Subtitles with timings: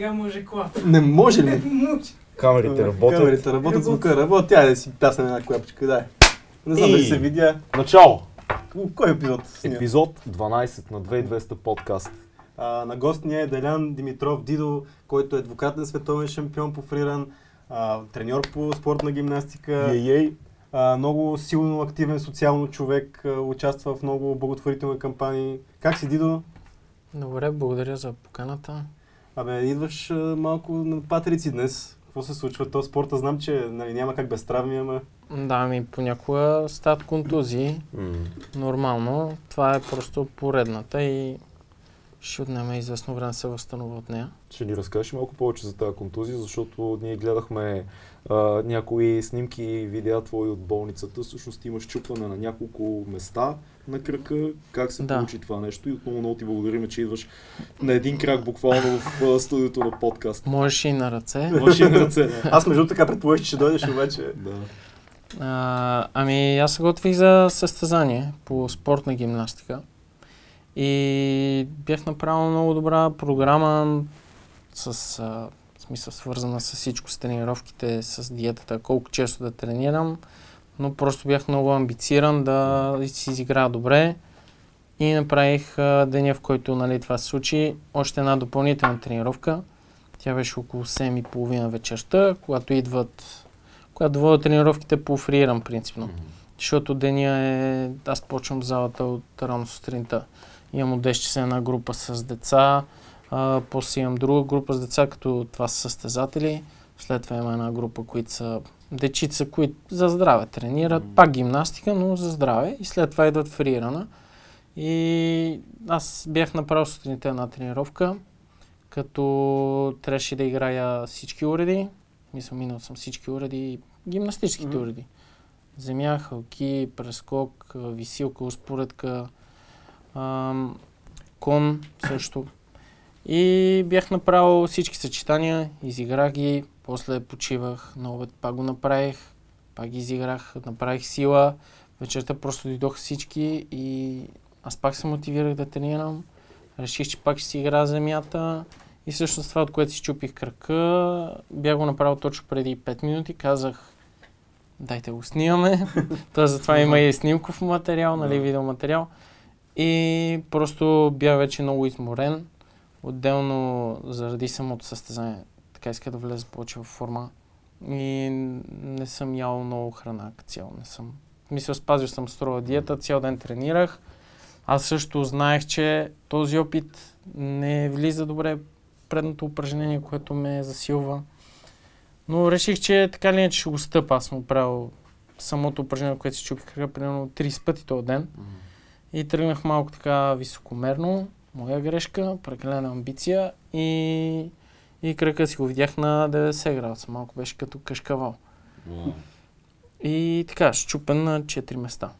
[0.00, 0.84] сега може клап.
[0.84, 1.62] Не може ли?
[1.64, 2.12] Може.
[2.36, 3.18] Камерите работят.
[3.18, 4.48] Камерите работят, звука работи.
[4.48, 6.02] Тя да си пясне една клапчика, дай.
[6.66, 7.56] Не знам дали се видя.
[7.76, 8.22] Начало!
[8.94, 9.40] Кой епизод?
[9.64, 12.12] Епизод 12 на 2200 подкаст.
[12.56, 17.26] А, на гост ни е Делян Димитров Дидо, който е двукратен световен шампион по фриран,
[17.70, 20.32] а, треньор по спортна гимнастика, Ей-ей!
[20.72, 25.58] а, много силно активен социално човек, а, участва в много благотворителни кампании.
[25.80, 26.42] Как си, Дидо?
[27.14, 28.84] Добре, благодаря за поканата.
[29.36, 31.96] Абе, идваш а, малко на патерици днес.
[32.04, 32.70] Какво се случва?
[32.70, 35.00] То спорта знам, че нали, няма как без травми, ама...
[35.30, 37.80] Да, ми понякога стават контузии.
[38.56, 39.36] Нормално.
[39.48, 41.38] Това е просто поредната и
[42.20, 44.30] ще отнеме известно време да се възстановя от нея.
[44.50, 47.84] Ще ни разкажеш малко повече за тази контузия, защото ние гледахме
[48.30, 51.22] а, някои снимки и видеа твои от болницата.
[51.22, 53.56] Всъщност имаш чупване на няколко места
[53.90, 54.48] на кръка.
[54.72, 55.14] Как се Да.
[55.14, 55.88] получи това нещо?
[55.88, 57.28] И отново много ти благодарим, че идваш
[57.82, 60.46] на един крак буквално в студиото на подкаст.
[60.46, 61.50] Можеш и на ръце.
[61.50, 62.26] Маши на ръце.
[62.26, 62.42] Да.
[62.52, 64.22] Аз между така предположих, че ще дойдеш, обаче...
[64.36, 64.52] да.
[65.40, 69.80] А, ами аз се готвих за състезание по спортна гимнастика
[70.76, 74.02] и бях направил много добра програма
[74.74, 80.18] с а, смисъл свързана с всичко, с тренировките, с диетата, колко често да тренирам,
[80.80, 84.16] но просто бях много амбициран да си изиграя добре
[85.00, 89.60] и направих а, деня, в който нали, това се случи, още една допълнителна тренировка.
[90.18, 93.46] Тя беше около 7.30 вечерта, когато идват
[94.00, 96.10] когато водя тренировките по фриирам принципно.
[96.58, 97.90] Защото деня е...
[98.06, 100.24] Аз почвам залата от рано сутринта.
[100.72, 102.84] Имам от 10 часа една група с деца,
[103.30, 106.64] а, после имам друга група с деца, като това са състезатели.
[106.98, 108.60] След това има една група, които са
[108.92, 111.04] дечица, които за здраве тренират.
[111.04, 111.14] Мгм.
[111.14, 112.76] Пак гимнастика, но за здраве.
[112.80, 114.06] И след това идват фриирана.
[114.76, 118.16] И аз бях направил сутринта една тренировка,
[118.88, 121.88] като трябваше да играя всички уреди.
[122.34, 124.82] Мисля, минал съм всички уреди, гимнастическите Мгм.
[124.82, 125.06] уреди.
[125.76, 129.28] Земя, хълки, прескок, висилка, успоредка,
[130.14, 130.78] ам,
[131.40, 132.46] кон също.
[133.26, 139.18] И бях направил всички съчетания, изиграх ги, после почивах, на обед пак го направих,
[139.74, 141.54] пак изиграх, направих сила,
[142.00, 144.20] вечерта просто дойдоха всички и
[144.62, 146.24] аз пак се мотивирах да тренирам.
[146.78, 148.64] Реших, че пак ще си игра земята
[149.06, 153.34] и всъщност това, от което си чупих кръка, бях го направил точно преди 5 минути,
[153.34, 153.92] казах
[154.80, 155.86] дайте го снимаме.
[156.34, 158.42] Тоест затова има и снимков материал, нали, Да.
[158.42, 159.06] видеоматериал.
[159.76, 162.46] И просто бях вече много изморен.
[163.02, 165.44] Отделно заради самото състезание,
[165.80, 167.30] така иска да влезе повече в форма.
[167.88, 168.28] И
[168.82, 170.72] не съм ял много храна като цяло.
[170.78, 171.12] Не съм.
[171.50, 174.00] Мисля, спазил съм строга диета, цял ден тренирах.
[174.66, 178.58] Аз също знаех, че този опит не влиза добре
[179.08, 181.22] предното упражнение, което ме засилва.
[182.28, 184.14] Но реших, че така ли иначе ще го стъпа.
[184.16, 184.90] Аз съм правил
[185.38, 188.28] самото упражнение, което си чупих кръга, примерно 30 пъти този ден.
[189.12, 194.50] И тръгнах малко така високомерно, моя грешка, прекалена амбиция и,
[195.02, 198.36] и кръка си го видях на 90 градуса, малко беше като кашкавал.
[200.02, 202.10] И така, щупен на 4 места.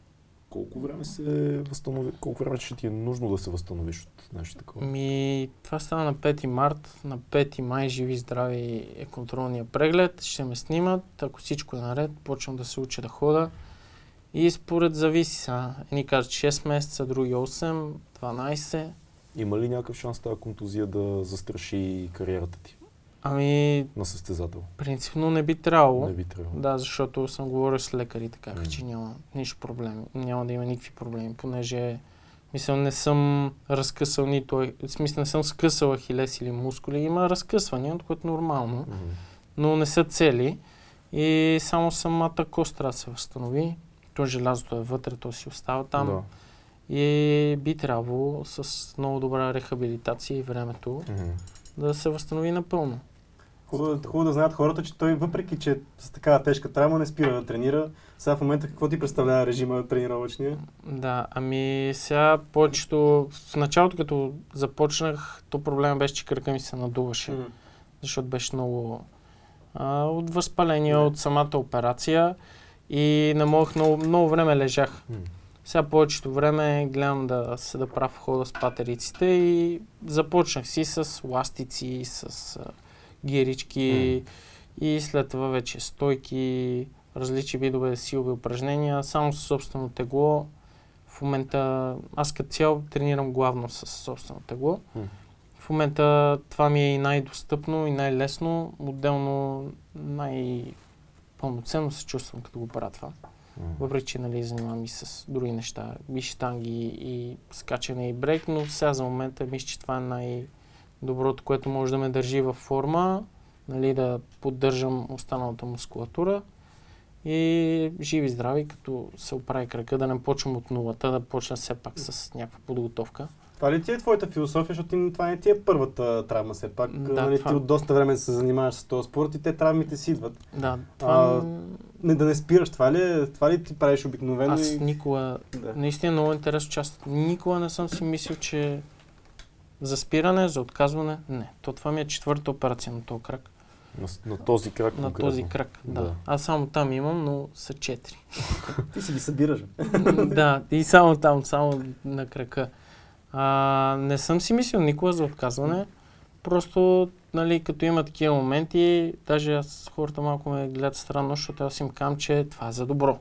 [0.50, 4.54] Колко време се възстанови, колко време ще ти е нужно да се възстановиш от нещо
[4.58, 4.86] такова?
[4.86, 10.44] Ми, това стана на 5 март, на 5 май живи здрави е контролния преглед, ще
[10.44, 13.50] ме снимат, ако всичко е наред, почвам да се уча да хода.
[14.34, 15.74] И според зависи са.
[15.92, 18.88] Едни казват 6 месеца, други 8, 12.
[19.36, 22.76] Има ли някакъв шанс тази контузия да застраши кариерата ти
[23.22, 24.62] Ами, на състезател?
[24.76, 26.06] принципно не би трябвало.
[26.06, 26.60] Не би трябвало.
[26.60, 28.70] Да, защото съм говорил с лекарите, казаха, Мгм.
[28.70, 30.04] че няма нищо проблем.
[30.14, 31.98] Няма да има никакви проблеми, понеже
[32.54, 37.98] мисля, не съм разкъсал нито, в смисъл не съм скъсал ахилес или мускули, има разкъсвания,
[37.98, 38.96] което е нормално, Мгм.
[39.56, 40.58] но не са цели
[41.12, 43.76] и само самата кост трябва да се възстанови.
[44.14, 46.22] То желязото е вътре, то си остава там Да.
[46.90, 48.64] И би трябвало с
[48.98, 51.22] много добра рехабилитация и времето Мгм.
[51.78, 52.98] да се възстанови напълно.
[53.66, 57.34] Хубаво, хубаво да знаят хората, че той въпреки, че с такава тежка травма не спира
[57.34, 57.90] да тренира.
[58.18, 60.58] Сега в момента какво ти представлява режима тренировъчния?
[60.84, 62.96] Да, ами сега повечето,
[63.30, 67.32] в началото като започнах, то проблема беше, че кръка ми се надуваше,
[68.02, 69.04] защото беше много
[69.74, 71.00] а, от възпаление, Да.
[71.00, 72.34] от самата операция
[72.90, 75.02] и не мога много, много време лежах.
[75.10, 75.16] М.
[75.70, 80.84] Сега повечето време гледам да се да правя в хода с патериците и започнах си
[80.84, 82.64] с ластици, с а,
[83.26, 84.22] гирички
[84.80, 86.86] и след това вече стойки,
[87.16, 90.46] различни видове силови упражнения, само с собствено тегло.
[91.06, 94.80] В момента аз като цяло тренирам главно с собствено тегло.
[95.58, 98.74] В в момента това ми е и най-достъпно и най-лесно.
[98.78, 99.64] Отделно
[99.94, 103.12] най-пълноценно се чувствам като го правя това.
[103.80, 108.66] Въпреки, че нали, занимавам и с други неща, и штанги, и скачане и брейк, но
[108.66, 113.24] сега за момента мисля, че това е най-доброто, което може да ме държи във форма,
[113.68, 116.42] нали, да поддържам останалата мускулатура
[117.24, 121.74] и живи здрави, като се оправи крака, да не почвам от нулата, да почна все
[121.74, 123.28] пак с някаква подготовка.
[123.60, 126.90] Това ли ти е твоята философия, защото това не ти е първата травма все пак.
[126.92, 129.96] Да, нали, това- Ти от доста време се занимаваш с този спорт и те травмите
[129.96, 130.32] си идват.
[130.52, 131.42] Да, това...
[132.02, 134.54] Не да не спираш, това ли, е- това ли ти правиш обикновено?
[134.54, 134.78] аз и...
[134.78, 135.38] никога...
[135.52, 135.72] Да.
[135.76, 137.02] Наистина много интересно част.
[137.06, 138.80] Никога не съм си мислил, че
[139.80, 141.50] за спиране, за отказване, не.
[141.62, 143.50] То това ми е четвърта операция на този крак.
[143.98, 145.28] На, на този крак На конкретно.
[145.28, 146.02] този крак, да.
[146.02, 146.12] Да.
[146.26, 148.16] Аз само там имам, но са четири.
[148.92, 149.64] Ти си ги събираш.
[150.26, 152.68] да, и само там, само на крака.
[153.32, 155.86] А, не съм си мислил никога за отказване.
[156.42, 161.80] Просто, нали, като има такива моменти, даже аз хората малко ме гледат странно, защото аз
[161.80, 163.18] им казвам, че това е за добро.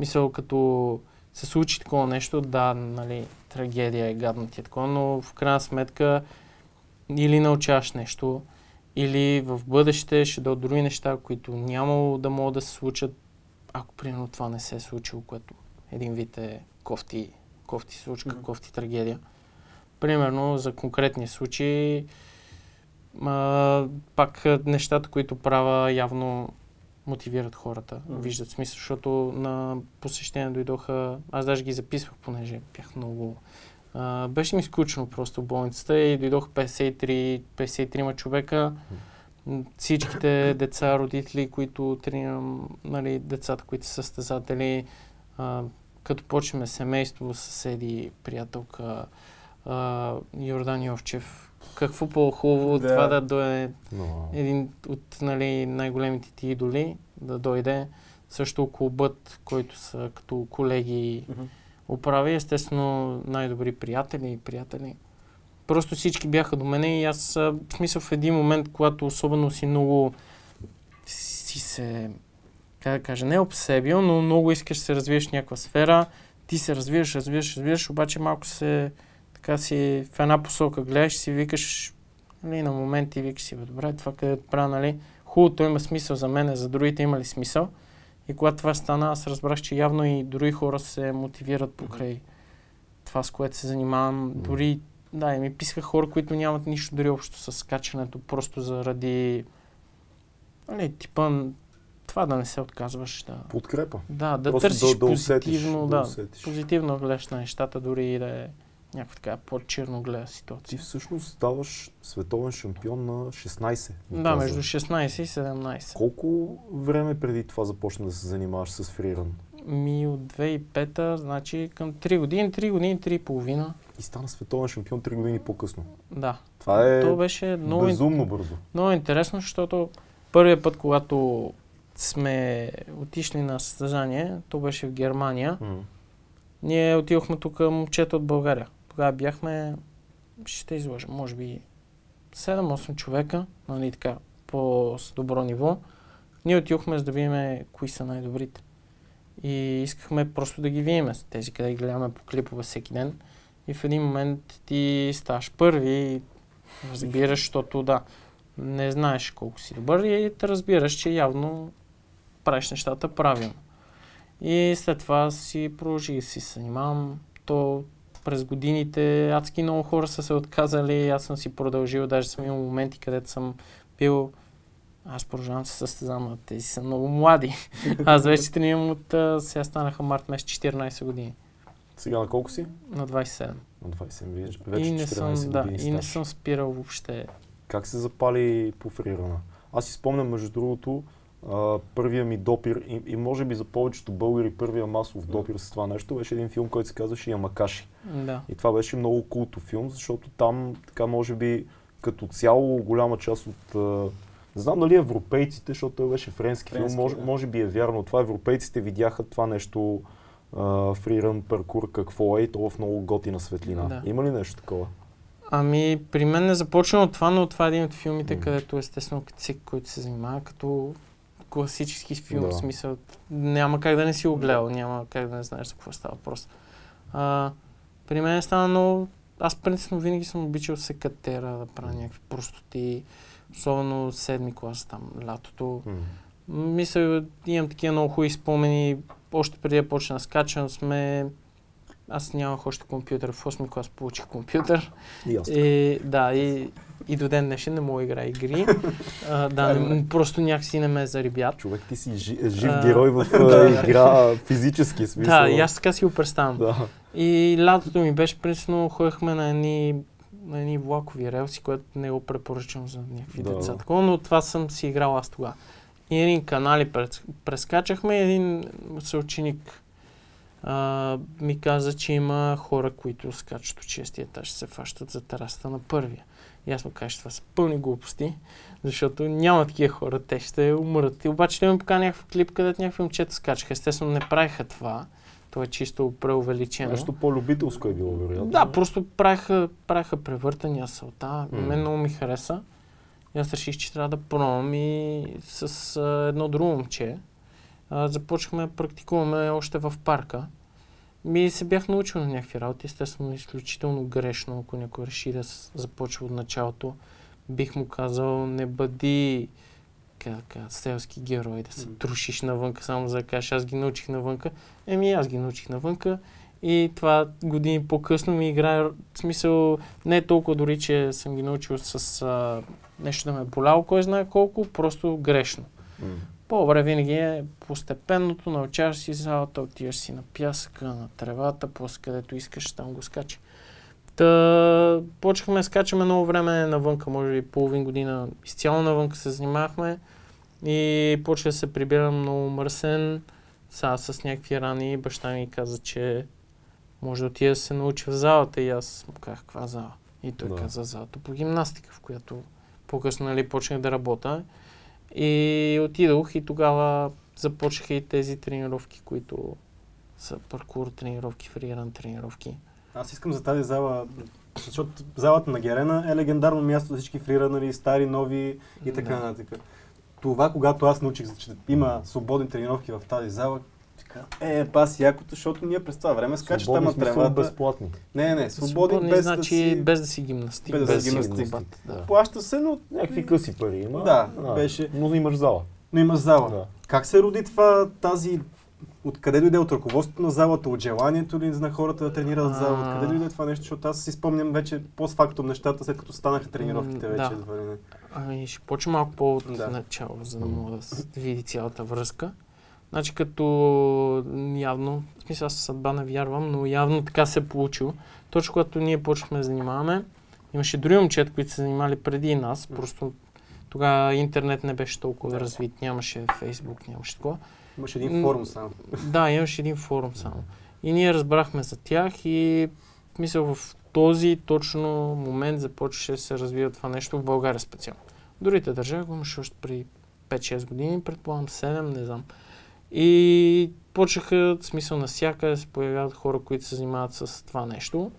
[0.00, 1.00] Мисля, като
[1.34, 5.60] се случи такова нещо, да, нали, трагедия е гадно ти е такова, но в крайна
[5.60, 6.22] сметка
[7.16, 8.42] или научаваш нещо,
[8.96, 13.16] или в бъдеще ще дойдат други неща, които нямало да могат да се случат,
[13.72, 15.54] ако примерно това не се е случило, което
[15.92, 17.30] един вид е кофти,
[17.66, 18.42] кофти случка, Мгм.
[18.42, 19.18] кофти трагедия.
[20.00, 22.06] Примерно за конкретния случай,
[23.22, 26.48] а, пак нещата, които правя, явно
[27.06, 28.20] мотивират хората, Мгм.
[28.20, 33.36] виждат смисъл, защото на посещение дойдоха, аз даже ги записвах, понеже бях много...
[33.94, 38.72] А, беше ми скучно просто в болницата и дойдоха 53, 53 човека,
[39.78, 44.86] всичките деца, родители, които тренирам, нали, децата, които са състезатели,
[45.38, 45.62] а,
[46.04, 49.06] като почнем семейство, съседи, приятелка,
[49.66, 51.50] а, Йордан Йовчев.
[51.74, 52.88] Какво по-хубаво от Да.
[52.88, 57.88] това да дойде Но, един от нали, най-големите ти идоли да дойде.
[58.30, 61.42] Също клубът, който са като колеги Мгм.
[61.88, 64.96] оправи, естествено най-добри приятели и приятели.
[65.66, 69.66] Просто всички бяха до мене и аз, в смисъл в един момент, когато особено си
[69.66, 70.14] много
[71.06, 72.10] си се,
[72.84, 76.06] как да кажа, не обсебил, но много искаш да се развиеш в някаква сфера,
[76.46, 78.92] ти се развиваш, развиваш, развиваш, обаче малко се
[79.34, 81.94] така си в една посока гледаш си викаш,
[82.42, 86.28] нали, на моменти викаш си, бе, добре, това къде правя, нали, хубавото има смисъл за
[86.28, 87.68] мен, за другите има ли смисъл?
[88.28, 92.20] И когато това стана, аз разбрах, че явно и други хора се мотивират покрай
[93.04, 94.32] това, с което се занимавам.
[94.34, 94.80] Дори,
[95.12, 99.44] да, и ми писаха хора, които нямат нищо дори общо с скачането, просто заради,
[100.68, 101.30] нали, типа,
[102.06, 103.36] това да не се отказваш, да.
[103.48, 104.00] подкрепа.
[104.08, 106.44] Да, да Просто търсиш да, да позитивно, да да, усетиш.
[106.44, 108.48] позитивно гледаш на нещата, дори и да е
[108.94, 110.78] някаква така по-черно гледа Ти ситуация.
[110.78, 113.92] всъщност ставаш световен шампион на 16.
[114.10, 114.36] ми Да, каза.
[114.36, 115.92] между 16 и 17.
[115.92, 119.32] Колко време преди това започна да се занимаваш с фриран?
[119.66, 123.74] Ми от 2005, значи към 3 години, 3 години, 3 и половина.
[123.98, 125.84] И стана световен шампион 3 години по-късно.
[126.10, 126.38] Да.
[126.58, 128.54] Това е То беше много, безумно бързо.
[128.74, 129.88] много интересно, защото
[130.32, 131.52] първият път, когато
[131.96, 132.70] сме
[133.00, 135.84] отишли на състезание, то беше в Германия, М.
[136.62, 138.68] ние отидохме тук момчета от България.
[138.88, 139.74] Тогава бяхме,
[140.46, 141.60] ще изложа, може би
[142.34, 145.78] 7-8 човека, нали така, по-добро ниво.
[146.44, 148.62] Ние отидохме за да видим кои са най-добрите.
[149.42, 153.18] И искахме просто да ги видим, тези къде ги гледаме по клипове всеки ден.
[153.68, 156.22] И в един момент ти ставаш първи и
[156.90, 158.00] разбираш, защото да,
[158.58, 161.72] не знаеш колко си добър и те разбираш, че явно
[162.44, 163.54] правиш нещата правилно.
[164.40, 167.20] И след това си продължих да си се занимавам.
[167.44, 167.84] То
[168.24, 172.58] през годините адски много хора са се отказали, аз съм си продължил, даже съм имал
[172.58, 173.54] моменти, където съм
[173.98, 174.32] бил
[175.06, 177.54] аз продължавам се състезавам, а тези са много млади.
[178.04, 181.34] Аз вече тренирам от, а, сега станаха март месец 14 години,
[181.96, 182.66] Сега на колко си?
[182.90, 183.52] на 27.
[183.82, 186.12] На 20 вече, вече и не 14 съм, да, години и не стаж.
[186.12, 187.26] съм спирал въобще.
[187.68, 189.36] Как се запали по фрирана?
[189.72, 191.02] Аз си спомням, между другото,
[191.94, 195.86] първия ми допир и, и може би за повечето българи първия масов допир с това
[195.86, 197.88] нещо беше един филм, който се казваше Ямакаши.
[198.04, 198.40] Да.
[198.48, 201.66] И това беше много култов филм, защото там така може би
[202.00, 203.74] като цяло голяма част от...
[204.56, 207.24] Не знам дали европейците, защото той беше френски, Френски, филм, може, да.
[207.24, 208.02] може би е вярно.
[208.02, 210.02] Това европейците видяха това нещо
[210.94, 213.82] фриран паркур какво е и то в много готина светлина.
[213.82, 214.02] Да.
[214.04, 214.86] Има ли нещо такова?
[215.50, 218.40] Ами, при мен не започна от това, но това е един от филмите, М.
[218.40, 220.94] където естествено всеки, който се занимава като
[221.54, 222.48] класически филм, Да.
[222.48, 222.96] в смисъл,
[223.30, 226.14] няма как да не си го гледал, няма как да не знаеш за какво става
[226.14, 226.48] въпрос.
[227.12, 227.52] А,
[228.06, 229.08] при мен стана много
[229.40, 233.02] аз принципно винаги съм обичал се катера, да правя някакви простоти,
[233.52, 235.82] особено седми клас там, лятото.
[236.48, 238.96] Мисля, имам такива много хубави спомени.
[239.32, 241.26] Още преди да почна да скачам сме...
[242.10, 243.32] Аз нямах още компютър.
[243.32, 244.92] В 8 клас получих компютър.
[245.26, 245.38] И.
[245.48, 246.70] И, да, и,
[247.08, 248.66] и до ден днешен не мога да играя игри.
[249.30, 251.56] а, да, не, просто някакси не ме е зарибят.
[251.56, 253.26] Човек, ти си жи- жив герой в
[253.84, 255.42] игра, физически смисъл.
[255.42, 256.56] Да, и аз така си го представям.
[256.58, 256.76] Да.
[257.14, 259.94] И лятото ми беше, принципно, ходехме на едни,
[260.46, 263.54] на едни влакови релси, което не го препоръчвам за някакви Да.
[263.54, 263.76] деца.
[263.76, 265.54] Такова, но това съм си играл аз тогава.
[266.10, 268.64] И един канали прес, прескачахме, един
[269.00, 269.80] съученик
[270.66, 275.70] а, ми каза, че има хора, които скачат от шестия етаж, се фащат за терасата
[275.70, 276.24] на първия.
[276.66, 278.34] И аз му кажа, това са пълни глупости,
[278.84, 281.24] защото няма такива хора, те ще умрат.
[281.24, 283.72] И обаче той ми покана някакъв клип, където някакви момчета скачаха.
[283.72, 285.06] Естествено не правиха това.
[285.50, 286.90] То е чисто преувеличено.
[286.90, 288.50] Нещо по-любителско е било, вероятно.
[288.50, 291.26] Да, просто правиха, правиха превъртания салта.
[291.52, 291.60] Mm.
[291.60, 292.62] Мен много ми хареса.
[293.34, 297.18] И аз реших, че трябва да пробвам и с а, едно друго момче.
[297.96, 300.46] А, започнахме да практикуваме още в парка.
[301.24, 305.42] Ми се бях научил на някакви работи, естествено изключително грешно, ако някой реши да
[305.74, 306.94] започва от началото.
[307.48, 309.48] Бих му казал, не бъди
[310.18, 314.50] как селски герой, да се трушиш навънка, само за да кажеш, аз ги научих навънка.
[314.86, 316.18] Еми, аз ги научих навънка.
[316.62, 321.42] И това години по-късно ми играе, в смисъл, не е толкова дори, че съм ги
[321.42, 322.62] научил с а,
[323.00, 325.64] нещо да ме е боляло, кой знае колко, просто грешно.
[326.02, 326.08] М.
[326.48, 332.36] По-добре винаги е постепенното, научаваш си залата, отиваш си на пясъка, на тревата, после където
[332.36, 333.38] искаш, там го скача.
[334.16, 339.98] Та, почнахме да скачаме много време навънка, може би половин година изцяло навънка се занимахме
[340.66, 343.22] и почва да се прибирам много мърсен,
[343.70, 344.96] сега с някакви рани.
[344.96, 346.26] Баща ми каза, че
[347.02, 349.92] може да отида да се научи в залата и аз му казах, каква зала?
[350.22, 350.54] И той Да.
[350.54, 352.42] каза залата по гимнастика, в която
[352.86, 354.44] по-късно нали, почнах да работя.
[355.14, 359.56] И отидох и тогава започнаха и тези тренировки, които
[360.18, 362.56] са паркур тренировки, фриран тренировки.
[362.94, 364.06] Аз искам за тази зала,
[364.64, 369.20] защото залата на Герена е легендарно място за всички фриранери, стари, нови и така Да.
[369.20, 369.60] нататък.
[370.20, 373.60] Това, когато аз научих, че има свободни тренировки в тази зала,
[374.14, 377.30] така, е, пас якото, защото ние през това време скачат на смисъл тревата.
[377.30, 377.86] безплатни.
[378.14, 379.82] Не, не, свободни, Свободни без значи да си...
[379.82, 381.78] без да си гимнастик, без без, да да си гимнастик.
[381.86, 382.02] Да.
[382.02, 384.04] Плаща се, но, Някакви къси пари има.
[384.04, 385.62] Да, беше- Но имаш зала.
[385.92, 386.50] но има зала.
[386.50, 386.64] Да.
[386.88, 388.40] Как се роди това, тази...
[389.06, 392.78] Откъде дойде от ръководството на залата, от желанието ли на хората да тренират в зала?
[392.80, 393.62] Откъде дойде това нещо?
[393.62, 397.22] Защото аз си спомням вече постфактум нещата, след като станаха тренировките вече.
[397.46, 397.76] да.
[398.14, 399.68] Ами ще почна малко по-от Да.
[399.68, 400.80] начало, за да мога да
[401.20, 402.32] види цялата връзка.
[402.94, 404.24] Значи като
[404.56, 407.94] явно, смисъл аз съдба не вярвам, но явно така се е получило.
[408.30, 410.04] Точно когато ние почнахме да занимаваме,
[410.54, 413.12] имаше други момчета, които се занимали преди нас, просто
[413.68, 415.40] тогава интернет не беше толкова Да.
[415.40, 417.38] развит, нямаше Фейсбук, нямаше такова.
[417.78, 418.70] Имаше един форум само.
[419.06, 420.44] Да, имаше един форум само.
[420.82, 422.68] И ние разбрахме за тях и
[423.18, 428.00] мисля в този точно момент започваше да се развива това нещо в България специално.
[428.40, 429.86] Другите държави го имаше още при
[430.28, 432.24] 5-6 години, предполагам 7, не знам.
[432.96, 438.10] И почнаха, в смисъл навсякъде да се появяват хора, които се занимават с това нещо.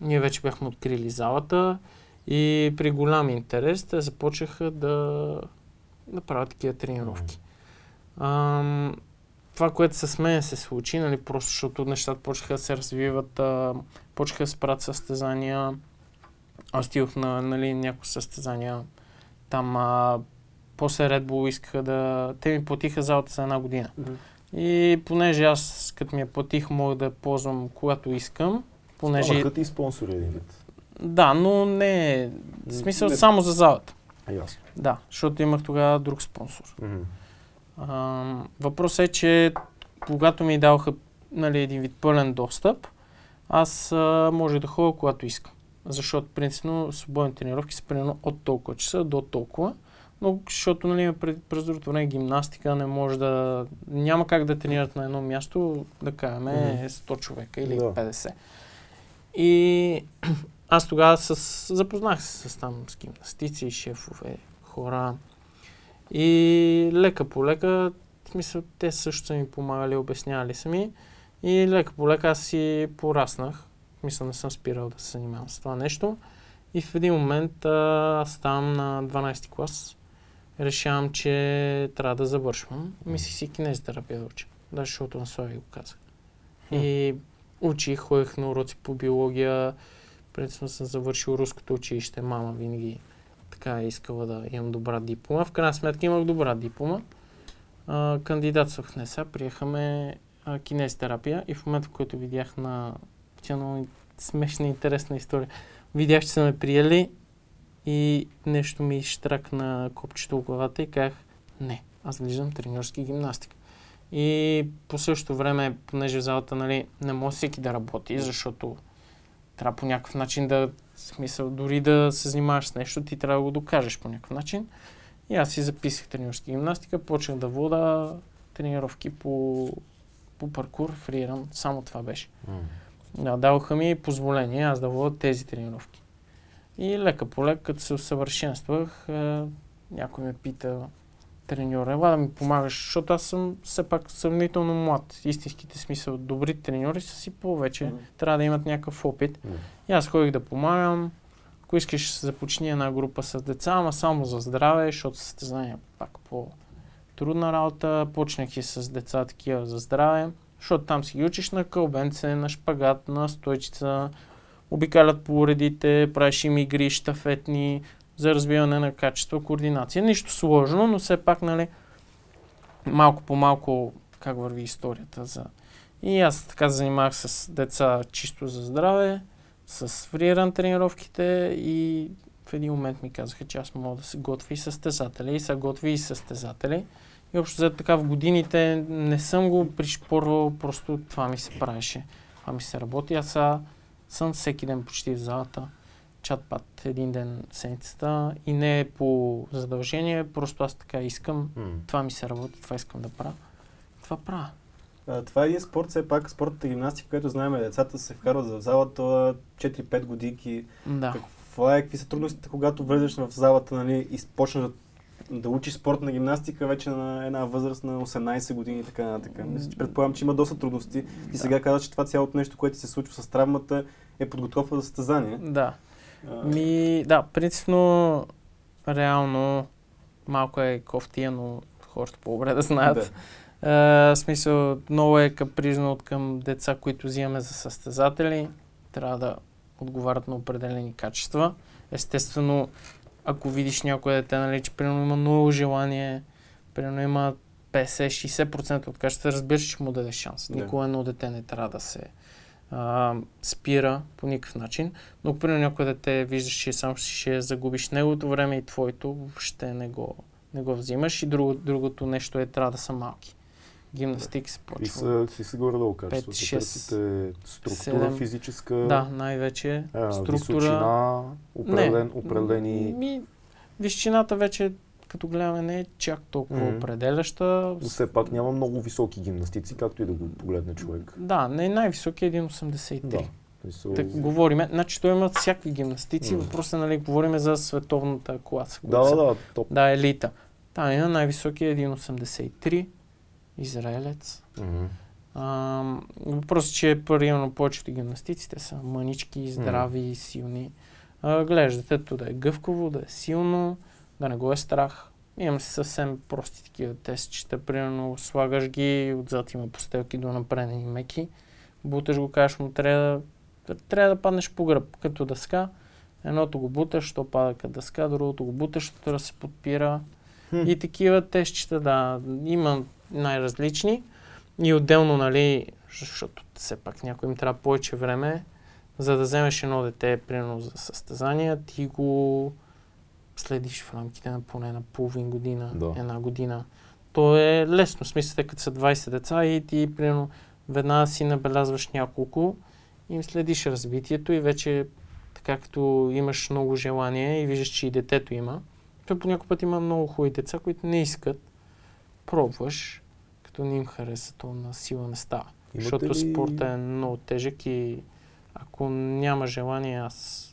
[0.00, 1.78] Ние вече бяхме открили залата
[2.26, 5.40] и при голям интерес те започнаха да,
[6.06, 7.40] да правят такива тренировки.
[8.20, 8.96] Ам,
[9.54, 13.74] това, което с мен се случи, нали, просто защото нещата почнаха да се развиват, а,
[14.14, 15.74] почнаха да се правят състезания.
[16.72, 18.80] Аз стигах на нали, някои състезания.
[19.50, 20.18] Там а,
[20.76, 22.34] после Red Bull искаха да...
[22.40, 23.90] Те ми платиха залата за една година.
[24.56, 28.64] И понеже аз, като ми я платих, мога да ползвам когато искам.
[28.98, 29.28] Понеже...
[29.28, 30.64] Станаха ти спонсори един вид.
[31.00, 32.30] Да, но не...
[32.66, 33.16] В смисъл Не.
[33.16, 33.94] само за залата.
[34.32, 34.62] Ясно.
[34.76, 36.76] Да, защото имах тогава друг спонсор.
[37.78, 38.24] А,
[38.60, 39.52] въпросът е, че
[40.06, 40.92] когато ми даваха
[41.32, 42.86] нали, един вид пълен достъп,
[43.48, 45.52] аз а, може да ходя когато искам.
[45.86, 49.74] Защото принципно свободни тренировки са примерно от толкова часа до толкова.
[50.24, 51.12] Но защото нали,
[51.48, 53.66] през, другото време гимнастика не може да...
[53.86, 56.88] Няма как да тренират на едно място, да кажем, Мгм.
[56.88, 57.94] 100 човека или Да.
[57.94, 58.30] 50.
[59.36, 60.04] И
[60.68, 65.14] аз тогава с, запознах се с там с гимнастици, шефове, хора.
[66.10, 67.92] И лека по лека,
[68.24, 70.90] в смисъл, те също са ми помагали, обяснявали са ми.
[71.42, 73.64] И лека по лека аз си пораснах.
[74.02, 76.16] Мисля, не съм спирал да се занимавам с това нещо.
[76.74, 79.96] И в един момент а, аз ставам на 12 клас.
[80.60, 82.94] Решавам, че трябва да завършвам.
[83.06, 84.46] Мислих си кинезитерапия да уча.
[84.72, 85.98] Да, защото на Слави го казах.
[86.72, 87.14] И
[87.60, 89.74] учих, ходех на уроци по биология.
[90.32, 93.00] Принципно съм завършил руското училище, мама винаги
[93.50, 95.44] така е искала да имам добра диплома.
[95.44, 97.00] В крайна сметка имах добра диплома.
[97.86, 102.94] А, кандидатствах в НЕСА, приехаме а, кинезтерапия и в момента, в който видях на...
[103.42, 103.86] Тя много
[104.18, 105.48] смешна и интересна история.
[105.94, 107.10] Видях, че са ме приели
[107.86, 111.14] и нещо ми штракна копчето в главата и казах,
[111.60, 113.56] не, аз влизам тренерски гимнастика.
[114.12, 118.76] И по същото време, понеже в залата нали, не може всеки да работи, защото
[119.56, 123.42] трябва по някакъв начин да, смисъл, дори да се занимаваш с нещо, ти трябва да
[123.42, 124.66] го докажеш по някакъв начин.
[125.30, 128.14] И аз си записах тренерска гимнастика, почнах да вода
[128.54, 129.68] тренировки по,
[130.38, 132.28] по паркур, фриран, само това беше.
[133.18, 136.03] Да, даваха ми позволение аз да вода тези тренировки.
[136.78, 139.42] И лека по лека, като се усъвършенствах, е,
[139.90, 140.86] някой ме пита,
[141.46, 145.20] треньор, ела да ми помагаш, защото аз съм все пак сравнително млад.
[145.24, 147.96] Истинските смисъл, добри треньори са си повече, mm.
[148.16, 149.38] трябва да имат някакъв опит.
[149.38, 149.50] Mm.
[149.88, 151.10] И аз ходих да помагам.
[151.64, 156.18] Ако искаш, се започни една група с деца, ама само за здраве, защото състезание пак
[156.18, 156.48] по
[157.16, 158.06] трудна работа.
[158.14, 162.48] Почнах и с деца такива за здраве, защото там си ги учиш на кълбенце, на
[162.48, 164.10] шпагат, на стойчица,
[164.70, 167.82] обикалят по уредите, правиш им игри, штафетни,
[168.16, 170.02] за развиване на качество, координация.
[170.02, 171.68] Нищо сложно, но все пак, нали,
[172.86, 175.24] малко по малко как върви историята.
[175.24, 175.44] За...
[176.02, 179.20] И аз така занимавах с деца чисто за здраве,
[179.66, 182.10] с фриран тренировките и
[182.46, 185.56] в един момент ми казаха, че аз мога да се готви и състезатели и са
[185.56, 186.84] готви и състезатели.
[187.34, 192.04] И общо за така в годините не съм го пришпорвал, просто това ми се правеше.
[192.40, 193.14] Това ми се работи.
[193.14, 193.38] Аз
[194.14, 195.68] съм всеки ден почти в залата
[196.22, 201.72] чат-пат един ден седмицата и не е по задължение, просто аз така искам, mm.
[201.86, 203.34] това ми се работи, това искам да правя.
[204.02, 204.50] Това правя.
[205.06, 208.60] А, това е един спорт, все пак спортната гимнастика, което знаем, децата се вкарват в
[208.60, 210.64] залата 4-5 годики.
[210.86, 211.12] Да.
[211.12, 214.72] Какво е, какви са трудностите, когато влезеш в залата нали, и почнеш да,
[215.30, 219.46] да учиш спортна гимнастика вече на една възраст на 18 години и така нататък.
[219.46, 220.98] Мисля, че предполагам, че има доста трудности.
[220.98, 221.38] И да.
[221.38, 223.84] сега каза, че това цялото нещо, което се случва с травмата,
[224.18, 225.38] е подготовка за състезание.
[225.40, 225.74] Да.
[226.44, 228.26] Ми, да, принципно,
[228.88, 229.66] реално,
[230.28, 232.96] малко е кофтия, но хората по-добре да знаят.
[232.96, 233.10] Да.
[233.68, 238.48] Uh, смисъл, много е капризно от към деца, които взимаме за състезатели.
[238.92, 239.36] Трябва да
[239.80, 241.54] отговарят на определени качества.
[241.92, 242.68] Естествено,
[243.24, 246.22] ако видиш някое дете, нали, че примерно има много желание,
[246.74, 247.34] примерно има
[247.72, 250.48] 50-60% от качества, разбираш, че му даде шанс.
[250.52, 250.58] Да.
[250.58, 252.00] Никога едно дете не трябва да се
[252.70, 254.92] а, спира по никакъв начин.
[255.24, 259.88] Но примерно някой дете виждаш, че само ще загубиш неговото време и твоето, въобще не
[259.88, 260.16] го,
[260.54, 261.22] не го взимаш.
[261.22, 263.36] И друго, другото нещо е, трябва да са малки.
[263.94, 264.84] Гимнастики се почва.
[264.84, 265.94] И са, си се горе-долу.
[265.94, 266.60] Търсите
[267.44, 268.74] структура 7, физическа.
[268.74, 270.56] Да, най-вече а, структура.
[270.56, 271.22] Височина,
[271.54, 272.94] определен, не, определени...
[272.98, 273.22] Ми,
[273.80, 274.72] височината вече
[275.14, 276.76] като гледаме, не е чак толкова mm-hmm.
[276.76, 277.44] определяща.
[277.82, 281.14] Но все пак няма много високи гимнастици, както и да го погледне човек.
[281.16, 283.06] Да, не най-високи е 1,83.
[283.06, 283.18] Да.
[283.68, 283.96] So...
[283.96, 286.36] Так, говорим, значи той има всякакви гимнастици, mm.
[286.36, 288.80] въпросът е, нали, говорим за световната класа.
[288.84, 289.66] Да, да, да, топ.
[289.70, 290.30] Да, елита.
[290.74, 292.86] Там има най-високи е 1,83,
[293.58, 294.42] израелец.
[294.58, 294.86] Mm-hmm.
[295.34, 295.82] А,
[296.26, 300.14] въпросът е, че примерно повечето гимнастиците са мънички, здрави, mm.
[300.14, 300.72] силни.
[301.22, 303.76] А, гледаш детето да е гъвково, да е силно,
[304.20, 305.10] да не го е страх.
[305.38, 307.58] Имам си съвсем прости такива тестчета.
[307.58, 311.28] Примерно слагаш ги, отзад има постелки до напредени меки.
[311.84, 313.20] Буташ го, кажеш му, трябва
[313.66, 315.68] да, трябва да паднеш по гръб, като дъска.
[316.24, 320.00] Едното го буташ, то пада като дъска, другото го буташ, да се подпира.
[320.50, 320.62] Хм.
[320.66, 324.02] И такива тестчета, да, има най-различни.
[324.62, 325.66] И отделно, нали,
[325.98, 328.44] защото все пак някой им трябва повече време,
[328.98, 332.52] за да вземеш едно дете, примерно за състезания, ти го
[333.36, 335.94] следиш в рамките на поне на половин година, да.
[335.96, 336.64] една година.
[337.12, 338.06] То е лесно.
[338.06, 340.30] Смисъл, като са 20 деца и ти, примерно,
[340.68, 342.56] веднага си набелязваш няколко
[343.10, 344.86] и следиш развитието и вече
[345.34, 348.62] така като имаш много желание и виждаш, че и детето има.
[349.06, 351.40] То по някой път има много хубави деца, които не искат.
[352.26, 353.02] Пробваш,
[353.42, 355.46] като не им хареса, то на сила не става.
[355.74, 356.14] Имате Защото ли...
[356.14, 358.02] спорта е много тежък и
[358.54, 360.50] ако няма желание, аз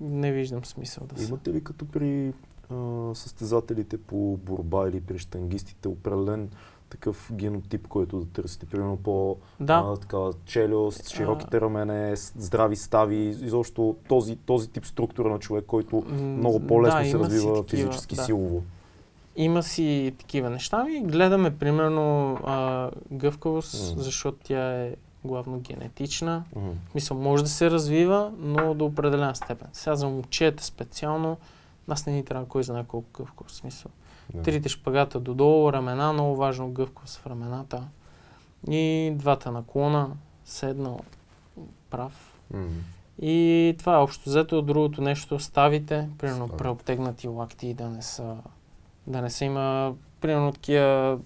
[0.00, 1.28] не виждам смисъл да се.
[1.28, 2.32] Имате ли като при
[2.70, 6.50] а, състезателите по борба или при штангистите определен
[6.90, 8.66] такъв генотип, който да търсите?
[8.66, 9.82] Примерно по да.
[9.86, 16.04] а, такава челюст, широките рамене, здрави стави, изобщо този, този тип структура на човек, който
[16.10, 18.22] много по-лесно да, се развива такива, физически да.
[18.22, 18.62] силово.
[19.36, 23.98] Има си такива неща и гледаме примерно а, гъвкавост, mm.
[23.98, 26.44] защото тя е главно генетична.
[26.56, 26.68] Мгм.
[26.88, 29.68] В смисъл, може да се развива, но до определена степен.
[29.72, 31.36] Сега за момчета специално,
[31.88, 33.44] нас не ни трябва кой знае колко гъвко.
[33.44, 33.90] В смисъл,
[34.34, 34.42] Да.
[34.42, 37.82] трите шпагата додолу, рамена, много важно гъвкавост в рамената.
[38.68, 40.10] И двата наклона,
[40.44, 41.00] седнал
[41.90, 42.38] прав.
[42.50, 42.68] Мгм.
[43.22, 44.62] И това е общо взето.
[44.62, 46.58] Другото нещо, ставите, примерно Стави.
[46.58, 48.36] преобтегнати лакти, да не са,
[49.06, 51.18] да не са има, примерно такива,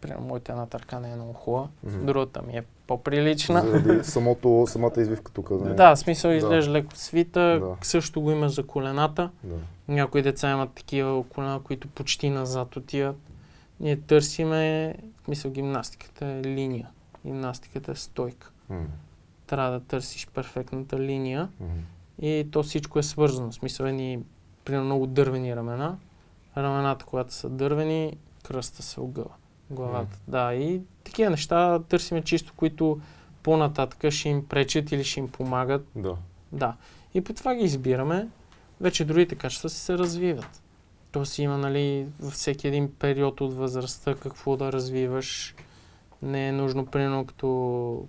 [0.00, 2.06] примерно моята една търка не е много хубава, Мгм.
[2.06, 3.60] другата ми е по-прилична.
[3.62, 5.50] Заради самото, самата извивка тук.
[5.50, 5.74] Не?
[5.74, 6.36] Да, в смисъл Да.
[6.36, 7.76] изглежда леко свита, Да.
[7.82, 9.30] също го има за колената.
[9.44, 9.54] Да.
[9.88, 13.16] Някои деца имат такива колена, които почти назад отиват.
[13.80, 16.88] Ние търсиме, в смисъл гимнастиката е линия,
[17.26, 18.50] гимнастиката е стойка.
[18.70, 18.84] Мгм.
[19.46, 21.70] Трябва да търсиш перфектната линия Мгм.
[22.20, 23.50] и то всичко е свързано.
[23.50, 24.18] В смисъл едни,
[24.64, 25.96] примерно много дървени ramена.
[26.56, 29.30] Рамената, когато са дървени, кръста се огъва.
[29.70, 30.18] Главата.
[30.28, 33.00] Да, и такива неща търсиме чисто, които
[33.42, 36.16] по-нататък ще им пречат или ще им помагат Да.
[36.52, 36.76] да.
[37.14, 38.28] И по това ги избираме.
[38.80, 40.62] Вече другите качества се развиват.
[41.12, 45.54] То си има, нали, във всеки един период от възрастта какво да развиваш.
[46.22, 48.08] Не е нужно, примерно, като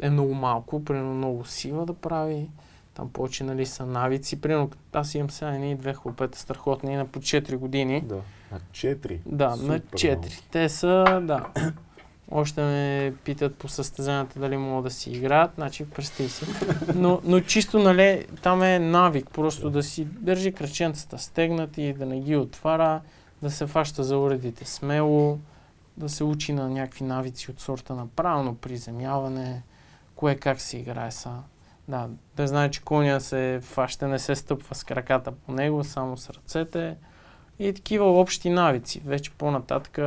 [0.00, 2.48] е много малко, примерно много сила да прави.
[2.98, 4.40] Там повече, нали, са навици.
[4.40, 8.00] Примерно, аз имам сега едни две хлопета страхотни на по 4 години.
[8.00, 8.20] Да.
[8.52, 9.18] На 4.
[9.26, 10.42] Да, Супер на 4.
[10.50, 11.46] Те са, да.
[12.30, 16.46] Още ме питат по състезанията дали могат да си играят, значи представи си.
[16.94, 22.20] Но, но чисто, нали, там е навик, просто да си държи кръченцата стегнати, да не
[22.20, 23.00] ги отваря,
[23.42, 25.38] да се фаща за уредите смело,
[25.96, 29.62] да се учи на някакви навици от сорта на правилно приземяване,
[30.16, 31.30] кое как се играе са.
[31.88, 36.16] Да, да знае, че коня се фаща, не се стъпва с краката по него, само
[36.16, 36.96] с ръцете
[37.58, 39.02] и такива общи навици.
[39.04, 39.98] Вече по-нататък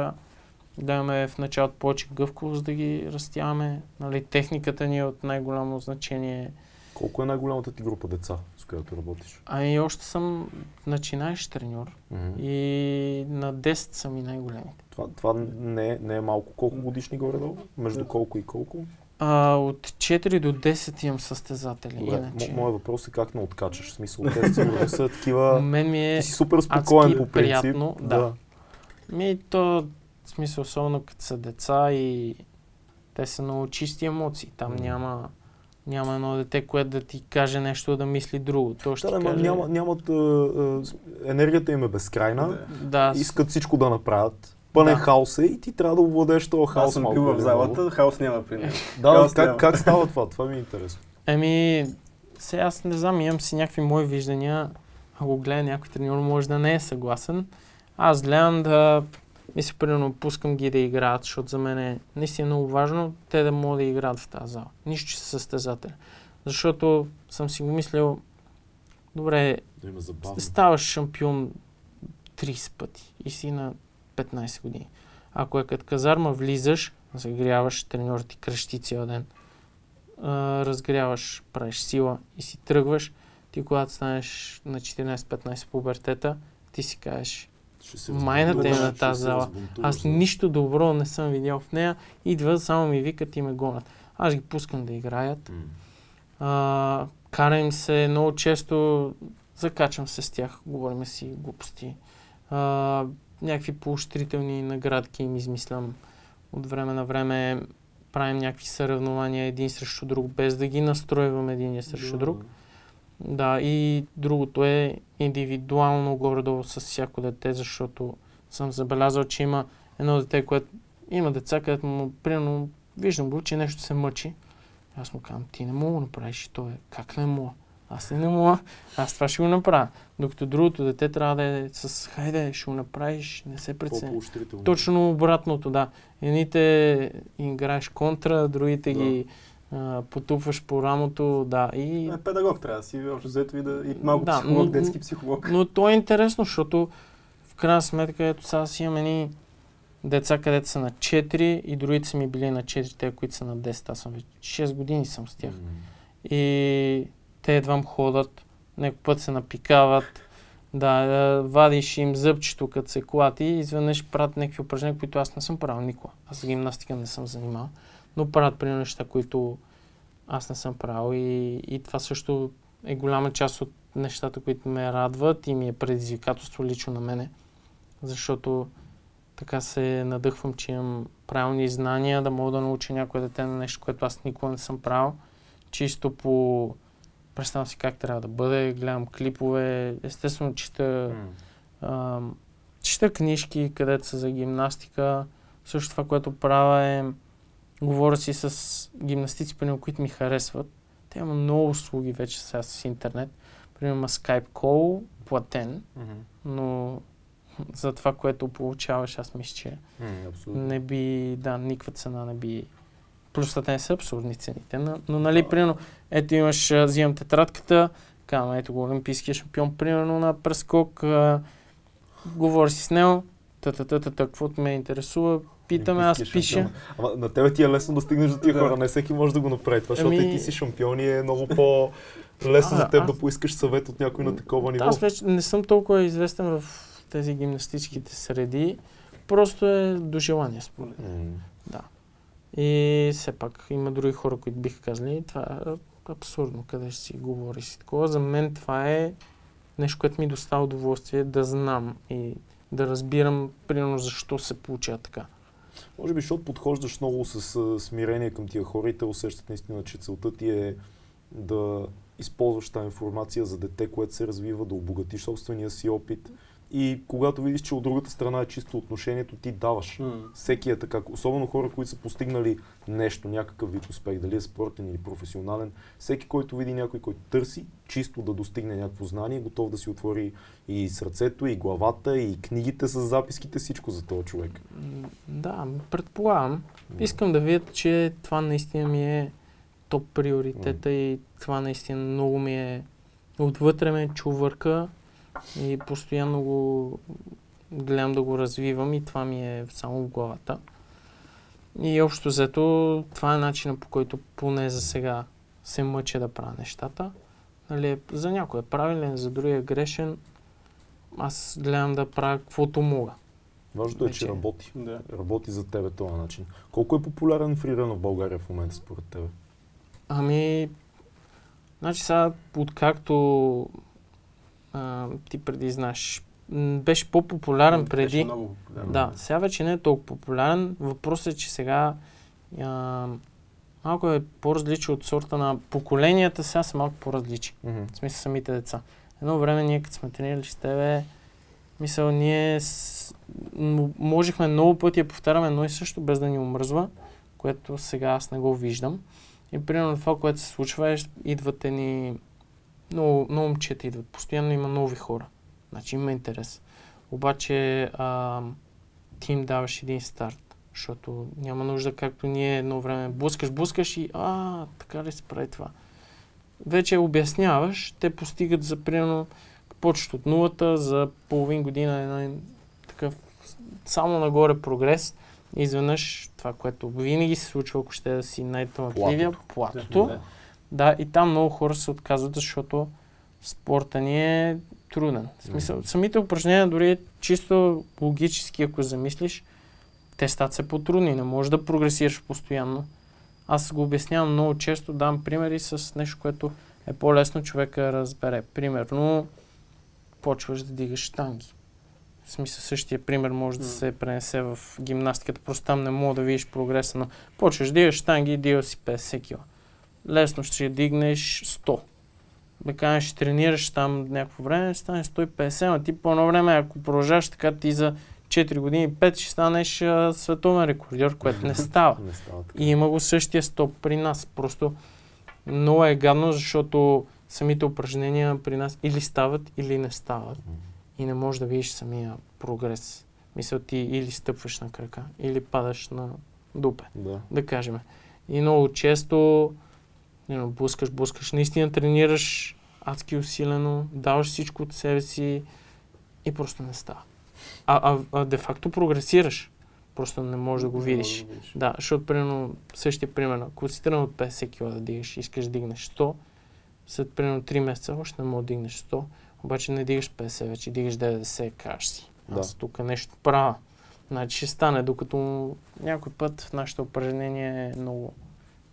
[0.77, 3.81] да имаме в началото повече гъвкавост да ги растяваме.
[3.99, 6.51] Нали, техниката ни е от най-голямо значение.
[6.93, 9.41] Колко е най-голямата ти група деца, с която работиш?
[9.45, 10.49] Ами още съм
[10.87, 12.31] начинаещ треньор Мгм.
[12.39, 14.85] и на 10 са ми най-големите.
[14.89, 16.53] Това, това не, е, не е малко.
[16.53, 17.57] Колко годишни горе-долу?
[17.77, 18.85] Между колко и колко?
[19.23, 21.95] А, от 4 до 10 имам състезатели.
[21.95, 22.47] Добре, Иначе.
[22.47, 23.87] мо- моят въпрос е как не откачаш.
[23.87, 25.61] В смисъл, те сигурно са такива...
[25.61, 27.33] Мен ми е Ти си супер спокоен по принцип.
[27.61, 28.33] приятно, да.
[29.09, 29.85] Ми то,
[30.25, 32.35] в смисъл, особено като са деца и
[33.13, 34.51] те са много чисти емоции.
[34.57, 34.77] Там М.
[34.77, 35.29] няма,
[35.87, 38.73] няма едно дете, което да ти каже нещо, да мисли друго.
[38.73, 39.43] То ще Да, ти да, каже...
[39.43, 40.09] няма, нямат...
[41.25, 42.47] Енергията им е безкрайна.
[42.81, 43.11] Да.
[43.11, 44.57] Да, Искат всичко да направят.
[44.73, 44.99] Пълен Да.
[44.99, 48.19] хаос е и ти трябва да овладееш този хаос Аз съм бил в залата, хаос
[48.19, 48.73] няма при него.
[48.99, 49.57] Да, как, няма.
[49.57, 50.29] как става това?
[50.29, 51.01] Това ми е интересно.
[51.27, 51.85] Еми,
[52.39, 54.69] сега аз не знам, имам си някакви мои виждания.
[55.19, 57.47] Ако гледа някой треньор, може да не е съгласен.
[57.97, 59.03] Аз гледам да,
[59.55, 63.51] мисля, примерно, пускам ги да играят, защото за мен е наистина много важно те да
[63.51, 64.67] могат да играят в тази зала.
[64.85, 65.93] Нищо, че са състезатели.
[66.45, 68.19] Защото съм си го мислил,
[69.15, 69.57] добре,
[70.35, 71.51] Да ставаш шампион
[72.37, 73.73] 30 пъти и си на
[74.23, 74.89] 15 години.
[75.33, 79.25] Ако е като казарма, влизаш, загряваш, треньор ти крещи цял ден,
[80.23, 80.29] а,
[80.65, 83.11] разгряваш, правиш сила и си тръгваш,
[83.51, 86.37] ти когато станеш на 14-15 пубертета,
[86.71, 87.49] ти си кажеш,
[88.09, 89.49] майната е на тази зала.
[89.81, 93.89] аз нищо добро не съм видял в нея, идва, само ми викат и ме гонят.
[94.17, 95.55] Аз ги пускам да играят, М.
[96.39, 99.13] а, карам се много често,
[99.55, 101.95] закачам се с тях, говорим си глупости.
[102.49, 103.05] А,
[103.41, 105.95] някакви поощрителни наградки им измислям.
[106.53, 107.61] От време на време
[108.11, 112.45] правим някакви съревнования един срещу друг, без да ги настройвам един срещу друг.
[113.19, 118.17] Да, и другото е индивидуално горе-долу с всяко дете, защото
[118.49, 119.65] съм забелязал, че има
[119.99, 120.67] едно дете, което
[121.11, 124.33] има деца, където му, примерно, виждам го, че нещо се мъчи.
[124.97, 126.45] Аз му казвам, ти не мога да направиш.
[126.45, 127.51] И той е, как не мога?
[127.91, 128.59] Аз не, не мога.
[128.97, 129.87] Аз това ще го направя.
[130.19, 133.73] Докато другото дете трябва да е с, хайде, ще го направиш, не се.
[133.73, 134.63] По-поощрително.
[134.63, 135.89] Точно обратното, да.
[136.21, 138.99] Едните играеш контра, другите Да.
[138.99, 139.25] ги
[139.71, 141.69] а, потупваш по рамото, да.
[141.75, 144.71] И Е, Педагог трябва да си, общо взето и, да, и малко Да, психолог, но-
[144.71, 145.49] детски психолог.
[145.51, 146.89] Но то е интересно, защото
[147.43, 149.29] в крайна сметка, ето сега си имам едни
[150.03, 153.45] деца, където са на 4 и другите са ми били на 4, те, които са
[153.45, 153.89] на 10.
[153.89, 154.25] Аз съм вече
[154.63, 155.51] 6 години съм с тях.
[155.53, 155.57] М.
[156.25, 157.07] И
[157.41, 158.45] те едвам ходят,
[158.77, 160.21] някой път се напикават,
[160.73, 165.57] да, вадиш им зъбчето, като се клати изведнъж правят някакви упражнения, които аз не съм
[165.57, 166.13] правил никога.
[166.27, 167.69] Аз с гимнастика не съм занимавал,
[168.17, 169.57] но правят примерно неща, които
[170.27, 172.51] аз не съм правил и, и това също
[172.85, 177.29] е голяма част от нещата, които ме радват и ми е предизвикателство лично на мене,
[178.03, 178.67] защото
[179.35, 183.79] така се надъхвам, че имам правилни знания, да мога да науча някое дете на нещо,
[183.79, 185.13] което аз никога не съм правил.
[185.71, 186.75] Чисто по...
[187.35, 191.15] Представям си как трябва да бъде, гледам клипове, естествено чета,
[191.81, 192.19] а,
[192.81, 195.25] чета книжки, където са за гимнастика.
[195.65, 197.03] Също това, което правя е,
[197.81, 200.67] говоря си с гимнастици, примерно, които ми харесват.
[201.09, 203.29] Те има много услуги вече сега с интернет.
[203.79, 205.83] Примерно има Skype Call, платен,
[206.45, 206.99] но
[207.73, 209.77] за това, което получаваш, аз мисля, че
[210.27, 210.63] Абсолютно.
[210.63, 212.65] не би, да, никаква цена не би.
[213.33, 215.75] Плюс те не са абсурдни цените, но, но нали, примерно,
[216.11, 217.89] ето имаш, взимам тетрадката,
[218.25, 221.41] казвам, ето го олимпийския шампион, примерно на прескок, а,
[222.27, 223.23] говори си с него,
[223.61, 226.53] та та та та та каквото ме интересува, питаме, аз Олимпийския пиша.
[226.53, 226.73] шампион.
[226.99, 228.59] Ама на тебе ти е лесно да стигнеш до тия Да.
[228.59, 231.23] хора, не всеки може да го направи това, защото Ами- ти си шампион и е
[231.23, 231.91] много по-лесно
[232.73, 234.85] А, за теб аз- да поискаш съвет от някой на такова ниво.
[234.85, 236.63] Аз вече не съм толкова известен в
[237.09, 238.77] тези гимнастическите среди,
[239.27, 241.39] просто е до желание според мен.
[241.73, 241.79] М.
[242.57, 245.71] И все пак има други хора, които биха казали, това е
[246.05, 248.07] абсурдно, къде ще си говориш и такова.
[248.07, 249.13] За мен това е
[249.79, 252.35] нещо, което ми доставя удоволствие да знам и
[252.71, 255.25] да разбирам, примерно, защо се получава така.
[255.99, 259.83] Може би, защото подхождаш много с а, смирение към тия хора и те усещат наистина,
[259.83, 260.75] че целта ти е
[261.31, 261.87] да
[262.19, 266.31] използваш тази информация за дете, което се развива, да обогатиш собствения си опит.
[266.73, 269.99] И когато видиш, че от другата страна е чисто отношението, ти даваш.
[270.33, 272.57] Всеки е така, особено хора, които са постигнали
[272.87, 275.71] нещо, някакъв вид успех, дали е спортен или професионален.
[275.99, 280.33] Всеки, който види някой, който търси чисто да достигне някакво знание, готов да си отвори
[280.67, 284.61] и сърцето, и главата, и книгите с записките, всичко за този човек.
[285.27, 286.63] Да, предполагам.
[286.99, 289.31] Искам да видя, че това наистина ми е
[289.89, 292.83] топ приоритета и това наистина много ми е
[293.39, 294.87] отвътре ме чувърка
[295.59, 296.99] и постоянно го
[297.71, 300.59] гледам да го развивам и това ми е само в главата.
[301.81, 305.25] И общо взето, това е начинът по който поне за сега
[305.63, 307.11] се мъча да правя нещата.
[307.69, 310.17] Нали, за някой е правилен, за другия е грешен.
[311.17, 313.11] Аз гледам да правя каквото мога.
[313.75, 314.27] Важното е, че Вече.
[314.27, 314.71] работи.
[314.75, 314.99] Да.
[315.13, 316.45] Работи за тебе този начин.
[316.71, 319.27] Колко е популярен фриран в България в момента според тебе?
[320.09, 320.69] Ами,
[321.79, 323.69] значи сега, откакто
[324.73, 326.23] а, ти преди знаеш,
[326.79, 328.17] беше по-популярен преди.
[328.17, 328.91] Беше много популярен.
[328.91, 330.75] Да, сега вече не е толкова популярен.
[330.79, 331.95] Въпросът е, че сега
[332.61, 333.07] а,
[333.85, 337.55] малко е по-различен от сорта на поколенията, сега са малко по-различни.
[337.63, 338.81] В смисъл самите деца.
[339.21, 341.03] Едно време ние като сме тренирали с тебе,
[341.79, 343.13] мисъл, ние с...
[343.99, 346.89] можехме много пъти да повтаряме едно и също, без да ни омръзва,
[347.37, 348.99] което сега аз не го виждам.
[349.51, 352.15] И примерно това, което се случва е, идват ни
[352.91, 355.25] много, много момчета идват, постоянно има нови хора.
[355.71, 356.61] Значи има интерес.
[357.11, 358.41] Обаче а,
[359.19, 364.09] ти им даваш един старт, защото няма нужда, както ние едно време блъскаш, блъскаш и
[364.13, 365.67] а, така ли се прави това
[366.65, 369.27] вече обясняваш, те постигат за примерно,
[369.81, 372.41] почват от нулата, за половин година един
[372.87, 373.15] такъв
[373.85, 375.15] само нагоре прогрес.
[375.55, 380.05] Изведнъж това, което винаги се случва, ако ще да си най-талантливия, платото.
[380.05, 380.19] Да.
[380.71, 382.87] Да, и там много хора се отказват, защото
[383.41, 384.57] спорта ни е
[384.93, 385.27] труден.
[385.39, 389.43] В смисъл, самите упражнения, дори чисто логически, ако замислиш,
[390.17, 391.15] те стават се по-трудни.
[391.15, 392.85] Не можеш да прогресираш постоянно.
[393.47, 396.51] Аз го обяснявам много често, дам примери с нещо, което
[396.87, 398.41] е по-лесно човека да разбере.
[398.41, 399.27] Примерно,
[400.21, 401.53] почваш да дигаш штанги.
[402.25, 406.21] В смисъл, същия пример може да се пренесе в гимнастиката, просто там не мога да
[406.21, 407.07] видиш прогреса, но
[407.37, 409.39] почваш да дигаш штанги и дигаш си 50 кг.
[410.09, 411.79] Лесно ще дигнеш 100.
[412.65, 416.53] Бе кажеш, ще тренираш там някакво време, ще стане 150, но ти по едно време,
[416.53, 417.95] ако продължаваш така, ти за
[418.27, 421.97] 4 години, 5 ще станеш а, световен рекордьор, което не става.
[422.05, 422.63] Не става така.
[422.63, 424.25] И има го същия стоп при нас.
[424.25, 424.73] Просто
[425.47, 430.37] много е гадно, защото самите упражнения при нас или стават, или не стават.
[430.97, 433.05] И не можеш да видиш самия прогрес.
[433.35, 436.09] Мисля, ти или стъпваш на крака, или падаш на
[436.55, 437.19] дупе, Да.
[437.31, 437.79] да кажем.
[438.29, 439.51] И много често
[440.29, 445.43] блъскаш, блъскаш, наистина тренираш адски усилено, даваш всичко от себе си
[446.25, 447.01] и просто не става.
[447.67, 449.51] А, а, а де-факто прогресираш.
[449.95, 451.25] Просто не можеш да го видиш.
[451.55, 455.51] Да, защото примерно същия пример, ако си тръгнал от 50 кг да дигаш искаш да
[455.51, 456.13] дигнеш 100,
[456.87, 459.03] след примерно 3 месеца още не можеш да дигнеш 100,
[459.43, 462.11] обаче не дигаш 50 вече, дигаш 90, кажеш си.
[462.31, 463.55] Аз тук нещо правя.
[464.11, 468.13] Значи ще стане, докато някой път в нашето упражнение е много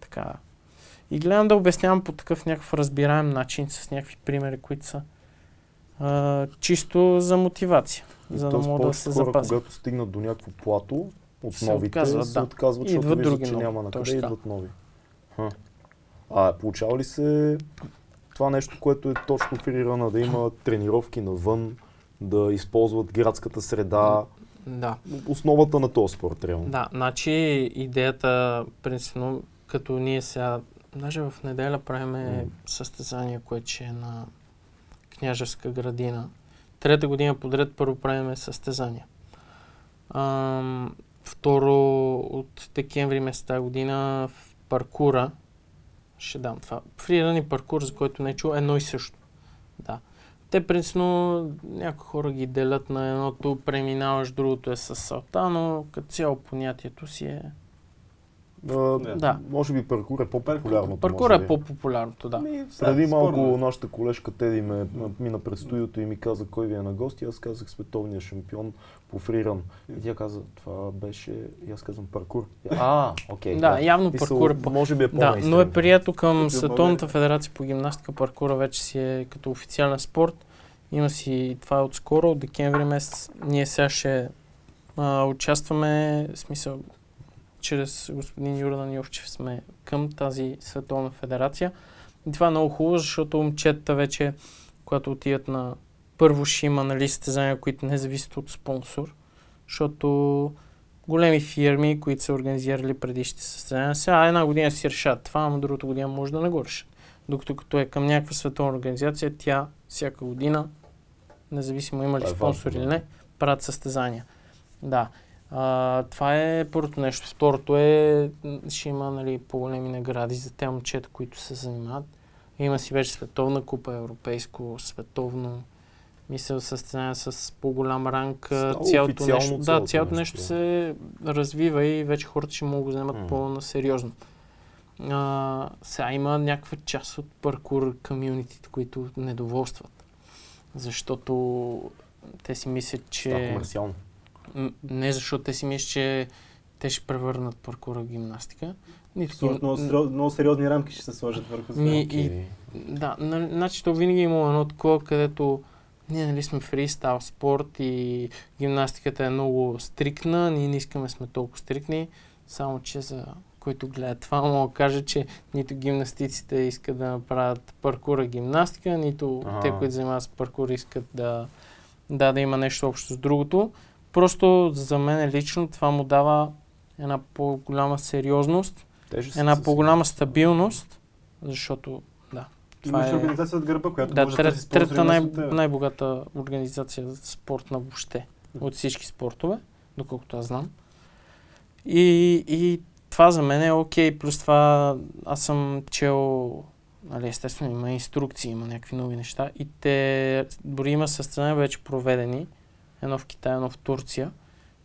[0.01, 0.35] така.
[1.11, 5.03] И гледам да обяснявам по такъв някакъв разбираем начин с някакви примери, които са
[6.01, 8.05] а, чисто за мотивация.
[8.35, 9.49] И за да могат да се запазят.
[9.51, 11.09] когато стигнат до някакво плато,
[11.43, 12.43] от Се новите, отказват, се да.
[12.43, 13.65] отказват, И защото идват виждат, други че нови.
[13.65, 14.69] няма на къде, идват нови.
[15.37, 15.49] Ха.
[16.31, 17.59] А получава ли се
[18.35, 21.77] това нещо, което е точно фрирана, да има тренировки навън,
[22.21, 24.25] да използват градската среда,
[24.67, 24.97] Да.
[25.27, 26.65] основата на този спорт, реално?
[26.69, 27.31] Да, значи
[27.75, 30.61] идеята, принципно, като ние сега,
[30.97, 32.45] даже в неделя правим М.
[32.67, 34.27] състезание, което ще е на
[35.11, 36.29] княжеска градина.
[36.81, 39.07] Трета година подред първо правим състезание.
[40.11, 45.31] Ам, второ, от декември месец тази година в паркура,
[46.19, 46.81] ще дам това.
[46.97, 49.19] Фриран и паркур, за който не е чул, едно и също.
[49.79, 50.01] Да.
[50.51, 56.09] Те, принципно, някои хора ги делят на едното, преминаваш, другото е с салта, но като
[56.09, 57.43] цяло понятието си е...
[58.71, 59.39] А, Да.
[59.51, 61.01] Може би паркур е по-популярното.
[61.01, 62.39] Паркур е по-популярното, да.
[62.39, 63.59] Ми, Преди да, малко спорно е.
[63.59, 64.87] нашата колежка Теди ме
[65.21, 67.25] мина пред студиото и ми каза кой ви е на гости.
[67.25, 68.73] Аз казах световния шампион
[69.11, 69.63] по фриран.
[69.99, 71.33] И тя каза, това беше,
[71.69, 72.45] и аз казвам паркур.
[72.71, 73.57] А, окей.
[73.57, 74.71] Да, явно Мисъл, паркур е по...
[74.71, 78.13] Може би е по Да, но е прието към Като Световната федерация по гимнастика.
[78.13, 80.45] Паркура вече си е като официален спорт.
[80.93, 83.31] Има си това е отскоро, от декември месец.
[83.45, 84.29] Ние сега ще
[84.97, 86.79] а, участваме, в смисъл,
[87.61, 91.73] чрез господин Юрдан Йовчев сме към тази Световна федерация.
[92.29, 94.33] И това е много хубаво, защото момчетата вече,
[94.85, 95.75] когато отидат на
[96.19, 99.15] първо ще има нали, състезания, които не зависят от спонсор,
[99.69, 100.53] защото
[101.09, 105.87] големи фирми, които са организирали предишните състезания, сега една година си решат това, ама другата
[105.87, 106.89] година може да не го решат.
[107.29, 110.69] Докато като е към някаква световна организация, тя всяка година,
[111.53, 113.03] независимо има ли е спонсор или не,
[113.39, 114.25] правят състезания.
[114.83, 115.09] Да.
[115.51, 117.29] А, това е първото нещо.
[117.29, 118.31] Второто е,
[118.69, 122.05] ще има нали, по-големи награди за те момчета, които се занимават.
[122.59, 125.63] Има си вече световна купа, европейско, световно.
[126.31, 128.49] Мисля, състезание с по-голям ранг.
[128.85, 130.95] Цялото нещо, да, цялото нещо, нещо се
[131.27, 133.27] развива и вече хората ще могат да вземат М.
[133.27, 134.13] по-насериозно.
[135.11, 140.05] А, сега има някаква част от паркур комюнитите, които недоволстват.
[140.75, 141.91] Защото
[142.43, 143.23] те си мислят, Че...
[143.23, 143.49] че...
[143.49, 143.95] комерциално.
[144.85, 146.29] Не защото те си мислят, че
[146.79, 148.75] те ще превърнат паркура в гимнастика.
[149.17, 151.83] Нито гим- Много, сериоз- много сериозни рамки ще се сложат върху това.
[151.83, 152.31] Ми, и,
[152.75, 155.63] да, на- значи то винаги е имало едно такова, където
[156.11, 161.59] ние нали сме фристайл спорт и гимнастиката е много стрикна, ние не искаме сме толкова
[161.59, 162.09] стрикни,
[162.47, 163.25] само че за
[163.61, 169.43] който гледа това, мога да кажа, че нито гимнастиците искат да направят паркура гимнастика, нито
[169.47, 169.61] Ага.
[169.61, 171.47] те, които занимават с паркур, искат да,
[172.11, 173.71] да, да има нещо общо с другото.
[174.13, 176.53] Просто за мен лично това му дава
[176.99, 181.01] една по-голяма сериозност, Тежест една по-голяма стабилност,
[181.43, 182.47] защото да.
[182.85, 185.51] Това Имаш е, организация от гърба, която да, може да трет, търси спонсори трета най-
[185.51, 188.27] най-богата организация за спортна въобще
[188.61, 189.59] от всички спортове,
[189.99, 190.71] доколкото аз знам.
[191.87, 196.51] И, и това за мен е окей, плюс това аз съм чел,
[197.11, 202.47] нали, естествено има инструкции, има някакви нови неща и те, дори има състезания вече проведени,
[203.03, 204.31] едно в Китай, едно в Турция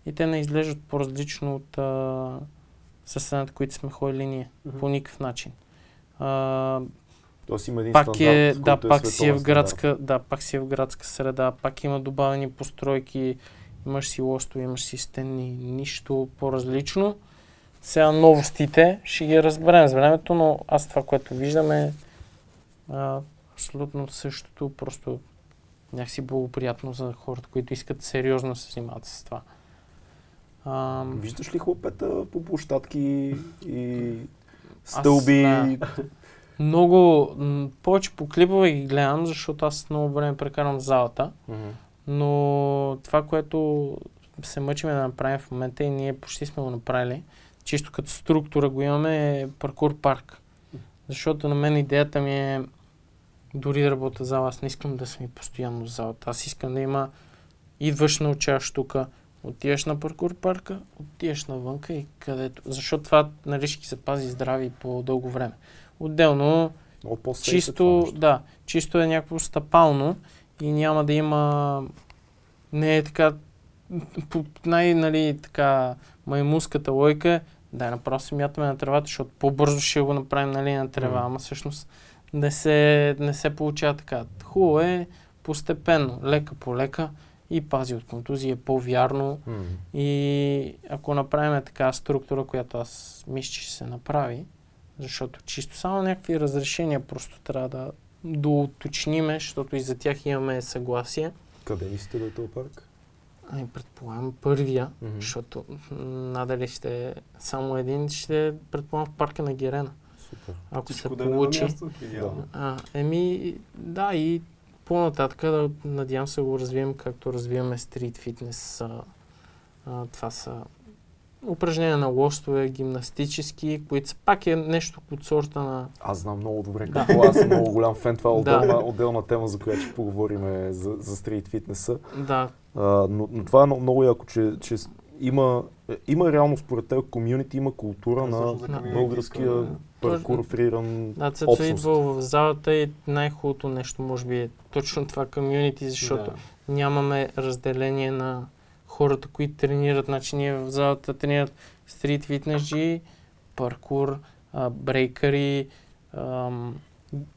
[0.05, 2.39] и те не изглеждат по-различно от а,
[3.05, 4.79] състезанията, които сме ходили ние, Мгм.
[4.79, 5.51] по никакъв начин.
[6.19, 6.81] А,
[7.47, 10.43] Тоест има един пак стандарт, е, да, който пак си е в градска, да, пак
[10.43, 13.37] си е в градска среда, пак има добавени постройки,
[13.85, 17.15] имаш си лостове, имаш си стени, нищо по-различно.
[17.81, 21.93] Сега новостите ще ги разберем с времето, но аз това, което виждам е
[22.91, 23.19] а,
[23.53, 25.19] абсолютно същото, просто
[25.93, 29.41] някакси благоприятно за хората, които искат сериозно да се занимават с това.
[30.65, 33.35] А, Виждаш ли хлопета по площадки
[33.67, 34.13] и
[34.85, 35.41] Аз, стълби?
[35.77, 35.77] да.
[36.59, 37.29] много,
[37.83, 41.31] повече по клипове ги гледам, защото аз много време прекарам в залата.
[41.47, 41.69] Мгм.
[42.07, 43.97] Но това, което
[44.43, 47.23] се мъчиме да направим в момента и ние почти сме го направили,
[47.63, 50.37] чисто като структура го имаме е паркур парк.
[51.07, 52.61] Защото на мен идеята ми е
[53.53, 56.29] дори да работя зала, аз не искам да съм и постоянно в залата.
[56.29, 57.09] Аз искам да има
[57.79, 58.95] идваш научаваш тук,
[59.43, 62.61] отиваш на паркур парка, отиваш навънка и където.
[62.65, 65.53] Защото това нали, ще ги запази здрави по дълго време.
[65.99, 66.71] Отделно
[67.05, 70.17] е чисто, да, чисто е някакво стъпално
[70.61, 71.83] и няма да има
[72.73, 73.33] не е така
[74.29, 75.95] по най, нали, така
[76.27, 77.41] маймунската лойка
[77.73, 81.25] да, направо се мятаме на тревата, защото по-бързо ще го направим нали, на трева, Мгм.
[81.25, 81.89] ама всъщност
[82.33, 84.25] не се, не се получава така.
[84.43, 85.07] Хубаво е
[85.43, 87.09] постепенно, лека по лека
[87.49, 89.63] и пази от контузия, е по-вярно Мгм.
[89.93, 94.45] и ако направим така структура, която аз мисля, че ще се направи,
[94.99, 97.91] защото чисто само някакви разрешения просто трябва да
[98.23, 101.31] доуточниме, защото и за тях имаме съгласие.
[101.63, 102.87] Къде да е този парк?
[103.49, 105.15] Ами предполагам първия, Мгм.
[105.15, 105.65] защото
[106.01, 109.91] надали ще е само един, ще предполагам в парка на Герена.
[110.39, 110.55] Супер.
[110.71, 111.89] Ако се Всичко да е място.
[112.53, 114.41] А, еми, да, и
[114.85, 118.81] по-нататък да надявам се го развием, както развиваме стрит фитнес.
[118.81, 119.01] А,
[119.85, 120.55] а, това са
[121.47, 125.87] упражнения на лостове, гимнастически, които са пак е нещо от сорта на...
[125.99, 126.93] Аз знам много добре Да.
[126.93, 127.23] какво.
[127.23, 128.17] Аз съм много голям фен.
[128.17, 131.97] Това е отделна, отделна тема, за която ще поговорим за, за стрит фитнеса.
[132.17, 134.75] Да, А, но, но това е много, много яко, че, че
[135.19, 139.67] има, е, има реално според теб комюнити, има култура на на българския
[140.07, 141.13] искам да- паркур фриран.
[141.13, 141.69] да, Цецо Общност.
[141.71, 146.73] идва в залата и най-хубавото нещо може би е точно това комюнити, защото Да.
[146.73, 148.45] нямаме разделение на
[148.87, 150.05] хората, които тренират.
[150.05, 151.53] Значи ние в залата тренират
[151.87, 153.01] стрит фитнесджи,
[153.55, 154.17] паркур,
[154.53, 155.67] а, брейкъри,
[156.13, 156.75] ам,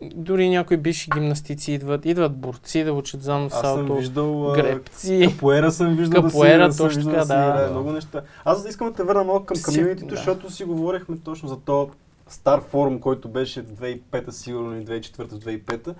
[0.03, 4.53] дори някои бивши гимнастици идват, идват борци да учат заедно Аз съм салто, виждал...
[4.53, 5.29] гребци.
[5.31, 7.45] Капоера съм виждал Капоера, да си, точно съм виждал така, си да.
[7.45, 7.71] играе Да.
[7.71, 8.23] много неща.
[8.45, 10.17] Аз да искам да те върна малко към комьюнитито, да.
[10.17, 11.91] защото си говорихме точно за то
[12.29, 15.95] стар форум, който беше 2005 сигурно и 2004-2005.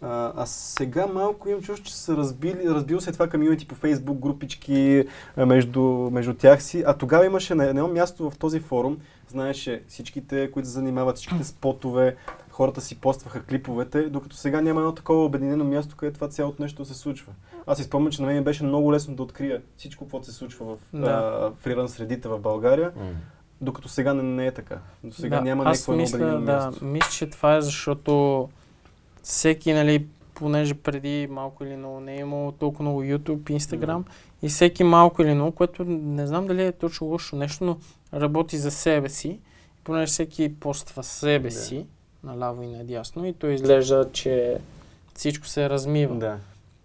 [0.00, 4.18] А, а сега малко имам чувство, че са разбили, разбил се това комьюнити по фейсбук,
[4.18, 5.04] групички
[5.36, 5.82] между,
[6.12, 6.84] между тях си.
[6.86, 8.98] А тогава имаше на едно място в този форум,
[9.28, 12.16] знаеше всичките, които се занимават, всичките спотове,
[12.50, 16.84] хората си постваха клиповете, докато сега няма едно такова обединено място, където това цялото нещо
[16.84, 17.32] се случва.
[17.66, 20.66] Аз си спомням, че на мен беше много лесно да открия всичко, което се случва
[20.66, 21.10] в Да.
[21.10, 23.02] а, фриран средите в България, М.
[23.60, 24.78] докато сега не, не е така.
[25.04, 28.48] До сега да, няма аз някакво мисля, да, мисля, че това е защото
[29.22, 34.02] всеки, нали, понеже преди малко или много не е имало толкова много YouTube, Instagram
[34.42, 37.78] и всеки малко или много, което не знам дали е точно лошо нещо, но
[38.14, 39.40] работи за себе си.
[39.84, 41.54] Понеже всеки поства себе Да.
[41.54, 41.86] си,
[42.24, 44.58] наляво и надясно, и то изглежда, че
[45.14, 46.14] всичко се размива.
[46.14, 46.38] Да.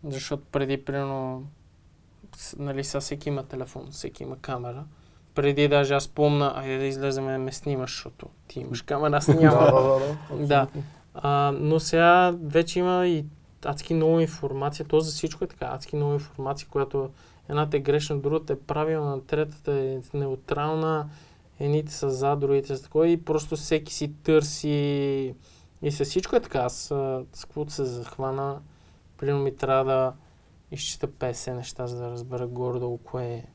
[0.04, 1.46] Защото преди, примерно,
[2.58, 4.84] нали, сега всеки има телефон, всеки има камера.
[5.36, 9.26] Преди даже аз помна, айде да излезем да ме снимаш, защото ти имаш камера, аз
[9.26, 9.66] Да, нямам.
[9.66, 10.00] да, да,
[10.38, 10.48] да.
[10.48, 10.68] Да.
[11.14, 13.26] А, но сега вече има и
[13.66, 14.86] адски много информация.
[14.86, 15.66] То за всичко е така.
[15.72, 17.10] Адски много информация, която
[17.50, 21.10] едната е грешна, другата е правилна, третата е неутрална,
[21.60, 25.36] едните са за, другите са такова и просто всеки си търси
[25.82, 26.60] и с всичко е така.
[26.60, 26.74] Аз
[27.34, 28.60] с каквото се захвана,
[29.18, 30.14] примерно ми трябва да
[30.72, 33.46] изчита 50 неща, за да разбера горе-долу кое е,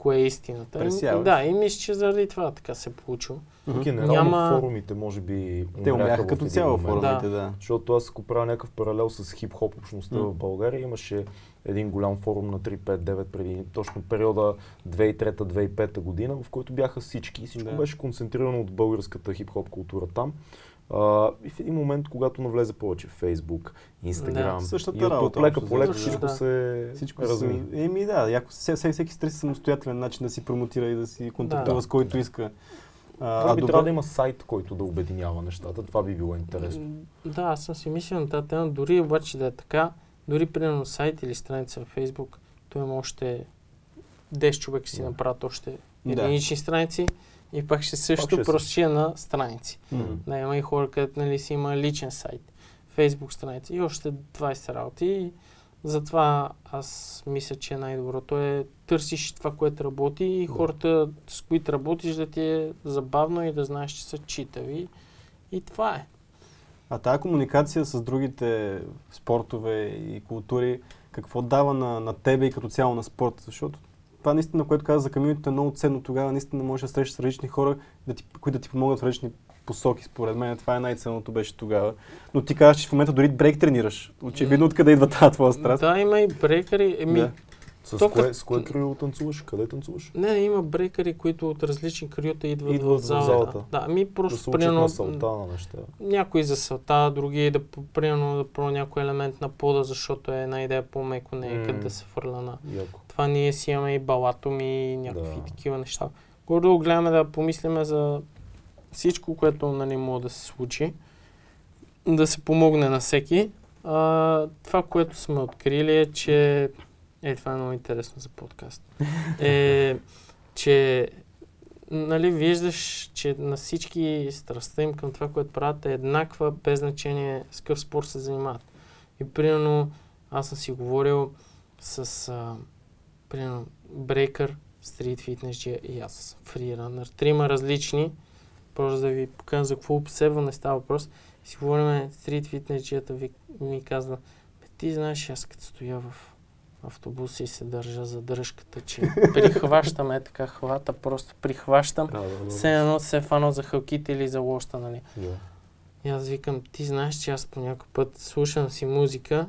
[0.00, 0.78] кое е истината.
[0.78, 1.24] И- Пресяваш.
[1.24, 3.38] да, и мисля, че заради това така се е получило.
[3.82, 7.52] Генерално Няма- форумите може би Те умряха като цяло форумите, да.
[7.56, 10.22] Защото аз ако правя някакъв паралел с хип-хоп общността М.
[10.22, 11.24] в България, имаше
[11.64, 14.54] един голям форум на 359 преди точно периода
[14.88, 17.76] 2003-2005 година, в който бяха всички и всичко Да.
[17.76, 20.32] беше концентрирано от българската хип-хоп култура там.
[20.90, 23.70] А, и в един момент, когато навлезе повече Facebook,
[24.04, 24.60] Instagram, Да.
[24.60, 26.28] Същата YouTube, работа, лека по лека всичко да.
[26.28, 27.62] се Всичко разми.
[27.70, 27.82] се...
[27.82, 31.30] Еми да, яко, всеки, всеки, всеки търси самостоятелен начин да си промотира и да си
[31.30, 31.82] контактува Да.
[31.82, 32.50] с който иска.
[33.20, 35.82] А, Това би добре- трябва да има сайт, който да обединява нещата.
[35.82, 36.90] Това би било интересно.
[37.24, 39.90] Да, аз съм си мислил на тази тема, дори обаче да е така,
[40.28, 42.36] дори примерно сайт или страница в Facebook,
[42.68, 43.44] той има още
[44.32, 45.08] 10 човека си Да.
[45.08, 46.12] направят още Да.
[46.12, 47.06] единични страници
[47.52, 49.78] и пак ще също ще просто ще е на страници.
[49.92, 50.04] М.
[50.26, 52.52] Да, има и хора, където нали, си има личен сайт,
[52.98, 55.06] Facebook страница и още 20 работи.
[55.06, 55.32] И
[55.84, 60.52] затова аз мисля, че най-доброто е търсиш това, което работи и Да.
[60.52, 64.88] хората, с които работиш, да ти е забавно и да знаеш, че са читави.
[65.52, 66.06] И това е.
[66.90, 68.80] А тази комуникация с другите
[69.10, 70.80] спортове и култури,
[71.10, 73.42] какво дава на, на тебе и като цяло на спорта?
[73.46, 73.78] Защото
[74.20, 76.02] това наистина, което каза за камионите е много ценно.
[76.02, 79.02] Тогава наистина можеш да срещаш с различни хора, да ти, които да ти помогнат в
[79.02, 79.30] различни
[79.66, 80.04] посоки.
[80.04, 81.92] Според мен това е най-ценното беше тогава.
[82.34, 84.12] Но ти казваш, че в момента дори брейк тренираш.
[84.22, 85.80] Очевидно откъде идва тази твоя страст.
[85.80, 86.96] Да, има и брейкъри.
[87.00, 87.30] Еми, Да.
[87.84, 89.42] С То кое, с кое крило танцуваш?
[89.42, 90.12] Къде танцуваш?
[90.14, 93.26] Не, има брейкъри, които от различни криота идват, Идват в в залата.
[93.26, 93.58] залата.
[93.70, 95.78] Да, Да просто се учат примерно, на салта на неща.
[96.00, 97.60] някои за салта, други да
[97.94, 101.66] примерно да пробва някой елемент на пода, защото е една идея по-меко, не е М.
[101.66, 103.00] къде да се фърля на Яко.
[103.20, 105.44] Това ние си имаме и балатом и някакви Да.
[105.44, 106.08] такива неща.
[106.46, 108.20] Гордо гледаме да помислиме за
[108.92, 110.92] всичко, което нали, може да се случи,
[112.06, 113.50] да се помогне на всеки.
[113.84, 116.70] А, това, което сме открили е, че...
[117.22, 118.82] Е, това е много интересно за подкаст.
[119.40, 119.96] Е,
[120.54, 121.08] че
[121.90, 127.44] нали, виждаш, че на всички страстта им към това, което правят е еднаква, без значение
[127.50, 128.64] с какъв спорт се занимават.
[129.20, 129.90] И примерно,
[130.30, 131.32] аз съм си говорил
[131.80, 132.56] с, а,
[133.30, 137.06] примерно, брейкър, стрит фитнес и аз, фриранър.
[137.06, 138.12] Трима различни,
[138.74, 141.08] просто да ви покажа за какво обсебва не става въпрос.
[141.44, 144.18] И си говорим, стрит фитнес ви ми казва,
[144.78, 146.34] ти знаеш, аз като стоя в
[146.82, 149.02] автобуса и се държа за дръжката, че
[149.34, 152.08] прихващам е така хвата, просто прихващам.
[152.48, 155.02] Все едно се е фанал за хълките или за лоста, нали?
[155.16, 155.36] Да.
[156.04, 159.46] И аз викам, ти знаеш, че аз по някой път слушам си музика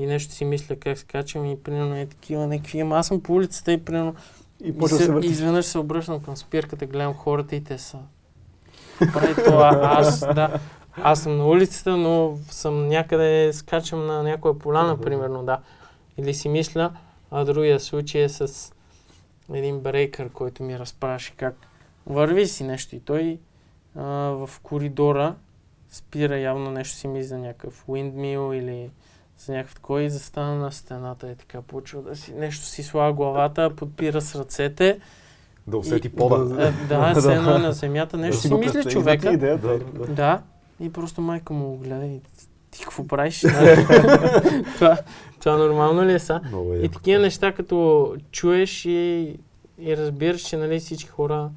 [0.00, 3.32] и нещо си мисля как скачам и примерно е такива някакви, ама аз съм по
[3.32, 4.14] улицата и примерно
[4.64, 5.26] И и се върти.
[5.28, 7.98] изведнъж се обръщам към спирката, гледам хората и те са.
[9.12, 10.58] Прави това, аз, да.
[10.96, 15.58] Аз съм на улицата, но съм някъде, скачам на някоя поляна, примерно, да.
[16.18, 16.92] Или си мисля,
[17.30, 18.72] а другия случай е с
[19.52, 21.54] един брейкър, който ми разправяше как
[22.06, 23.38] върви си нещо и той
[23.96, 25.34] а, в коридора
[25.90, 28.90] спира явно нещо си мисли за някакъв windmill или
[29.40, 33.12] за някакъв такой и застана на стената и така почва да си нещо си слага
[33.12, 35.00] главата, подпира с ръцете.
[35.66, 36.64] Да усети И- пода.
[36.64, 39.32] Е, да, все едно на земята, нещо Да си мисли човека.
[39.32, 39.68] идеята.
[39.68, 40.06] Да, да.
[40.06, 40.42] Да,
[40.80, 42.20] и просто майка му гледа и
[42.70, 43.42] ти какво правиш?
[43.42, 43.86] Нали?
[44.74, 44.98] това,
[45.40, 46.40] това нормално ли е са?
[46.44, 46.76] Много е.
[46.76, 49.36] И такива неща, като чуеш и,
[49.78, 51.50] и разбираш, че нали, всички хора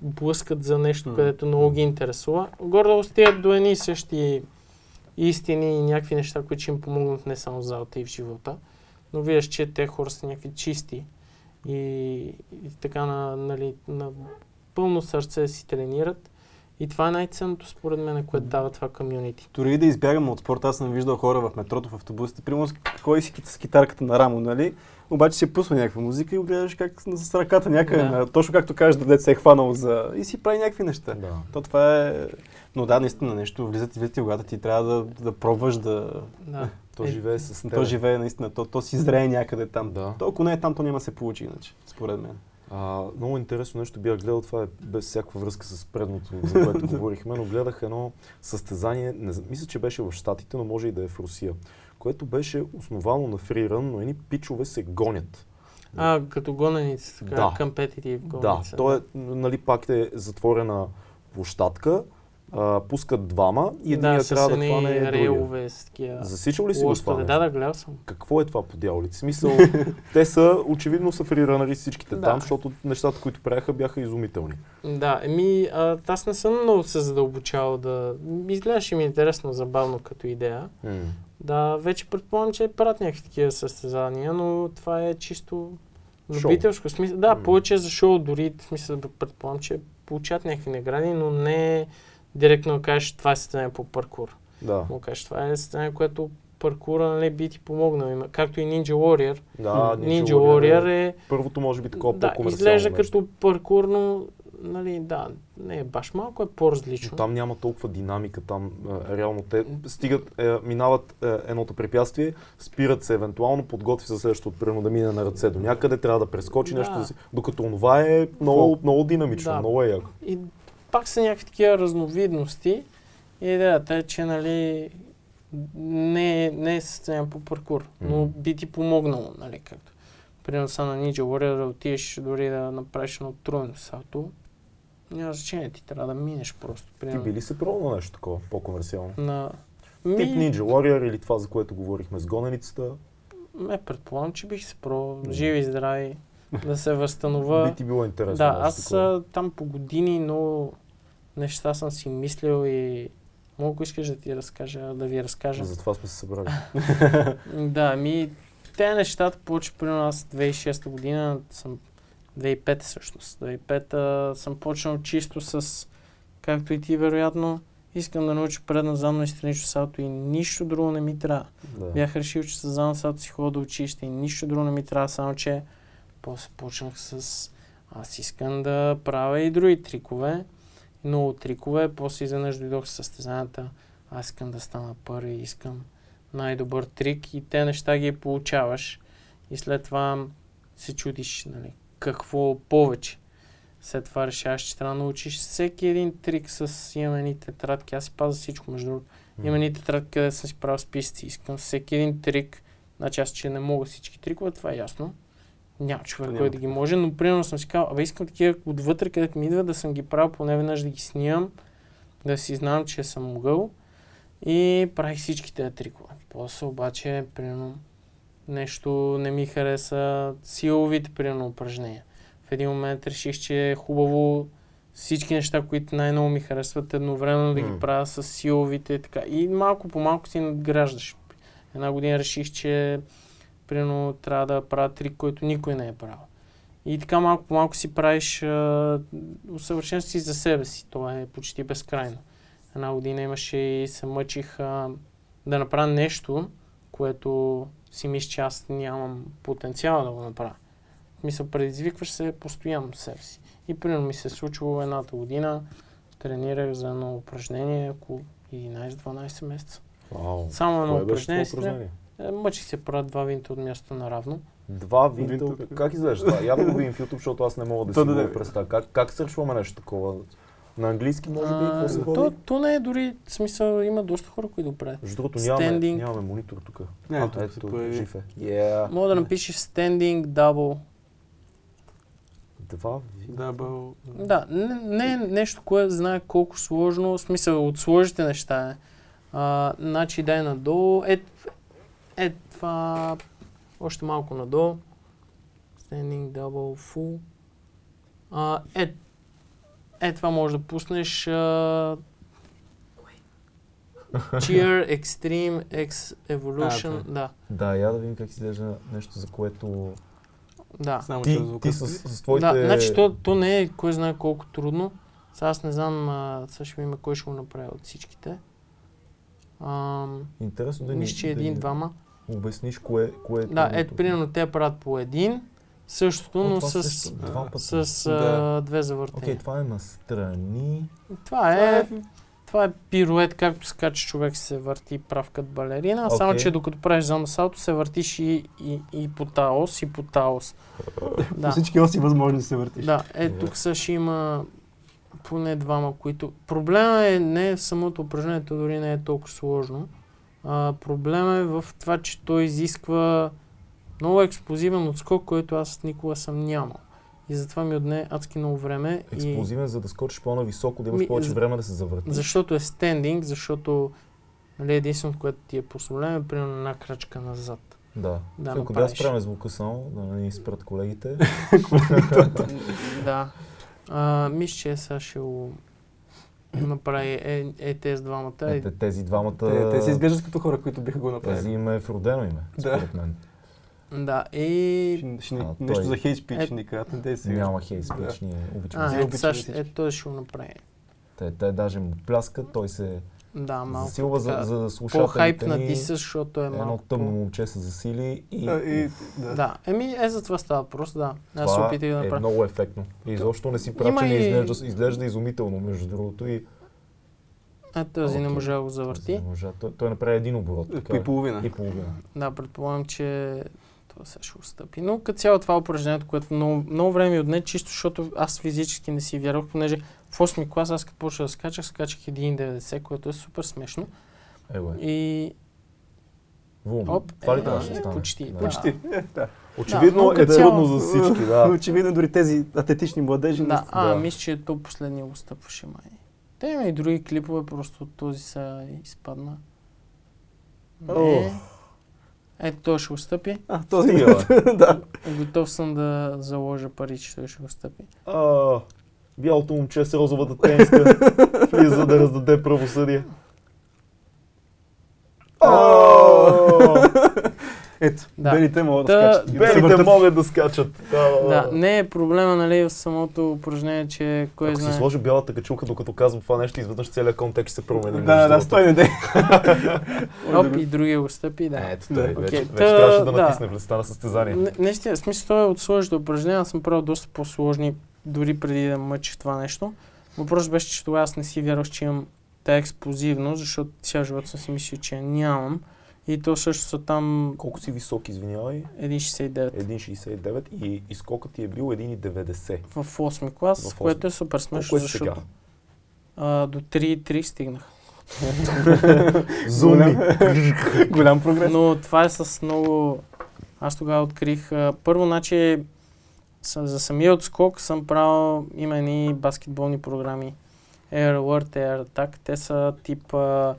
[0.00, 1.14] блъскат за нещо, М.
[1.16, 4.42] където много ги интересува, гордо стигат до едни и същи
[5.16, 8.56] истини и някакви неща, които ще им помогнат не само в залата и в живота,
[9.12, 11.04] но виждаш, че те хора са някакви чисти
[11.68, 11.74] и,
[12.64, 14.10] и така на, нали, на
[14.74, 16.28] пълно сърце си тренират.
[16.80, 19.48] И това е най-ценното според мен, което дава това комюнити.
[19.54, 22.66] Дори и да избягам от спорта, аз съм виждал хора в метрото, в автобусите, примерно
[23.04, 24.74] кой си с китарката на рамо, нали?
[25.10, 28.10] Обаче си пусва някаква музика и го гледаш как с- ръката някъде, Да.
[28.10, 30.10] на- точно както кажеш, да се е хванал за...
[30.16, 31.14] и си прави някакви неща.
[31.14, 31.32] Да.
[31.52, 32.26] То това е...
[32.76, 36.22] Но да, наистина нещо, влизат и влизат и когато ти трябва да, да пробваш да...
[36.40, 36.68] Да.
[36.96, 37.74] То Е, живее с теб.
[37.74, 39.92] То живее наистина, то, то си зрее някъде там.
[39.92, 40.14] Да.
[40.18, 42.38] То ако не е там, то няма да се получи иначе, според мен.
[42.70, 46.86] А, много интересно нещо бях гледал, това е без всякаква връзка с предното, за което
[46.96, 48.12] говорихме, но гледах едно
[48.42, 51.54] състезание, не, мисля, че беше в Штатите, но може и да е в Русия,
[51.98, 55.46] което беше основано на фриран, но едни пичове се гонят.
[55.96, 57.54] А, като гоненица, така, Да.
[57.56, 58.76] компетитив Да, гоненица.
[58.76, 60.86] то е, нали, пак е затворена
[61.34, 62.02] площадка,
[62.52, 65.12] а, пускат двама и да, единият с трябва да едни хване другия.
[65.12, 67.14] рейлове с такива Засичал ли си го това?
[67.24, 67.94] Да, да, гледал съм.
[68.04, 69.16] Какво е това по дяволите?
[69.16, 69.50] Смисъл,
[70.12, 72.20] те са, очевидно са фриранъри всичките Да.
[72.20, 74.54] там, защото нещата, които правяха, бяха изумителни.
[74.84, 78.14] Да, еми, а, аз не съм много се задълбочавал да...
[78.48, 80.68] Изглеждаше ми интересно, забавно като идея.
[81.40, 85.72] Да, вече предполагам, че правят някакви такива състезания, но това е чисто
[86.40, 86.50] Шоу.
[86.50, 86.88] любителско.
[86.88, 91.30] Смисъл, да, повече е за шоу, дори смисъл да предполагам, че получават някакви награди, но
[91.30, 91.86] не
[92.34, 94.36] директно да кажеш това е състезание по паркур.
[94.62, 94.84] Да.
[94.90, 98.08] Му кажеш, това е състезание, което паркура нали, би ти помогнал.
[98.08, 99.38] Има- Както и Ninja Warrior.
[99.58, 103.12] Да, Ninja Warrior е Първото може би такова да, по-комерциално изглежда нещо.
[103.12, 104.24] като паркур, но
[104.62, 107.08] нали, да, не е баш малко, е по-различно.
[107.12, 108.70] Но там няма толкова динамика, там
[109.10, 114.58] е, реално те стигат, е, минават е, едното препятствие, спират се евентуално, подготви се следващото,
[114.58, 116.78] примерно да мине на ръце до някъде, трябва да прескочи Да.
[116.78, 119.58] нещо, да си, докато това е много, много динамично, Да.
[119.58, 120.10] много е яко.
[120.26, 120.38] И
[120.92, 122.82] пак са някакви такива разновидности.
[123.40, 124.90] И идеята е, че нали,
[125.74, 129.92] не, е- не е състезание по паркур, но би ти помогнало, нали, както.
[130.44, 134.30] Примерно са на Ninja Warrior да отидеш дори да направиш едно тройно салто.
[135.10, 136.92] Няма значение, ти трябва да минеш просто.
[136.92, 139.12] Ти Примерно, би ли се пробвал нещо такова, по-комерциално?
[139.18, 139.50] на...
[140.02, 142.90] Тип Ninja Warrior или това, за което говорихме с гоненицата,
[143.54, 145.22] Ме предполагам, че бих се пробвал.
[145.26, 145.32] М.
[145.32, 146.16] Живи и здрави,
[146.66, 147.68] да се възстановя.
[147.68, 148.36] би ти било интересно.
[148.36, 149.16] Да, аз такова.
[149.16, 150.72] а, там по години много
[151.36, 153.08] неща съм си мислил и
[153.58, 155.64] ако искаш да ти разкажа, да ви разкажа.
[155.64, 156.48] Затова сме се събрали.
[157.70, 158.30] Да, ми
[158.76, 161.78] те нещата повече при нас 2006 година съм
[162.38, 163.40] 2005 всъщност.
[163.40, 165.86] 2005 съм почнал чисто с,
[166.42, 167.60] както и ти вероятно,
[167.94, 171.46] искам да науча предно задно и странично салто и нищо друго не ми трябва.
[171.78, 171.86] Да.
[171.86, 174.84] Бях решил, че с задно салто си ходя до училище и нищо друго не ми
[174.84, 175.62] трябва, само че
[176.22, 177.50] после почнах с
[177.94, 180.44] аз искам да правя и други трикове,
[181.04, 183.70] много трикове, после изведнъж дойдох с състезанията,
[184.10, 185.84] аз искам да стана първи, искам
[186.34, 189.00] най-добър трик и те неща ги получаваш
[189.50, 190.26] и след това
[190.76, 193.18] се чудиш, нали, какво повече.
[193.80, 197.94] След това решаваш, че трябва да научиш всеки един трик с едни тетрадки.
[197.94, 199.06] Аз си пазя всичко, между другото.
[199.44, 201.26] Има едни тетрадки, където съм си правил списъци.
[201.26, 202.62] Искам всеки един трик.
[202.96, 205.14] Значи аз, че не мога всички трикове, това е ясно.
[205.80, 208.54] Няма човек, Няма който да ги може, но примерно съм си казал, абе искам такива
[208.66, 211.50] отвътре, където ми идва, да съм ги правил поне веднъж да ги снимам,
[212.26, 213.70] да си знам, че съм могъл.
[214.46, 216.14] И правих всички тези трикове.
[216.28, 217.78] После обаче, примерно,
[218.48, 222.04] нещо не ми хареса силовите, примерно, упражнения.
[222.44, 224.48] В един момент реших, че е хубаво
[224.94, 229.22] всички неща, които най-много ми харесват, едновременно да ги правя с силовите и така.
[229.28, 231.16] И малко по малко си надграждаш.
[231.74, 233.00] Една година реших, че
[233.66, 236.16] примерно трябва да правя трик, който никой не е правил.
[236.84, 239.00] И така малко по малко си правиш а,
[239.52, 240.86] усъвършенстваш си за себе си.
[240.90, 242.18] Това е почти безкрайно.
[242.76, 244.88] Една година имаше и се мъчих а,
[245.46, 246.50] да направя нещо,
[246.92, 250.54] което си мисля, че аз нямам потенциала да го направя.
[251.20, 253.40] Смисъл, предизвикваш се постоянно себе си.
[253.68, 255.62] И примерно ми се е случило едната година,
[256.18, 258.20] тренирах за едно упражнение около
[258.52, 259.80] 11-12 месеца.
[260.10, 260.46] Вау.
[260.50, 261.44] Само едно упражнение.
[261.52, 261.88] упражнение?
[262.22, 264.40] Е, Мъчих се правят два винта от място наравно.
[264.68, 265.44] Два винта.
[265.44, 265.74] Винта.
[265.74, 266.40] Как изглежда това?
[266.44, 268.68] Я го видим в YouTube, защото аз не мога да си да, го представя.
[268.68, 270.14] Как, как сършваме нещо такова?
[270.78, 271.54] На английски може би?
[271.54, 275.02] А, Какво се то, то не е дори, смисъл, има доста хора, които го правят.
[275.02, 276.80] Между другото нямаме, нямаме монитор тук.
[277.10, 278.22] Не, А, тук ето, жив е.
[278.40, 278.90] Yeah.
[278.90, 280.76] Мога да напишеш standing double.
[282.60, 282.98] Два.
[283.28, 283.94] Дабъл.
[284.04, 288.76] Да, не, не е нещо, което знае колко сложно, смисъл от сложните неща е.
[289.32, 291.20] А, значи дай надолу, е,
[292.16, 293.16] е това,
[293.80, 294.76] още малко надолу.
[295.80, 297.18] Standing double full.
[298.30, 298.94] А, е,
[300.00, 301.96] е това може да пуснеш а,
[304.12, 307.00] Cheer Extreme X Evolution.
[307.00, 309.94] А, да, Да, я да видим как изглежда нещо, за което...
[310.80, 311.00] да.
[311.00, 312.46] Само Ти, ти с, с твоите...
[312.46, 314.92] Да, значи то, то не е кой знае колко трудно.
[315.34, 318.38] Сега аз не знам, а, сега ще видим кой ще го направи от всичките.
[319.62, 321.90] Ам, Интересно да ни, мисля, че да един-двама.
[322.28, 325.40] обясниш кое, кое е Да, ето, примерно те правят по един,
[325.88, 327.64] същото, но с, също, два пъти.
[327.64, 328.60] с а, Да.
[328.60, 329.38] две Окей, завъртения.
[329.38, 330.88] това е настрани.
[331.24, 331.88] Това е,
[332.46, 336.40] това е пирует, както скача човек се върти прав като балерина, само Окей.
[336.40, 340.54] че докато правиш за салто се въртиш и, и, и по таос, и по таос.
[340.96, 341.50] По да.
[341.50, 342.84] всички оси възможни се въртиш.
[342.84, 344.44] Да, е, тук са ще има
[345.24, 346.32] поне двама, които...
[346.46, 349.88] Проблема е не в самото упражнение, то дори не е толкова сложно.
[350.44, 353.30] А, проблема е в това, че той изисква
[354.00, 356.76] много експлозивен отскок, който аз никога съм нямал.
[357.28, 359.04] И затова ми отне адски много време.
[359.12, 359.14] И...
[359.14, 362.14] Експлозивен, за да скочиш по-нависоко, да имаш Ми, повече за- време да се завъртиш.
[362.14, 363.90] Защото е стендинг, защото
[364.58, 367.78] нали, единственото, което ти е проблем е примерно една крачка назад.
[367.96, 368.18] Да.
[368.38, 371.08] Да, Ако да спряме звука само, да не спрат колегите.
[373.04, 373.30] да.
[373.88, 375.52] А, мисля, че сега ще го
[376.54, 378.32] направи е, е тези двамата.
[378.42, 379.36] Е, те- тези двамата...
[379.38, 381.52] Те, те си изглеждат като хора, които биха го Тези направили.
[381.54, 382.60] име е в родено име, Да.
[382.68, 383.14] според мен.
[383.96, 384.96] Да, и...
[384.98, 386.92] Ще, ще, А, нещо той- за хейт спич Е- ни кажат.
[386.92, 387.38] Не дей сега.
[387.38, 388.84] Няма хейт спич, ние обичаме.
[388.84, 390.54] А, сега, обичаме ето той ще го направи.
[391.16, 393.00] Те, те даже му пляскат, той се
[393.34, 395.66] Да, малко засилва за, така, за слушателите по-хайп на ни.
[395.66, 397.12] диса, защото е Едно малко тъмно по...
[397.12, 399.34] момче се засили и, А, и, да.
[399.34, 401.14] Да, еми е за това става просто, да.
[401.36, 402.20] Аз се опитах да е направя.
[402.20, 402.84] много ефектно.
[403.06, 406.26] И изобщо не си прав, че не и- изглежда, изглежда изумително, между другото.
[406.26, 406.44] И
[407.76, 408.34] Е, този не Окей.
[408.34, 409.12] можа да го завърти.
[409.12, 409.52] Не можа.
[409.52, 410.66] Той, той направи един оборот.
[410.74, 411.40] Така, И половина.
[411.44, 411.84] и половина.
[412.16, 413.42] Да, предполагам, че
[413.88, 414.80] това сега ще отстъпи.
[414.80, 418.90] Но като цяло това е упражнението, което много, много време отне, чисто защото аз физически
[418.90, 419.76] не си вярвах, понеже
[420.12, 423.86] в 8 клас аз като почнах да скачах, скачах 1,90, което е супер смешно.
[424.54, 424.76] Ево е.
[424.80, 425.32] И
[426.64, 426.88] Вум.
[426.88, 427.94] Оп, Това ли е, трябваше да е, стане?
[427.94, 428.38] почти, Да.
[428.38, 428.68] почти.
[428.68, 429.28] Е, да.
[429.58, 431.48] Очевидно но е трудно за всички, да.
[431.48, 433.42] Очевидно дори тези атлетични младежи.
[433.42, 433.94] да, не а, да.
[433.94, 435.98] мисля, че то последния го стъпваше май.
[436.38, 439.36] Те има и други клипове, просто този са изпадна.
[440.80, 440.92] Не.
[440.94, 441.32] Ох.
[442.38, 443.38] Ето той ще го стъпи.
[443.48, 443.92] А, този.
[444.56, 444.80] Да.
[445.18, 447.84] Готов съм да заложа пари, че той ще го стъпи.
[449.18, 450.84] Бялото момче с розовата тениска
[451.52, 453.02] влиза да раздаде правосъдие.
[457.80, 458.30] Ето, Да.
[458.30, 459.26] белите могат да скачат.
[459.26, 459.86] да се Белите въртят.
[459.86, 460.68] могат да скачат.
[460.90, 464.74] Да, Да, не е проблема, нали, в самото упражнение, че кой Ако си знае.
[464.74, 467.96] сложи бялата качулка, докато казвам това нещо, изведнъж целият контекст се промени.
[467.96, 468.88] Да, да, да, стой не дей.
[470.34, 471.60] Оп, и другия го стъпи, да.
[471.62, 471.94] Ето, Да.
[471.94, 473.12] той вече, Окей, вече та, трябваше да да.
[473.12, 474.34] натисне в листа на състезание.
[474.34, 477.74] Не, наистина, смисъл това е от сложните упражнения, аз съм правил доста по-сложни,
[478.06, 479.72] дори преди да мъчих това нещо.
[480.18, 482.06] Въпросът беше, че тогава аз не си вярвах, че имам
[482.44, 485.60] тая експлозивност, защото цял живот съм си мислил, че я нямам.
[486.08, 488.64] И то също са там Колко си висок, извинявай?
[488.80, 492.58] 1,69 1,69 и, и скокът ти е бил 1,90.
[492.66, 493.78] в 8 клас, В осми.
[493.78, 494.88] което е супер смешно, е сега?
[494.88, 495.22] защото
[496.16, 497.68] а, до 3,3 стигнах.
[499.48, 499.96] Зуми!
[500.90, 501.52] Голям прогрес.
[501.52, 502.98] Но това е с много...
[503.60, 504.52] Аз тогава открих...
[504.52, 505.58] А, първо, значи,
[506.42, 508.46] за самия отскок съм правил...
[508.56, 510.34] Има едни баскетболни програми.
[510.92, 512.16] Air Alert, Air Attack.
[512.24, 513.54] Те са тип а,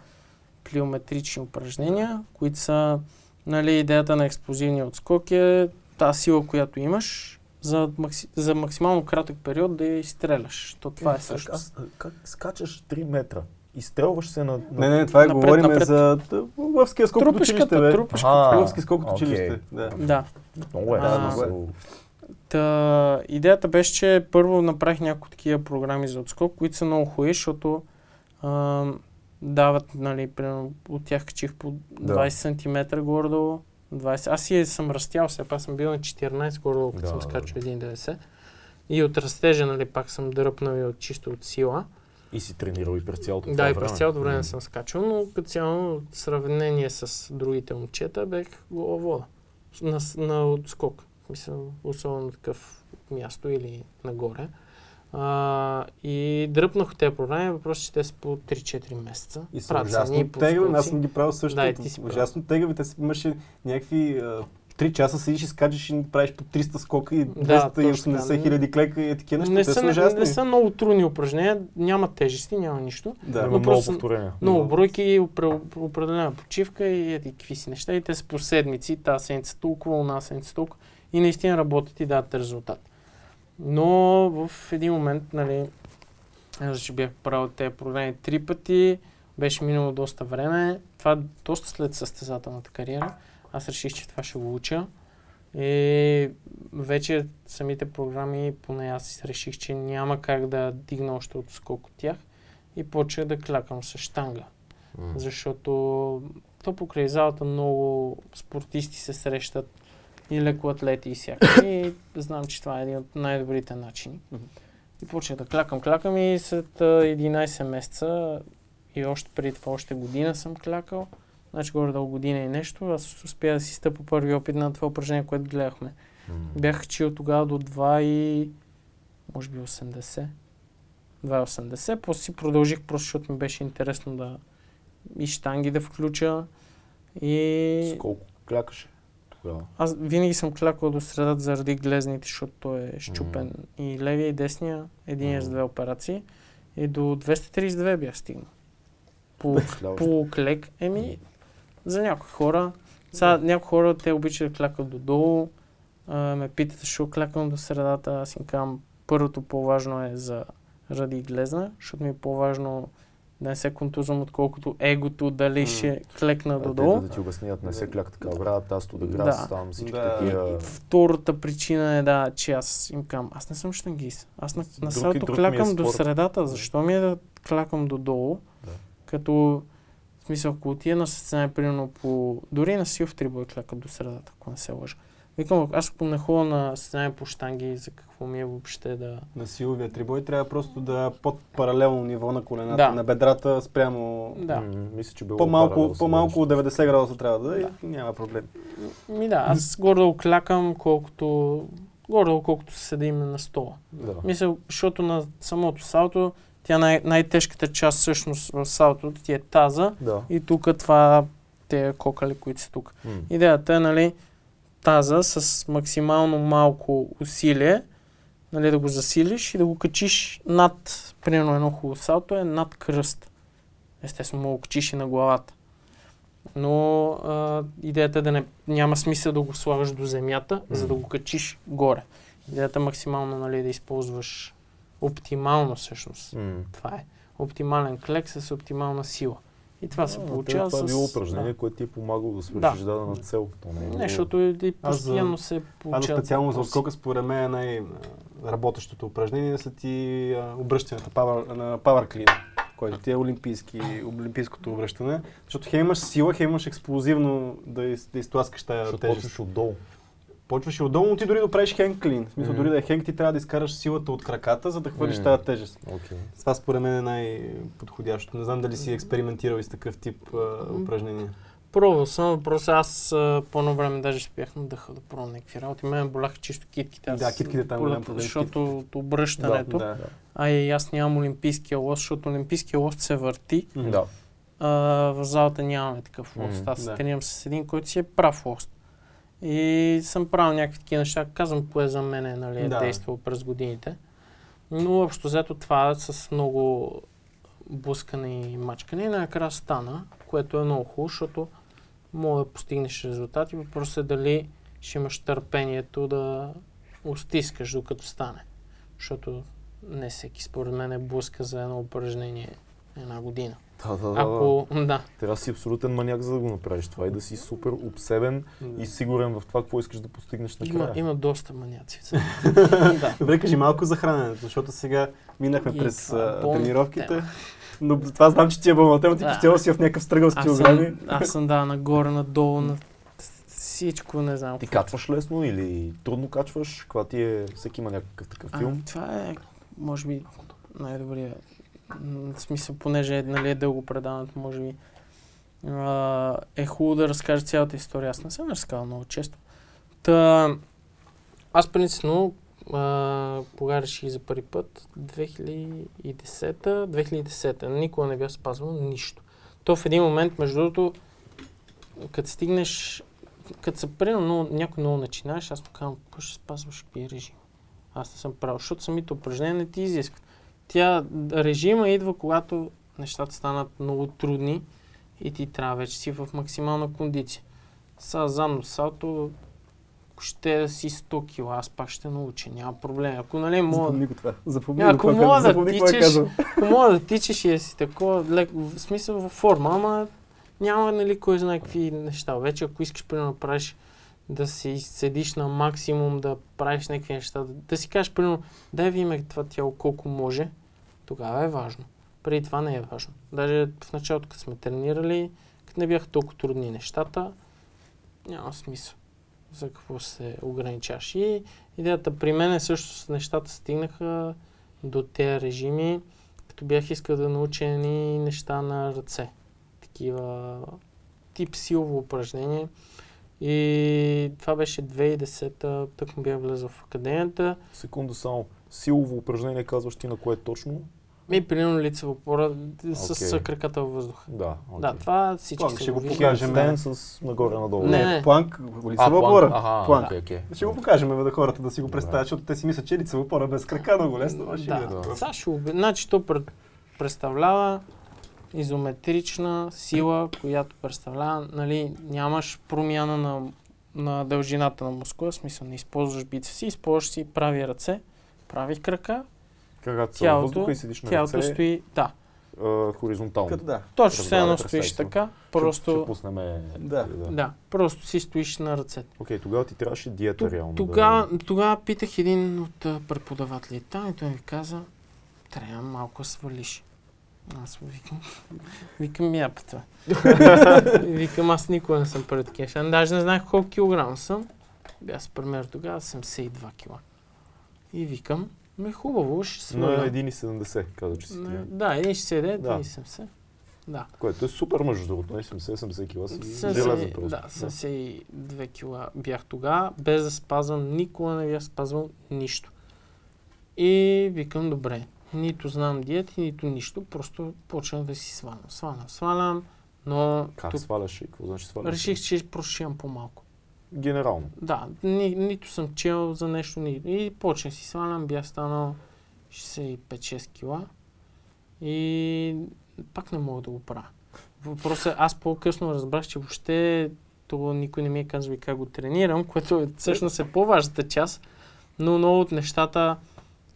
[0.64, 3.00] плиометрични упражнения, които са...
[3.48, 9.38] Нали, идеята на експлозивния отскок е тази сила, която имаш, за, макси, за максимално кратък
[9.44, 10.78] период да я изстреляш.
[10.80, 11.52] То това е също.
[11.54, 13.42] Аз, как скачаш 3 метра?
[13.76, 14.52] изстрелваш се на...
[14.72, 14.90] на...
[14.90, 15.88] Не, не, това е Напред, говорим напред.
[15.88, 16.18] за
[16.58, 17.92] лъвския скок от училище, бе.
[17.92, 18.58] трупешката.
[18.58, 19.60] Лъвски скок от училище.
[19.72, 19.90] Да.
[19.98, 20.24] Да.
[20.74, 21.00] Много е.
[21.02, 21.68] А, смисъл.
[22.50, 27.34] Та, идеята беше, че първо направих няколко такива програми за отскок, които са много хубави,
[27.34, 27.84] защото
[28.42, 28.86] а,
[29.42, 32.30] дават, нали, примерно, от тях качих по 20
[32.90, 33.60] см горе-долу.
[33.96, 34.32] 20.
[34.32, 37.24] Аз си съм растял, все пак съм бил на 14 горе-долу, като Да, съм да.
[37.24, 38.18] скачал 1,90.
[38.90, 41.86] И от растежа, нали, пак съм дръпнал и от чисто от сила.
[42.34, 43.88] И си тренирал и през цялото това Да, и време.
[43.88, 44.44] през цялото време М.
[44.44, 49.24] съм скачал, но като цяло в сравнение с другите момчета бех гола вода.
[49.82, 51.06] На, на отскок.
[51.30, 51.54] Мисля,
[51.84, 54.48] особено такъв място или нагоре.
[55.14, 59.42] А, и дръпнах от тези програми, въпрос, че те са по 3-4 месеца.
[59.54, 61.56] И са ужасно тегави, аз съм ги правил също.
[61.56, 63.34] Да, и ти си ужасно тегави, те си имаше
[63.66, 64.44] някакви а,
[64.78, 68.42] 3 часа седиш и скачаш и правиш по 300 скока и Да, 280 точно така.
[68.42, 69.54] хиляди клека и такива неща.
[69.54, 70.20] Не те са, са не, ужасни.
[70.20, 73.16] не са много трудни упражнения, няма тежести, няма нищо.
[73.24, 73.40] Да.
[73.40, 74.34] Има но много просто- повторения.
[74.42, 74.70] Много Много.
[74.70, 77.94] бройки, опре- определена почивка и какви си неща.
[77.94, 80.84] И те са по седмици, тази седмица толкова, една седмица толкова.
[81.14, 82.90] И наистина работят и дават резултат.
[83.60, 83.90] Но
[84.30, 85.70] в един момент, нали,
[86.60, 89.00] аз ще бях правил тези програми три пъти,
[89.38, 90.80] беше минало доста време.
[90.98, 93.16] Това доста след състезателната кариера.
[93.54, 94.88] Аз реших, че това ще го уча.
[95.58, 96.30] И
[96.74, 101.94] вече самите програми, поне аз реших, че няма как да дигна още от скок от
[101.98, 102.18] тях.
[102.76, 104.44] И почнах да клякам с штанга.
[105.16, 105.72] Защото
[106.64, 109.83] то покрай залата много спортисти се срещат
[110.34, 111.68] и лекоатлети и всякакви.
[112.18, 114.20] И знам, че това е един от най-добрите начини.
[115.04, 118.42] И почнах да клякам, клякам и след а, 11 месеца
[118.96, 121.08] и още преди това, още година съм клякал.
[121.52, 122.92] Значи горе-долу година и нещо.
[122.92, 125.94] Аз успях да си стъпа първи опит на това упражнение, което гледахме.
[126.30, 126.36] М.
[126.56, 128.50] Бях чил тогава до 2 и...
[129.36, 130.26] може би 80.
[131.26, 131.96] 2,80.
[131.96, 134.38] После си продължих, просто защото ми беше интересно да
[135.20, 136.44] и штанги да включа.
[137.22, 138.88] И С колко клякаше
[139.44, 139.62] тогава?
[139.78, 143.52] аз винаги съм клякал до средата заради глезните, защото той е щупен.
[143.78, 145.54] И левия и десния, един с Мгм.
[145.54, 146.24] две операции.
[146.78, 148.46] И до 232 бях стигнал.
[149.38, 149.58] По,
[149.98, 150.70] по клек.
[150.80, 151.18] Еми,
[151.86, 152.72] за някои хора.
[153.12, 155.50] Сега някои хора те обичат да клякат додолу.
[156.08, 158.22] А, ме питат, защо клякам до средата.
[158.22, 160.44] Аз им казвам, първото по-важно е за
[160.92, 162.90] ради глезна, защото ми е по-важно
[163.44, 165.66] да не се контузвам, отколкото егото, дали М.
[165.68, 167.00] ще клекна А, те додолу.
[167.00, 169.18] Да ти обяснят, не се кляка така, брат, аз тук да Да.
[169.18, 170.18] грас, там всички Да.
[170.18, 170.60] такива...
[170.60, 174.28] Втората причина е да, че аз им казвам, аз не съм штангист.
[174.38, 175.96] Аз на, на и ми е клякам до спорт.
[175.96, 176.48] средата.
[176.48, 177.18] Защо ми е да
[177.48, 178.38] клякам додолу?
[178.66, 178.72] Да.
[179.06, 179.62] Като,
[180.20, 182.42] в смисъл, ако отида на състезание, примерно по...
[182.52, 184.96] Дори на сил в трибой клякат до средата, ако не се лъжа.
[185.38, 189.20] Викам, аз ако не ходя на състезание по штанги, за какво ми е въобще да...
[189.36, 192.92] На силовия трибой трябва просто да е под паралелно ниво на колената, Да.
[192.92, 194.34] на бедрата спрямо...
[194.38, 194.56] Да.
[194.56, 196.64] М, мисля, че било По-малко, по-малко от нещо.
[196.64, 197.70] 90 градуса трябва да е Да.
[197.84, 198.48] и няма проблем.
[199.10, 201.62] Ми да, аз горе клякам колкото...
[202.10, 203.74] Горе колкото се седим на стола.
[203.94, 204.14] Да.
[204.24, 206.32] Мисля, защото на самото салто,
[206.64, 210.22] тя най- най-тежката част всъщност в салтото ти е таза Да.
[210.30, 211.26] и тук това
[211.68, 212.94] те кокали, които са тук.
[213.06, 213.12] М.
[213.30, 214.14] Идеята е, нали,
[214.84, 217.82] таза с максимално малко усилие,
[218.54, 222.76] нали, да го засилиш и да го качиш над, примерно едно хубаво салто е над
[222.76, 223.32] кръст.
[224.04, 225.54] Естествено, мога го качиш и на главата.
[226.56, 230.94] Но а, идеята е да не, няма смисъл да го слагаш до земята, за да
[230.94, 232.04] го качиш горе.
[232.52, 234.54] Идеята е максимално нали, да използваш
[235.02, 236.34] оптимално всъщност.
[236.34, 236.54] М.
[236.74, 237.06] Това е.
[237.40, 239.36] Оптимален клек с оптимална сила.
[239.84, 241.58] И това се А, получава това е било упражнение, да.
[241.58, 242.86] което ти е помагало да свършиш Да.
[242.86, 243.50] дадена цел.
[243.62, 246.92] То не е Не, защото и Аз постоянно за- се Аз получават специално за отскока,
[246.92, 249.94] според мен е най-работещото упражнение са ти
[250.34, 252.32] а, обръщането power, на power clean,
[252.78, 255.22] който ти е олимпийски, олимпийското обръщане.
[255.46, 259.40] Защото хем имаш сила, хем имаш експлозивно да, из, да изтласкаш Защото тежест.
[259.40, 259.76] отдолу.
[260.54, 262.26] Почваш и отдолу, но ти дори да правиш хенг клин.
[262.26, 262.62] В смисъл, Мгм.
[262.64, 265.24] дори да е хенг, ти трябва да изкараш силата от краката, за да хвърлиш Мгм.
[265.24, 265.80] тази тежест.
[265.88, 266.18] Окей.
[266.40, 268.38] Това според мен е най-подходящо.
[268.38, 271.30] Не знам дали си експериментирал и с такъв тип а, упражнения.
[271.72, 275.62] Пробвал съм, просто аз а, по едно време даже спях на дъха да пробвам някакви
[275.62, 275.86] работи.
[275.86, 277.10] Мен боляха чисто китките.
[277.10, 279.78] Аз Да, китките там болят, голям проблем с Защото от обръщането.
[279.78, 279.98] Да.
[280.36, 283.68] А и аз нямам олимпийския лост, защото олимпийския лост се върти.
[283.76, 284.04] Да.
[284.60, 284.70] А,
[285.16, 286.64] в залата нямаме такъв лост.
[286.66, 286.96] Аз се да.
[286.96, 288.70] тренирам с един, който си е прав лост.
[289.44, 291.26] И съм правил някакви такива неща.
[291.34, 292.80] Казвам, кое за мен е, нали, е Да.
[292.80, 293.98] действало през годините.
[294.72, 296.92] Но общо взето това с много
[297.70, 301.48] блъскане и мачкане накрая стана, което е много хубаво, защото
[302.14, 303.56] мога да постигнеш резултати.
[303.56, 304.50] Въпросът е дали
[304.82, 306.54] ще имаш търпението да
[307.04, 308.44] устискаш докато стане.
[309.00, 309.44] Защото
[309.90, 312.56] не всеки според мен е блъска за едно упражнение
[312.98, 313.56] една година.
[313.84, 314.22] Да, да, да.
[314.22, 315.02] Ако, да.
[315.20, 318.44] Трябва да си абсолютен маняк, за да го направиш това и да си супер обсебен
[318.78, 321.00] и сигурен в това, какво искаш да постигнеш Има, накрая.
[321.00, 322.02] има доста маняци.
[322.94, 323.16] да.
[323.20, 325.08] Добре, кажи малко за храненето, защото сега
[325.40, 327.08] минахме И през това а, тренировките.
[327.08, 327.24] тема.
[327.82, 329.30] Но това знам, че ти е бълна тема, ти Да.
[329.30, 330.86] постоянно си в някакъв стръгъл с Аз килограми.
[330.86, 332.78] съм, аз съм да, нагоре, надолу, на
[333.48, 334.60] всичко, не знам.
[334.60, 336.82] Ти качваш лесно или трудно качваш?
[336.82, 337.46] Каква ти е...
[337.56, 338.82] Всеки има някакъв такъв А, филм.
[338.82, 339.36] това е,
[339.78, 340.26] може би,
[340.80, 341.38] най-добрият.
[342.38, 344.76] Смисъл, понеже нали, е дълго предаването, може би.
[345.68, 348.10] А, е хубаво да разкажа цялата история.
[348.10, 349.38] Аз не съм разказал много често.
[350.04, 350.50] Та,
[351.54, 352.34] аз принципно,
[353.58, 354.88] кога реших за първи път?
[355.00, 357.70] 2010-та, 2010-та.
[357.70, 359.24] Никога не бях спазвал нищо.
[359.64, 360.94] То в един момент, между другото,
[362.12, 363.04] като стигнеш,
[363.62, 367.36] като се примерно някой много начинаеш, аз му казвам, какво ще спазваш какви режим?
[367.96, 370.24] Аз не съм правил, защото самите упражнения не ти изискват.
[370.68, 374.62] Тя, режима идва, когато нещата станат много трудни
[375.22, 377.44] и ти трябва вече си в максимална кондиция.
[378.00, 379.32] Сега задно салто
[380.20, 383.16] ще да си 100 кила, аз пак ще науча, няма проблем.
[383.20, 384.34] Ако нали мога, Запомни го това.
[384.46, 388.26] Запомни Ако го, мога да е тичаш- ако мога да тичаш и да си такова,
[388.32, 390.08] лек, в смисъл във форма, ама
[390.62, 392.36] няма нали кой знае какви неща.
[392.36, 393.76] Вече ако искаш да правиш
[394.30, 398.44] да си седиш на максимум, да правиш някакви неща, да, да си кажеш примерно,
[398.74, 400.50] дай ви ме това тяло колко може,
[401.06, 401.86] тогава е важно.
[402.24, 403.14] Преди това не е важно.
[403.34, 405.32] Даже в началото, като сме тренирали,
[405.66, 407.34] като не бяха толкова трудни нещата,
[408.28, 408.96] няма смисъл
[409.54, 411.16] за какво се ограничаваш.
[411.16, 411.44] И
[411.78, 414.36] идеята при мен е също с нещата стигнаха
[414.84, 416.00] до тези режими,
[416.48, 419.30] като бях искал да науча неща на ръце.
[419.82, 420.60] Такива
[421.34, 422.68] тип силово упражнение.
[423.42, 427.56] И това беше 2010-та, тък му бях влезъл в академията.
[427.74, 428.46] Секунда само.
[428.70, 430.82] Силово упражнение казваш ти на кое точно?
[431.32, 432.52] И примерно лицева опора
[432.94, 433.44] с Окей.
[433.44, 434.26] краката във въздуха.
[434.28, 436.50] Да, Да, това всички Планк, ще го покажем.
[436.50, 437.84] Стен с нагоре-надолу.
[437.84, 438.22] Не, Не, не.
[438.22, 438.60] планк,
[438.92, 439.26] лицева планк.
[439.26, 439.52] опора.
[439.54, 440.06] Ага, Планк.
[440.06, 440.40] окей, окей.
[440.54, 443.24] Ще го покажем да хората да си го представят, защото те си мислят, че лицева
[443.24, 444.46] опора без крака много лесно.
[444.46, 445.52] Да, да.
[445.52, 445.72] обе...
[445.72, 446.52] Значи то пред...
[447.00, 447.80] представлява
[448.54, 453.42] изометрична сила, която представлява, нали, нямаш промяна на,
[453.96, 458.02] на дължината на мускула, в смисъл не използваш бицепси, използваш си прави ръце,
[458.48, 459.24] прави крака,
[459.86, 462.12] във Тялото- въздуха и седиш на тялото ръце стои, да,
[462.64, 463.50] а, хоризонтално.
[463.50, 463.82] Като да.
[463.96, 466.36] точно Разбрах, едно стоиш така, Ще, ще просто, пуснем...
[466.80, 467.08] Да.
[467.32, 469.16] да, просто си стоиш на ръцете.
[469.20, 470.76] Окей, тогава ти трябваше диета реално.
[470.76, 471.38] Тогава, да...
[471.38, 474.82] тогава питах един от преподавателите там и той ми каза,
[475.50, 476.84] трябва малко свалиш.
[477.64, 478.22] Аз му викам,
[479.00, 479.82] викам я това.
[481.04, 482.84] викам, аз никога не съм пред такива неща.
[482.84, 484.48] Даже не знаех колко килограма съм.
[485.02, 487.00] Бях с пример тогава 72 кила.
[487.94, 490.12] И викам, ме хубаво, ще На сваля.
[490.12, 491.72] 1,70 каза, че си На- ти.
[491.72, 492.80] Да, 1,60, Да.
[492.80, 493.28] 1,70.
[493.88, 494.06] Да.
[494.20, 495.34] Което е супер между другото.
[495.36, 496.40] Не 70-80 кила си
[496.74, 497.30] железен просто.
[497.30, 502.72] Да, 72 кила бях тогава, без да спазвам, никога не бях спазвал нищо.
[503.78, 508.60] И викам, добре, нито знам диети, нито нищо, просто почнах да си свалям.
[508.70, 509.64] Свалям, свалям,
[510.06, 511.94] но Как тук сваляш и какво значи сваляш?
[511.94, 513.44] реших, че просто ще имам по-малко.
[513.94, 514.50] Генерално.
[514.62, 518.96] Да, ни, нито съм чел за нещо, ни, и почнах си свалям, бях станал
[519.52, 520.86] 65-6 кила
[521.82, 522.56] и
[523.14, 524.08] пак не мога да го правя.
[524.66, 527.12] Въпросът е, аз по-късно разбрах, че въобще
[527.48, 531.08] това никой не ми е казал и как го тренирам, което е, всъщност е по-важната
[531.08, 531.48] част,
[532.00, 533.18] но много от нещата,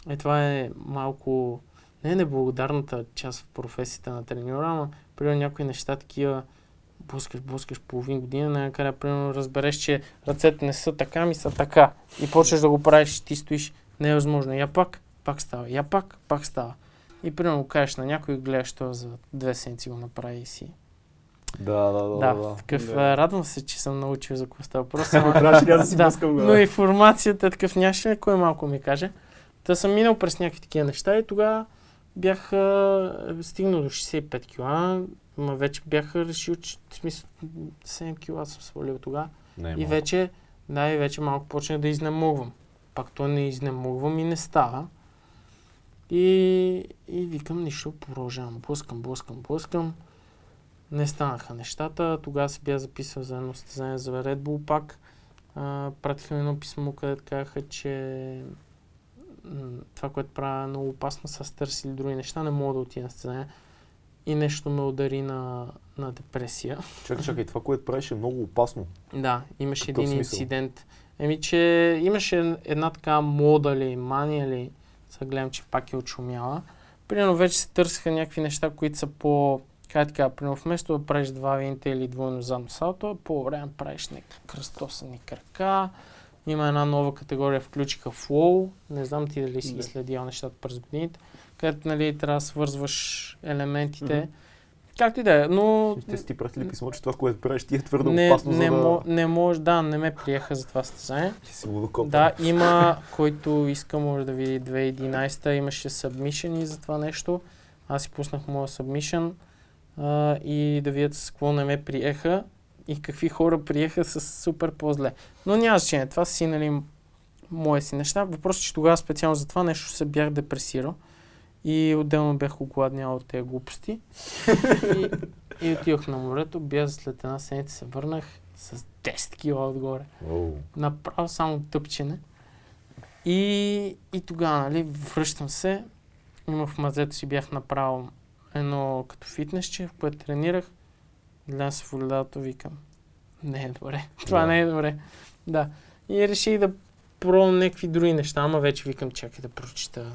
[0.09, 1.61] е това е малко,
[2.03, 6.43] не е неблагодарната част в професията на треньора, ама примерно някои неща такива,
[6.99, 11.91] блъскаш, блъскаш половин година, накрая примерно разбереш, че ръцете не са така, ми са така.
[12.21, 14.53] И почваш да го правиш, ти стоиш, не е възможно.
[14.53, 15.69] Я пак, пак става.
[15.69, 16.73] Я пак, пак става.
[17.23, 20.71] И примерно кажеш на някой гледаш това за две седмици го направи и си.
[21.59, 22.17] Да, да, да.
[22.17, 22.55] Да, да.
[22.55, 23.17] такъв, Да.
[23.17, 25.09] радвам се, че съм научил за какво става въпрос.
[25.09, 29.11] Трябваше да си Да, но информацията е такъв нямаше ли кой малко ми каже.
[29.67, 31.65] Та съм минал през някакви такива неща и тогава
[32.15, 35.03] бях а, стигнал до 65 кила,
[35.37, 37.29] ма вече бях решил, че в смисъл
[37.85, 39.29] 7 кила съм свалил тогава.
[39.57, 40.29] Не, е И вече,
[40.69, 42.51] да, и вече малко почнах да изнемогвам.
[42.95, 44.87] Пак то не изнемогвам и не става.
[46.09, 46.25] И,
[47.07, 48.59] и викам, нищо, продължавам.
[48.67, 49.93] Блъскам, блъскам, блъскам.
[50.91, 52.19] Не станаха нещата.
[52.23, 54.99] Тогава се бях записал за едно състезание за Red Bull пак.
[55.55, 58.43] А, пратиха ми едно писмо, където казаха, че
[59.95, 63.03] това, което правя е много опасно с търс или други неща, не мога да отида
[63.03, 63.47] на състезание.
[64.25, 65.67] И нещо ме удари на,
[65.97, 66.77] на депресия.
[67.05, 68.87] Чакай, чакай, това, което правиш е много опасно.
[69.13, 70.37] Да, имаше Какъв един смисъл?
[70.37, 70.85] инцидент.
[71.19, 71.57] Еми, че
[72.03, 74.71] имаше една така мода ли, мания ли,
[75.09, 76.61] сега гледам, че пак е отшумяла.
[77.07, 81.29] примерно вече се търсиха някакви неща, които са по как така, примерно вместо да правиш
[81.29, 85.89] два винта или двойно задно салто, по време правиш някакви кръстосани крака.
[86.47, 88.69] Има една нова категория, включиха flow.
[88.89, 89.83] Не знам ти дали си ги Да.
[89.83, 91.19] следял нещата през годините,
[91.57, 94.19] където нали, трябва да свързваш елементите.
[94.19, 94.31] Мгм.
[94.97, 97.75] Както и да е, но Те си ти пратили писмо, че това, което правиш, ти
[97.75, 98.77] е твърде не, опасно, не, за да...
[98.77, 101.33] мо, не може, да, не ме приеха за това състезание.
[101.45, 102.09] Ти си лудокоп.
[102.09, 107.41] Да, има, който иска може да види 2011 имаше submission за това нещо.
[107.89, 109.31] Аз си пуснах моя submission
[109.97, 112.43] а, и да видят с какво не ме приеха
[112.87, 115.13] и какви хора приеха с супер по-зле.
[115.45, 116.81] Но няма значение, това си нали,
[117.51, 118.23] мои си неща.
[118.23, 120.95] Въпросът е, че тогава специално за това нещо се бях депресирал
[121.63, 123.99] и отделно бях огладнял от тези глупости.
[124.95, 125.09] и,
[125.61, 128.25] и отидох на морето, бях след една седмица се върнах
[128.55, 130.53] с 10 кила отгоре Оу.
[130.77, 132.19] направо само тъпчене.
[133.25, 135.83] И, и тогава, нали, връщам се.
[136.47, 138.09] Има в мазето си бях направил
[138.53, 140.71] едно като фитнесче, в което тренирах.
[141.71, 142.77] В огледалото, викам.
[143.43, 144.07] Не е добре.
[144.25, 144.47] Това Да.
[144.47, 144.97] не е добре.
[145.47, 145.69] Да.
[146.09, 146.71] И реших да
[147.19, 150.11] пробвам някакви други неща, ама вече викам, чакай да прочита.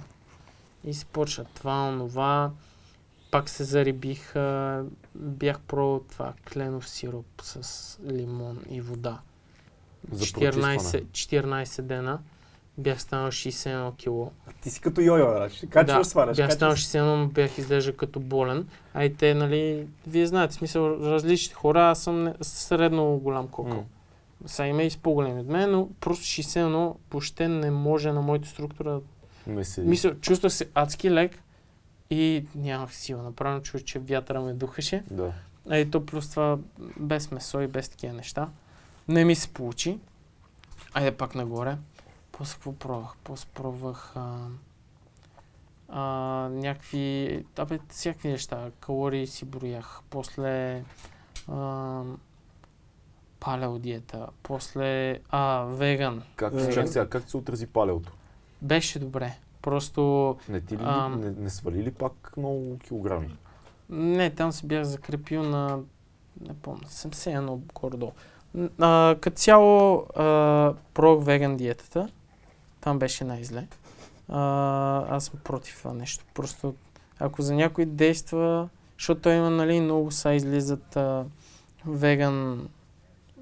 [0.85, 2.51] И се почна това, онова.
[3.31, 4.35] Пак се зарибих.
[5.15, 9.21] Бях пробвал това кленов сироп с лимон и вода.
[10.11, 11.05] За 14, прочистване.
[11.05, 12.19] 14 дена
[12.79, 14.31] бях станал 61 кило.
[14.61, 15.67] Ти си като йо-йо, значи.
[15.67, 16.37] Качваш, да, сваляш.
[16.37, 16.89] бях станал качваш.
[16.89, 18.69] 61, но бях изглежда като болен.
[18.95, 23.75] А и те, нали, вие знаете, смисъл, различни хора, аз съм не- средно голям кокъл.
[23.77, 23.85] М.
[24.47, 28.49] Сега има и с по-големи от мен, но просто 61 въобще не може на моята
[28.49, 29.01] структура.
[29.79, 31.39] Мисля, чувствах се адски лек
[32.11, 33.23] и нямах сила.
[33.23, 35.03] Направо чух, че вятъра ме духаше.
[35.11, 35.33] Да.
[35.69, 36.59] А и то плюс това
[36.97, 38.49] без месо и без такива неща.
[39.09, 39.99] Не ми се получи.
[40.95, 41.77] Айде пак нагоре.
[42.43, 43.17] После какво пробвах?
[43.25, 44.47] После пробвах а,
[45.89, 46.03] а,
[46.49, 48.71] някакви, абе, всякакви неща.
[48.81, 50.01] Калории си броях.
[50.11, 50.85] После
[51.49, 52.03] а,
[53.41, 54.27] палео диета.
[54.43, 56.23] После а, веган.
[56.37, 58.13] Как, чак сега, как се отрази палеото?
[58.63, 59.37] Беше добре.
[59.63, 61.21] Просто Не ти ли, Ам.
[61.21, 63.37] не, не свали ли пак много килограми?
[63.91, 65.79] Не, там се бях закрепил на,
[66.41, 68.13] не помня, 71 горе-долу.
[68.55, 72.09] Н- А, като цяло а, пробвах веган диетата.
[72.83, 73.67] Там беше най-зле.
[74.29, 76.25] А, аз съм против това нещо.
[76.35, 76.75] Просто
[77.19, 78.69] ако за някой действа,
[78.99, 81.25] защото той има, нали, много са излизат а,
[81.87, 82.69] веган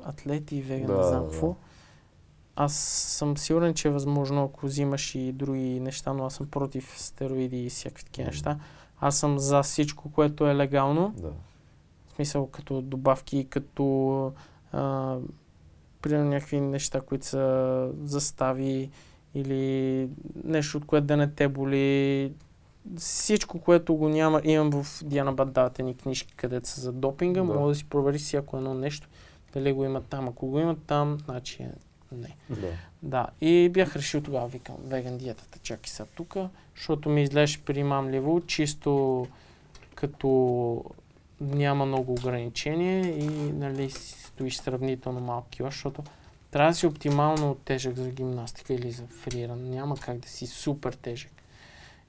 [0.05, 1.31] атлети и веган, Да, не знам да.
[1.31, 1.55] какво.
[2.57, 2.75] Аз
[3.19, 7.67] съм сигурен, че е възможно, ако взимаш и други неща, но аз съм против стероиди
[7.67, 8.59] и всякакви такива неща.
[9.01, 11.15] Аз съм за всичко, което е легално.
[11.17, 11.33] Да.
[12.09, 14.33] В смисъл като добавки, като
[14.73, 15.17] а,
[16.03, 18.91] примерно някакви неща, които са застави
[19.35, 20.09] или
[20.45, 22.33] нещо, от което да не те боли.
[22.97, 27.45] Всичко, което го няма, имам в Диана Бат ни книжки, където са за допинга, Да.
[27.47, 29.09] мога да си провери всяко едно нещо,
[29.53, 30.29] дали го имат там.
[30.29, 31.71] Ако го имат там, значи е
[32.13, 32.37] не.
[32.51, 32.69] Да.
[33.03, 36.37] Да, и бях решил тогава, викам, веган диетата, чакай сега тук,
[36.77, 39.27] защото ми изглеждаше примамливо, чисто
[39.95, 40.85] като
[41.41, 46.03] няма много ограничения и нали, стоиш сравнително малко кила, защото
[46.51, 49.71] трябва да си оптимално тежък за гимнастика или за фриран.
[49.71, 51.33] Няма как да си супер тежък.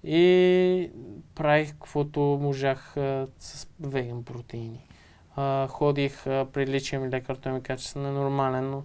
[0.03, 0.89] И
[1.35, 4.87] правих каквото можах а, с веган протеини.
[5.35, 6.65] А, ходих а, при
[6.97, 8.83] ми лекар, той ми каза, че съм ненормален, но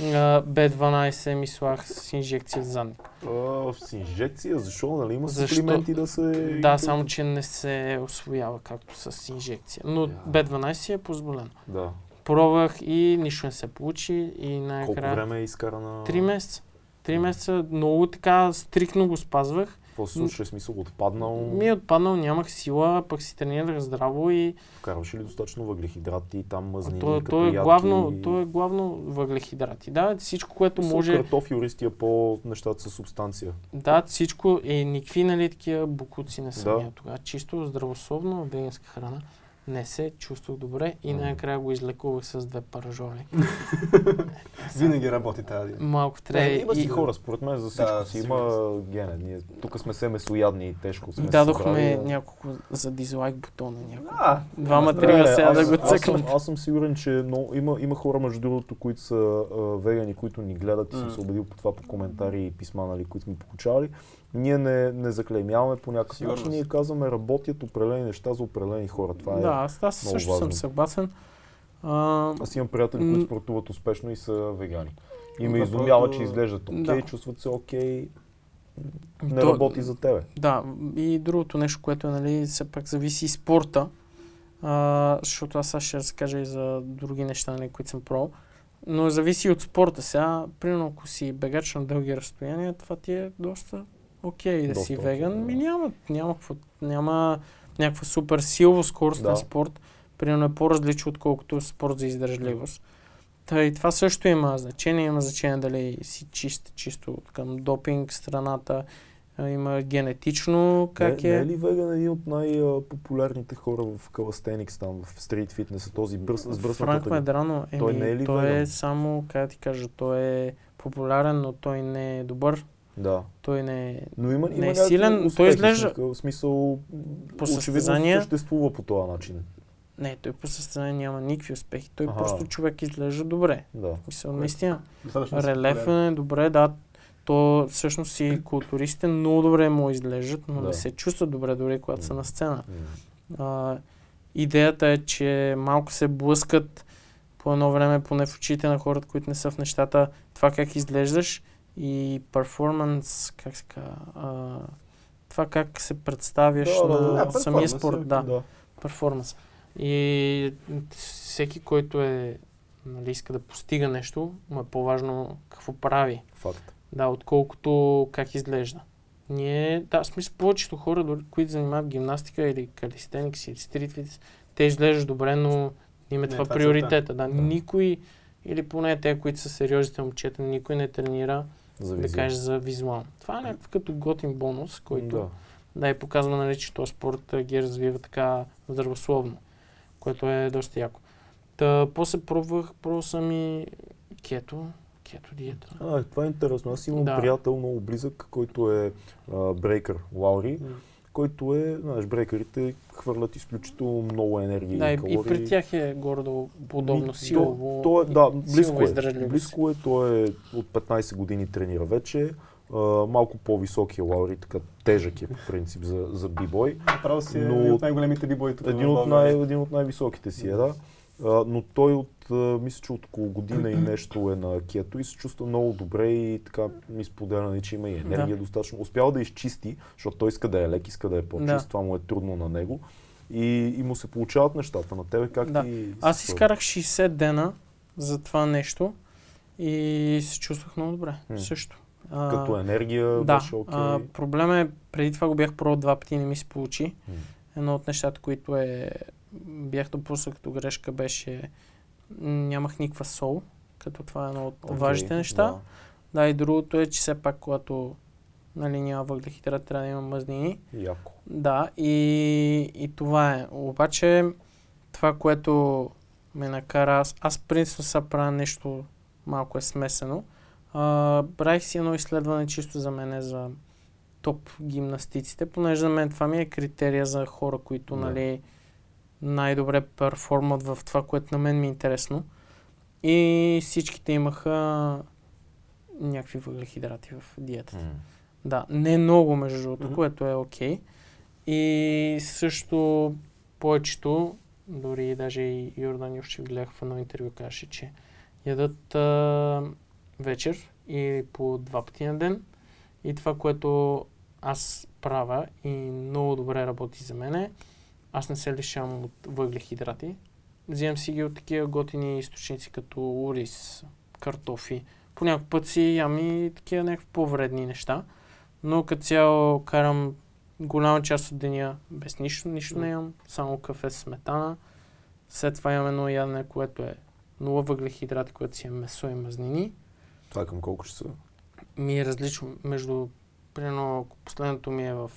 [0.00, 3.10] а, B12 ми слагах с инжекция в задник.
[3.26, 4.96] А, с инжекция, защо?
[4.96, 5.56] Нали има Защо?
[5.56, 6.22] суплименти да се...
[6.62, 9.82] Да, само че не се освоява както с инжекция.
[9.86, 10.08] Но Я.
[10.28, 11.50] B12 е позволено.
[11.68, 11.90] Да.
[12.26, 15.14] Пробвах и нищо не се получи и Колко най-накрая...
[15.14, 16.04] време е изкарана...
[16.04, 16.62] Три месеца.
[17.02, 19.78] Три месеца много така стрикно го спазвах.
[19.86, 20.46] Какво се случва?
[20.46, 21.36] Смисъл отпаднал?
[21.36, 26.64] Ми е отпаднал, нямах сила, пък си тренирах здраво и Вкарваш ли достатъчно въглехидрати, там
[26.64, 27.64] мазнини, то, то, е ядки?
[27.64, 29.90] главно, то е главно въглехидрати.
[29.90, 31.16] Да, всичко, което Сол, може...
[31.16, 33.52] Картоф, юристия по нещата с субстанция.
[33.72, 36.90] Да, всичко и никакви нали такива букуци не съм Да.
[36.94, 37.18] тогава.
[37.18, 39.20] Чисто здравословно, веганска храна.
[39.68, 43.26] Не се чувствах добре и най-накрая го излекувах с две паражоли.
[44.76, 45.72] Винаги работи тази.
[45.80, 49.16] Малко Не, трябва има си и хора, според мен за всичко Да, си има гене.
[49.16, 51.98] Ние тук сме се месоядни и тежко сме дадохме събрали.
[51.98, 53.78] няколко за дизлайк бутона.
[53.90, 54.14] Няколко.
[54.18, 56.22] А, Двама, трима сега аз- да го аз цъкнат.
[56.28, 60.42] аз съм сигурен, че но, има, има хора, между другото, които са а, вегани, които
[60.42, 63.34] ни гледат и съм се убедил по това по коментари и писма, нали, които сме
[63.36, 63.88] получавали.
[64.34, 68.88] Ние не, не заклеймяваме по някакъв Сигурно начин, ние казваме работят определени неща за определени
[68.88, 69.14] хора.
[69.14, 69.40] Това е.
[69.40, 70.52] Да, аз, аз много също съм важно.
[70.52, 71.10] съгласен.
[71.82, 73.12] А, Аз имам приятели, М.
[73.12, 74.94] които спортуват успешно и са вегани.
[75.40, 77.02] И ме изумява, че изглеждат окей, Да.
[77.02, 78.08] чувстват се окей.
[79.22, 80.20] не То- работи за тебе.
[80.38, 80.64] Да,
[80.96, 83.88] и другото нещо, което е, нали, все пак зависи спорта,
[84.62, 88.30] а, защото аз ще разкажа и за други неща, нали, които съм пробвал,
[88.86, 90.02] но зависи от спорта.
[90.02, 93.84] Сега, примерно, ако си бегач на дълги разстояния, това ти е доста
[94.26, 95.30] окей да си веган.
[95.30, 95.36] да.
[95.36, 96.34] Ми няма, няма,
[96.82, 97.38] няма
[97.78, 99.36] някаква супер силово скоростен Да.
[99.36, 99.80] спорт.
[100.18, 102.82] Примерно е по-различно, отколкото спорт за издържливост.
[103.46, 105.06] Та и това също има значение.
[105.06, 108.84] Има значение дали си чист, чисто към допинг страната.
[109.48, 111.32] Има генетично как не, е.
[111.32, 116.18] не е ли веган един от най-популярните хора в каластеникс, там в стрит фитнеса, този
[116.18, 118.66] бръс, с Франк бръснатата Медрано, еми, Той не е ли той е веган?
[118.66, 122.64] само, как ти кажа, той е популярен, но той не е добър.
[122.96, 123.22] Да.
[123.42, 124.00] Той не е...
[124.18, 126.78] Но има, Не има е силен, той успехи, изглежда- В смисъл,
[127.28, 129.44] По очевидно състезания- съществува по този начин.
[129.98, 131.90] Не, той по състезание няма никакви успехи.
[131.90, 132.16] Той Аха.
[132.16, 133.64] просто човек изглежда добре.
[133.74, 133.94] Да.
[134.06, 134.80] Мисъл, наистина.
[135.04, 136.06] Достатъчно си Релеф популярен.
[136.06, 136.72] е добре, да.
[137.24, 140.66] То всъщност и културистите много добре му изглеждат, но Да.
[140.66, 142.16] не се чувстват добре дори когато са М.
[142.16, 142.62] на сцена.
[143.30, 143.36] М.
[143.38, 143.78] А,
[144.34, 146.84] идеята е, че малко се блъскат
[147.38, 150.76] по едно време, поне в очите на хората, които не са в нещата, това как
[150.76, 151.42] изглеждаш
[151.76, 154.58] и перформанс, как се казва, а,
[155.28, 158.42] това как се представяш Да, на да, да, самия перформанс, спорт, да, да.
[158.82, 159.36] перформанс.
[159.78, 160.52] И
[160.96, 162.38] всеки, който е,
[162.86, 166.22] нали, иска да постига нещо, му е по-важно какво прави.
[166.34, 166.74] Факт.
[166.92, 168.80] Да, отколкото как изглежда.
[169.30, 174.20] Ние, да, в смисъл повечето хора, дори, които занимават гимнастика или калистеникс или стритфитс,
[174.54, 175.72] те изглеждат добре, но
[176.10, 177.14] им е това това е приоритета.
[177.14, 177.34] Да, Да.
[177.42, 177.96] никой,
[178.44, 181.44] или поне те, които са сериозните момчета, никой не тренира,
[181.80, 182.16] За да визия.
[182.16, 183.06] кажеш, за визуално.
[183.20, 185.28] Това е някакъв като готин бонус, който Да.
[185.76, 189.36] да, и показва, нали, че този спорт ги развива така здравословно,
[190.00, 191.00] което е доста яко.
[191.56, 193.66] Та, после пробвах, пробвал съм и
[194.22, 194.66] кето,
[195.04, 195.68] кето диета.
[195.80, 196.72] А, това е интересно.
[196.72, 197.16] Аз имам Да.
[197.20, 198.92] приятел много близък, който е
[199.32, 200.58] а, брейкър, Лаури,
[201.16, 205.14] който е, знаеш, брейкърите хвърлят изключително много енергия Да, и калории.
[205.14, 207.80] и при тях е горе-долу подобно силово.
[207.82, 209.26] То, то е, да, и близко е.
[209.26, 210.24] Близко е, той е
[210.56, 212.30] от 15 години тренира вече.
[212.74, 216.76] А, малко по-висок е Лаури, така тежък е по принцип за, за бибой.
[217.02, 218.66] Право си е Но- един от най-големите бибои тук.
[218.66, 220.74] Един от, най, един от най-високите си е, да.
[221.20, 222.10] Но той от,
[222.62, 226.08] мисля, че от около година и нещо е на кето и се чувства много добре
[226.08, 228.36] и така ми споделя, нали, че има и енергия Да.
[228.36, 228.80] достатъчно.
[228.80, 231.64] Успява да изчисти, защото той иска да е лек, иска да е по-чист, Да.
[231.68, 232.80] това му е трудно на него.
[233.30, 233.44] И,
[233.78, 234.94] и му се получават нещата.
[234.94, 235.62] На тебе как Да.
[235.62, 235.88] ти...
[236.00, 237.52] Аз изкарах 60 дена
[237.96, 238.94] за това нещо
[239.58, 241.14] и се чувствах много добре.
[241.30, 241.38] М.
[241.38, 241.76] Също.
[242.10, 243.78] А, Като енергия да, беше окей.
[243.78, 246.94] а, проблема е, преди това го бях пробвал два пъти и не ми се получи.
[247.08, 247.14] М.
[247.56, 248.90] Едно от нещата, които е,
[249.44, 251.50] бях допуснал като грешка беше
[252.20, 253.42] нямах никаква сол,
[253.78, 255.42] като това е едно от Окей, важните неща.
[255.46, 255.58] да.
[256.14, 257.96] Да, и другото е, че все пак, когато
[258.56, 260.60] нали, няма въглехидрат, трябва да има мазнини.
[260.72, 261.12] Яко.
[261.26, 261.92] Да, и,
[262.74, 263.46] и това е.
[263.50, 264.24] Обаче,
[264.92, 265.90] това, което
[266.34, 268.84] ме накара, аз, аз принципно сега правя нещо
[269.26, 270.24] малко е смесено.
[270.72, 273.50] А, правих си едно изследване чисто за мен за
[274.22, 278.00] топ гимнастиците, понеже за мен това ми е критерия за хора, които Да.
[278.00, 278.40] нали,
[279.22, 282.24] най-добре перформат в това, което на мен ми е интересно.
[283.02, 285.02] И всичките имаха
[286.00, 287.84] някакви въглехидрати в диетата.
[287.84, 287.92] М.
[288.44, 289.94] Да, не много между другото, Мгм.
[289.94, 290.80] което е окей.
[291.46, 293.14] И също
[293.58, 294.36] повечето,
[294.68, 297.92] дори даже и Йордан Ювчев гледах в едно интервю, каже, че
[298.46, 299.62] ядат а,
[300.20, 302.42] вечер и по два пъти на ден.
[303.04, 304.04] И това, което
[304.42, 307.50] аз правя и много добре работи за мене,
[308.12, 310.16] аз не се лишавам от въглехидрати.
[310.68, 313.84] Взимам си ги от такива готини източници, като ориз,
[314.20, 314.84] картофи.
[315.14, 318.04] По път си ям и такива някакви по-вредни неща.
[318.62, 320.14] Но като цяло карам
[320.60, 324.56] голяма част от деня без нищо, нищо не ям, само кафе с сметана.
[325.28, 326.96] След това имам едно ядене, което е
[327.40, 329.72] нула въглехидрати, което си е месо и мазнини.
[330.30, 331.04] Това към колко ще са?
[331.76, 333.08] Ми е различно между,
[333.54, 335.10] примерно, последното ми е в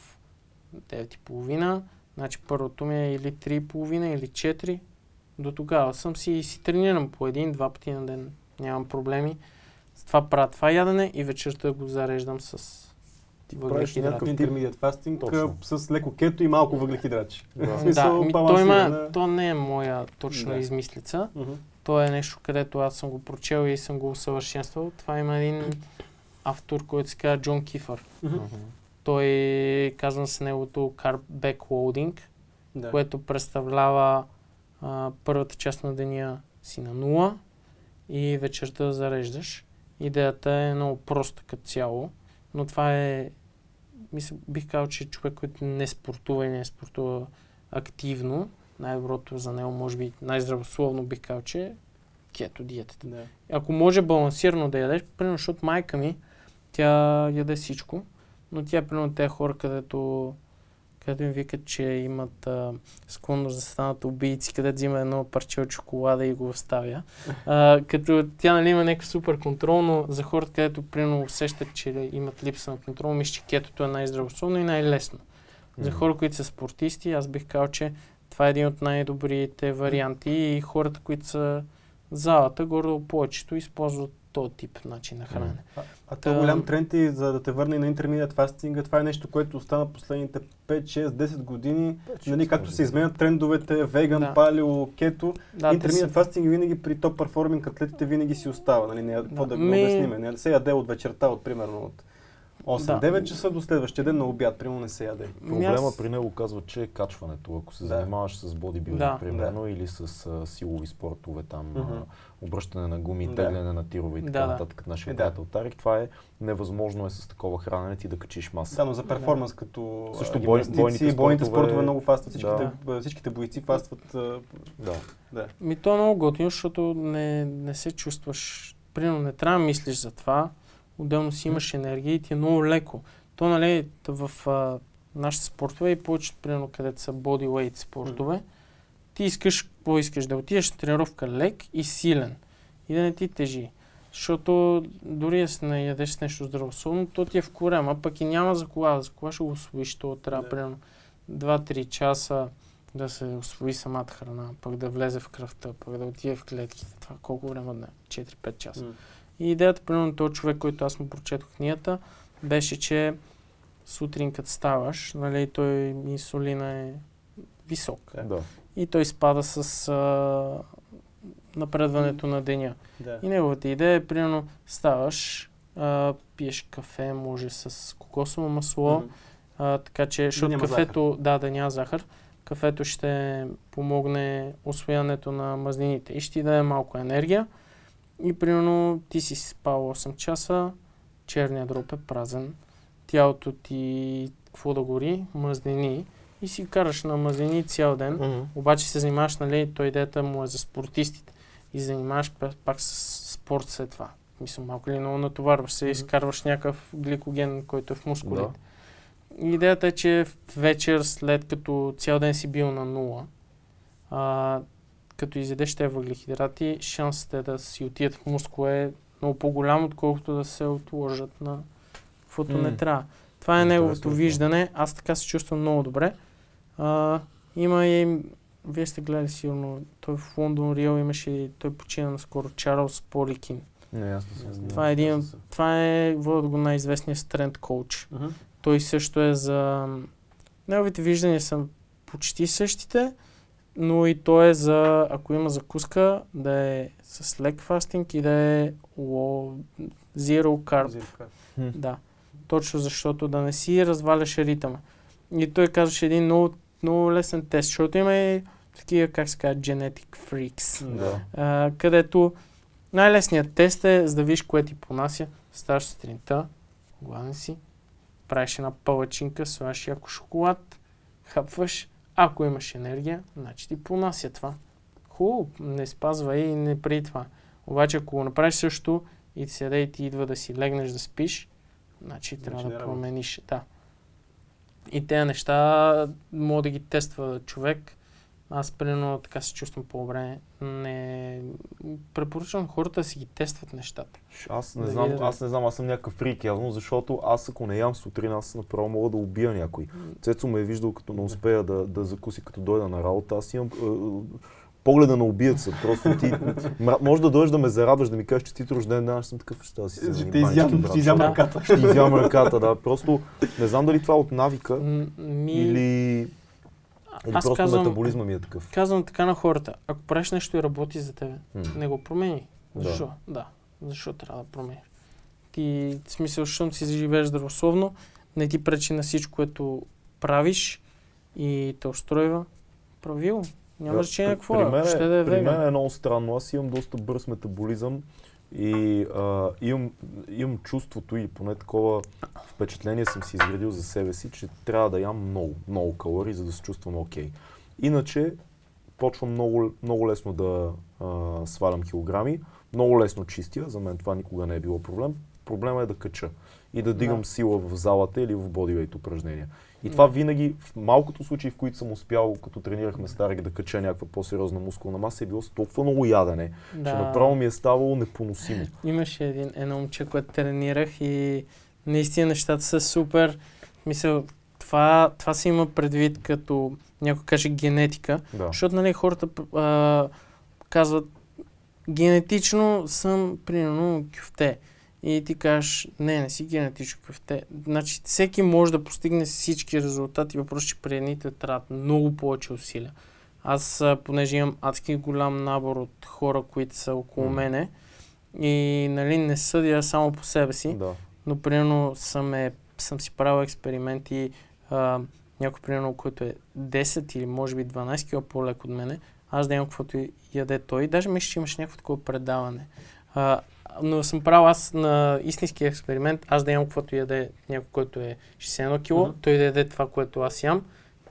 [0.75, 1.81] 9.30,
[2.19, 4.79] значи първото ми е или 3.30 или 4.
[5.39, 8.31] До тогава съм си и си тренирам по един-два пъти на ден.
[8.59, 9.37] Нямам проблеми.
[9.95, 12.57] С това правя това ядене и вечерта го зареждам с
[13.47, 14.01] Ти въглехидрати.
[14.01, 14.27] някакъв
[15.19, 15.57] Точно.
[15.71, 17.45] а, с леко кето и малко въглехидрати.
[17.55, 17.83] Да.
[17.83, 20.57] Да, то, има, то не е моя точно Да.
[20.57, 21.29] измислица.
[21.35, 21.51] Мгм.
[21.83, 24.91] То е нещо, където аз съм го прочел и съм го усъвършенствал.
[24.97, 25.63] Това има един
[26.43, 28.05] автор, който се казва Джон Кифър.
[28.23, 28.37] Мгм.
[29.03, 32.19] Той казва с неговото Carb Backloading,
[32.75, 32.91] Да.
[32.91, 34.25] което представлява
[34.81, 37.37] а, първата част на деня си на нула
[38.09, 39.65] и вечерта зареждаш.
[39.99, 42.09] Идеята е много проста като цяло,
[42.53, 43.29] но това е
[44.13, 47.27] мисля, бих казал, че човек, който не спортува и не спортува
[47.71, 48.49] активно,
[48.79, 51.73] най-доброто за него, може би най-здравословно бих казал, че е
[52.33, 53.07] кето диетата.
[53.07, 53.23] Да.
[53.51, 56.17] Ако може балансирано да ядеш, примерно, защото майка ми,
[56.71, 58.03] тя яде всичко,
[58.51, 60.33] но тя, примерно, те хора, където,
[60.99, 62.73] където им викат, че имат а,
[63.07, 67.03] склонност да станат убийци, където взима едно парче от чоколада и го оставя.
[67.45, 72.09] А, като тя нали, има някакъв супер контрол, но за хората, където примерно усещат, че
[72.11, 75.19] имат липса на контрол, мисля, че кетото е най-здравословно и най-лесно.
[75.77, 77.93] За хора, които са спортисти, аз бих казал, че
[78.29, 81.63] това е един от най-добрите варианти и хората, които са
[82.11, 85.63] залата, горе повечето използват този тип начин на хранене.
[85.75, 88.99] А, а Та- то голям тренд и за да те върне на интермедиат фастинга, това
[88.99, 91.97] е нещо, което остана последните 5, 6, 10 години.
[92.27, 94.33] Нали, както се изменят трендовете, веган, Да.
[94.33, 98.87] палео, кето, Да, те интермедиат фастинг винаги при топ перформинг атлетите винаги си остава.
[98.87, 100.17] Нали, не, какво да, го Ми- обясниме?
[100.17, 102.03] Не да се яде от вечерта, от примерно от
[102.59, 103.23] 8-9 Да.
[103.23, 105.27] часа до следващия ден на обяд, примерно не се яде.
[105.41, 107.55] Ми Проблема аз- при него казва, че е качването.
[107.57, 107.87] Ако се Да.
[107.89, 109.17] занимаваш с бодибилдинг, Да.
[109.19, 111.93] примерно, или с а, силови спортове, там, а, Мгм.
[112.41, 113.35] обръщане на гуми, Да.
[113.37, 114.47] тегляне на тирове и така Да, да.
[114.47, 115.17] нататък, нашия Е, да.
[115.17, 116.07] приятел Тарик, това е
[116.41, 118.75] невъзможно е с такова хранене ти да качиш маса.
[118.75, 122.29] Да, но за перформанс като Също бой- бойните бойните спортове- спортове много фастват.
[122.29, 123.01] Всичките, Да.
[123.01, 124.15] всичките бойци фастват.
[124.15, 124.39] а,
[124.79, 124.93] Да.
[125.33, 125.47] Да.
[125.61, 129.97] Ми то е много готино, защото не, не се чувстваш, примерно не трябва да мислиш
[129.97, 130.49] за това,
[130.99, 133.01] отделно си имаш енергия и ти е много леко.
[133.35, 134.79] То, нали, в а,
[135.15, 138.43] нашите спортове и повечето, примерно, където са bodyweight спортове,
[139.13, 140.27] ти искаш, какво искаш?
[140.27, 142.35] Да отидеш на тренировка лек и силен
[142.89, 143.69] и да не ти тежи.
[144.13, 148.25] Защото дори да се наядеш с нещо здравословно, то ти е в корема, пък и
[148.25, 149.01] няма за кога.
[149.01, 150.49] За кога ще го освоиш, то трябва Да.
[150.49, 150.77] примерно
[151.31, 152.49] 2-3 часа
[152.95, 156.95] да се освои самата храна, пък да влезе в кръвта, пък да отиде в клетките.
[156.99, 157.87] Това колко време дне?
[158.07, 158.83] 4-5 часа.
[158.83, 158.93] М.
[159.39, 161.97] И идеята, примерно, този човек, който аз му прочетох книгата,
[162.43, 163.13] беше, че
[163.85, 166.93] сутрин като ставаш, нали, той инсулина е
[167.67, 168.11] висок.
[168.23, 168.39] Да.
[168.75, 170.57] И той спада с а,
[171.55, 172.75] напредването на деня.
[172.99, 173.19] Да.
[173.23, 179.07] И неговата идея е, примерно, ставаш, а, пиеш кафе, може с кокосово масло, Мгм.
[179.57, 182.05] а, така че, защото кафето, да, да няма захар,
[182.43, 187.47] кафето ще помогне освояването на мазнините и ще ти даде малко енергия.
[188.23, 190.71] И примерно ти си спал 8 часа,
[191.25, 192.53] черният дроб е празен,
[193.07, 196.05] тялото ти, какво да гори, мазнини
[196.41, 198.13] и си караш на мазнини цял ден.
[198.13, 198.41] Мгм.
[198.55, 201.33] Обаче се занимаваш, нали, той идеята му е за спортистите.
[201.73, 202.31] И занимаваш
[202.65, 204.09] пак, с спорт след това.
[204.41, 205.91] Мисля, малко ли много натоварваш се Мгм.
[205.91, 208.59] изкарваш някакъв гликоген, който е в мускулите.
[209.37, 209.45] Да.
[209.47, 210.25] Идеята е, че
[210.57, 213.25] вечер, след като цял ден си бил на нула,
[214.09, 214.59] а,
[215.19, 218.89] като изядеш тези въглехидрати, шансите да си отидат в мускула е
[219.21, 221.59] много по-голям, отколкото да се отложат на
[222.21, 222.77] каквото не М.
[222.77, 223.03] трябва.
[223.41, 224.69] Това е неговото е виждане.
[224.73, 226.13] Аз така се чувствам много добре.
[226.77, 227.19] А,
[227.55, 228.17] има и...
[228.67, 233.61] Вие сте гледали сигурно, той в Лондон Рио имаше, и той почина наскоро, Чарлз Поликин.
[233.93, 234.67] Не, аз не съм знал.
[234.67, 238.07] Това е един, това е, водят го най-известният стрент коуч.
[238.11, 238.27] Мгм.
[238.61, 239.87] Той също е за...
[240.67, 241.59] Неговите виждания са
[242.05, 243.13] почти същите,
[243.79, 248.31] но и той е за, ако има закуска, да е с лек фастинг и да
[248.31, 249.53] е low,
[250.17, 250.87] zero carb.
[250.87, 251.25] Зирка.
[251.55, 251.69] Хм.
[251.75, 251.97] Да.
[252.47, 254.77] Точно защото да не си разваляш ритъма.
[255.37, 256.53] И той казваше един много,
[256.83, 258.43] много лесен тест, защото има и
[258.77, 261.19] такива, как се казва, genetic freaks, Да.
[261.33, 262.33] а, където
[262.93, 265.27] най-лесният тест е за да видиш кое ти понася.
[265.53, 266.45] Ставаш сутринта,
[267.01, 267.57] гладен си,
[268.27, 270.79] правиш една палачинка, слагаш яко шоколад,
[271.23, 271.89] хапваш,
[272.21, 274.53] ако имаш енергия, значи ти понася това.
[275.09, 277.25] Хубаво, не спазвай и не преди това.
[277.67, 279.03] Обаче ако го направиш също
[279.35, 281.49] и седе и ти идва да си легнеш да спиш,
[282.01, 283.41] значи трябва не да промениш.
[283.47, 283.63] Да.
[284.91, 287.97] И тези неща мога да ги тества човек.
[288.51, 290.37] Аз, примерно, така се чувствам по-добре.
[290.61, 291.41] Не...
[292.13, 294.19] Препоръчвам хората да си ги тестват нещата.
[294.49, 295.21] Аз не Да знам, видят.
[295.21, 298.55] аз не знам, аз съм някакъв фрик явно, защото аз ако не ям сутрин, аз
[298.55, 299.87] направо мога да убия някой.
[300.21, 303.35] Цецо ме е виждал като не успея да, да закуси като дойда на работа.
[303.35, 304.37] Аз имам е, е,
[304.83, 305.71] погледа на убиеца.
[305.81, 306.31] Просто ти
[307.01, 309.39] може да дойдеш да ме зарадваш, да ми кажеш, че ти рожден ден, аз съм
[309.39, 311.29] такъв, ще да си се Ще те изям, ще изям Да.
[311.29, 311.63] ръката.
[311.63, 312.75] ще изям ръката, да.
[312.75, 313.19] Просто
[313.59, 314.75] не знам дали това е от навика
[315.17, 315.51] Ми...
[315.53, 316.27] или,
[317.21, 318.69] или Аз просто казвам, метаболизма ми е такъв.
[318.71, 319.73] казвам така на хората.
[319.87, 321.61] Ако правиш нещо и работи за тебе, М.
[321.75, 322.47] не го промени.
[322.75, 322.83] Да.
[322.83, 323.09] Защо?
[323.27, 323.45] Да.
[323.81, 324.79] Защо трябва да промениш?
[325.51, 325.63] Ти,
[326.05, 327.93] в смисъл, защото си живееш здравословно,
[328.35, 329.81] не ти пречи на всичко, което
[330.19, 330.81] правиш
[331.35, 332.45] и те устройва.
[333.01, 333.41] Прави го.
[333.79, 334.65] Няма Да, значение при- какво при е.
[334.65, 335.63] мен, Ще да е при мен веган.
[335.63, 336.35] е много странно.
[336.35, 338.03] Аз имам доста бърз метаболизъм
[338.55, 339.91] И а, имам,
[340.29, 342.01] имам чувството или поне такова
[342.47, 346.45] впечатление съм си изградил за себе си, че трябва да ям много, много калории, за
[346.45, 347.31] да се чувствам окей.
[347.81, 348.33] Иначе
[348.97, 352.39] почвам много, много лесно да а, свалям килограми,
[352.73, 355.15] много лесно чистя, за мен това никога не е било проблем.
[355.45, 356.29] Проблема е да кача
[356.73, 357.27] и да дигам Да.
[357.27, 359.47] сила в залата или в бодивейт упражнения.
[359.83, 360.13] И това Да.
[360.13, 364.59] винаги, в малкото случаи, в които съм успял, като тренирахме старик, да кача някаква по-сериозна
[364.59, 368.65] мускулна маса, е било с толкова много ядене, че направо ми е ставало непоносимо.
[368.83, 371.45] Имаше един, едно момче, което тренирах и
[371.87, 373.39] наистина нещата са супер.
[373.85, 374.23] Мисля,
[374.59, 378.47] това, това се има предвид като някой каже генетика, Да.
[378.47, 380.07] защото нали, хората а,
[380.69, 381.05] казват
[381.89, 384.57] генетично съм примерно кюфте.
[385.03, 387.43] И ти кажеш, не, не си генетично кюфте.
[387.65, 392.93] Значи всеки може да постигне всички резултати, въпрос, че при едните трябват много повече усилия.
[393.43, 397.35] Аз, понеже имам адски голям набор от хора, които са около М.
[397.35, 397.69] мене,
[398.39, 400.93] и нали, не съдя само по себе си, Да.
[401.25, 404.31] но примерно съм, е, съм си правил експерименти,
[404.69, 404.99] а,
[405.39, 408.99] някой примерно, който е 10 или може би 12 кг по-лек от мене,
[409.31, 410.87] аз да имам каквото яде той.
[410.87, 412.67] Даже мисля, че имаше някакво такова предаване.
[413.15, 413.39] А,
[413.83, 418.17] но съм правил аз на истински експеримент, аз да имам каквото яде някой, който е
[418.37, 419.19] 61 кг, Мгм.
[419.21, 420.65] той да яде това, което аз ям,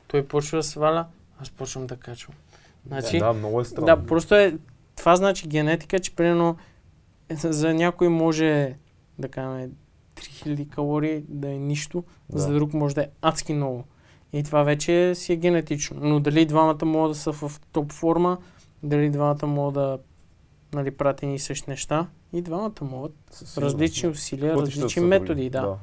[0.06, 1.06] той почва да сваля,
[1.40, 2.36] аз почвам да качвам.
[2.86, 3.86] Значи, да, много е странно.
[3.86, 4.59] да, просто е,
[4.97, 6.56] това значи генетика, че примерно
[7.30, 8.74] за някой може
[9.18, 9.70] да кажем
[10.16, 12.39] 3000 калории да е нищо, Да.
[12.39, 13.85] за друг може да е адски много.
[14.32, 15.97] И това вече си е генетично.
[16.01, 18.39] Но дали двамата могат да са в топ форма,
[18.82, 19.98] дали двамата могат да
[20.74, 23.15] нали, правят едни и същи неща, и двамата могат.
[23.31, 25.51] С различни усилия, Пътищата различни методи, други.
[25.51, 25.77] да.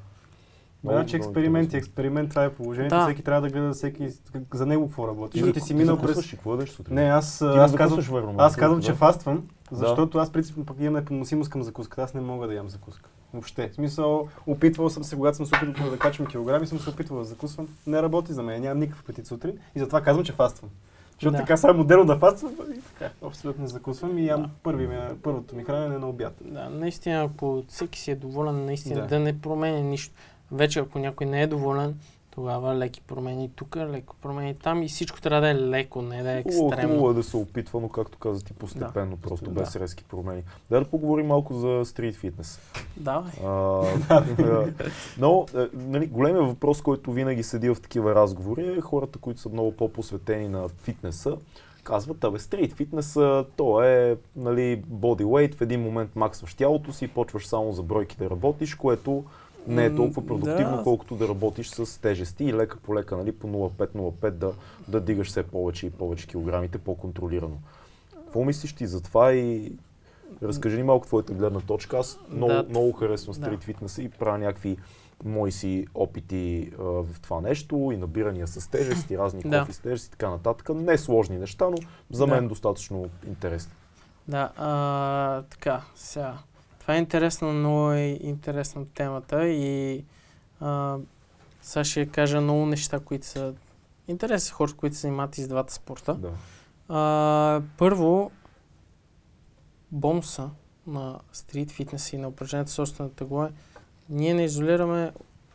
[0.83, 1.87] Значи експеримент, интересно.
[1.87, 2.95] експеримент, това е положението.
[2.95, 3.05] Да.
[3.05, 4.09] Всеки трябва да гледа всеки
[4.53, 5.31] за него какво работи.
[5.31, 6.25] Ти, Защото ти си минал през...
[6.25, 6.95] и какво сутрин?
[6.95, 8.59] Не, аз, аз казвам, аз да.
[8.59, 8.97] казвам, че Да.
[8.97, 12.01] фаствам, защото аз принципно пък имам непоносимост към закуската.
[12.01, 13.09] Аз не мога да ям закуска.
[13.33, 13.69] Въобще.
[13.69, 17.19] В смисъл, опитвал съм се, когато съм се опитвал да качвам килограми, съм се опитвал
[17.19, 17.67] да закусвам.
[17.87, 20.69] Не работи за мен, нямам никакъв апетит сутрин и затова казвам, че фаствам.
[21.15, 21.37] Защото Да.
[21.37, 24.49] така сега е модерно да фаствам и така, абсолютно не закусвам и ям Да.
[24.63, 26.33] първи, ми- първото ми хранене на обяд.
[26.41, 29.07] Да, наистина, ако всеки си е доволен, наистина Да.
[29.07, 30.15] да, не променя нищо.
[30.51, 31.95] Вече ако някой не е доволен,
[32.35, 36.31] тогава леки промени тук, леко промени там и всичко трябва да е леко, не да
[36.31, 36.71] е екстремно.
[36.71, 39.59] хубаво е да се опитва, но както каза ти, постепенно, просто Да.
[39.59, 40.43] без резки промени.
[40.69, 42.59] Дай да поговорим малко за стрит фитнес.
[42.97, 43.31] Давай.
[43.45, 43.81] А,
[45.17, 49.49] но, е, нали, големия въпрос, който винаги седи в такива разговори е хората, които са
[49.49, 51.37] много по-посветени на фитнеса,
[51.83, 57.47] казват, абе, стрит фитнеса, то е нали, бодyweight, в един момент максваш тялото си, почваш
[57.47, 59.23] само за бройки да работиш, което
[59.67, 60.83] не е толкова продуктивно, да.
[60.83, 64.51] колкото да работиш с тежести и лека по лека, нали, по 0,5-0,5 да,
[64.87, 67.57] да дигаш все повече и повече килограмите по-контролирано.
[68.15, 69.71] Какво мислиш ти за това и
[70.43, 71.97] разкажи ни малко твоята гледна точка.
[71.97, 72.65] Аз много, Да.
[72.69, 73.45] много харесвам Да.
[73.45, 74.77] стрит фитнеса и правя някакви
[75.23, 79.59] мои си опити а, в това нещо и набирания с тежести, разни Да.
[79.59, 80.69] кофи с тежести и така нататък.
[80.69, 81.77] Не сложни неща, но
[82.11, 82.35] за Да.
[82.35, 83.73] мен достатъчно интересни.
[84.27, 86.37] Да, а, така, сега.
[86.85, 90.03] Това е интересно, много е интересна темата и
[90.59, 90.97] а,
[91.61, 93.53] сега ще кажа много неща, които са
[94.07, 96.13] интересни хора, които се занимават и с двата спорта.
[96.13, 96.31] Да.
[96.89, 98.31] А, първо,
[99.91, 100.49] бонуса
[100.87, 103.51] на стрит фитнес и на упражнението собствената тегло е,
[104.09, 105.11] ние не изолираме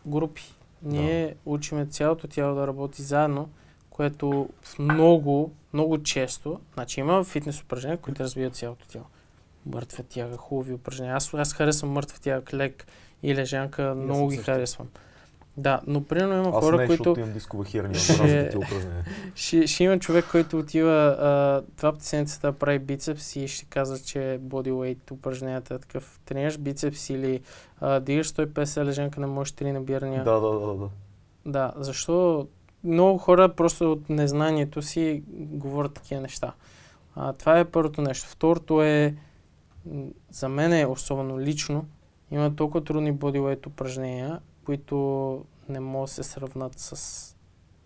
[0.06, 0.54] групи.
[0.82, 3.48] Ние учиме цялото тяло да работи заедно,
[3.90, 9.06] което в много, много често, значи има фитнес упражнения, които развиват цялото тяло.
[9.66, 11.16] Мъртва тяга, хубави упражнения.
[11.16, 12.86] Аз, аз харесвам мъртва тяга, лек
[13.22, 14.52] и лежанка, много съм ги също.
[14.52, 14.88] харесвам.
[15.56, 17.02] Да, но примерно има Аз хора, не, които...
[17.02, 18.50] защото имам дискова херния, Ще-
[19.34, 19.66] ще...
[19.66, 23.98] Ще, има човек, който отива а, два пъти седмицата да прави бицепс и ще казва,
[23.98, 26.20] че бодyweight упражненията е такъв.
[26.24, 27.40] Тренираш бицепс или
[27.80, 30.24] а, дигаш 150 лежанка, не можеш 3 набирания.
[30.24, 30.88] Да, да, да, да.
[31.46, 32.46] Да, защо
[32.84, 36.52] много хора просто от незнанието си говорят такива неща.
[37.16, 38.28] А, това е първото нещо.
[38.28, 39.14] Второто е,
[40.30, 41.86] за мен е особено лично,
[42.30, 44.96] има толкова трудни бодyweight упражнения, които
[45.68, 47.36] не могат да се сравнат с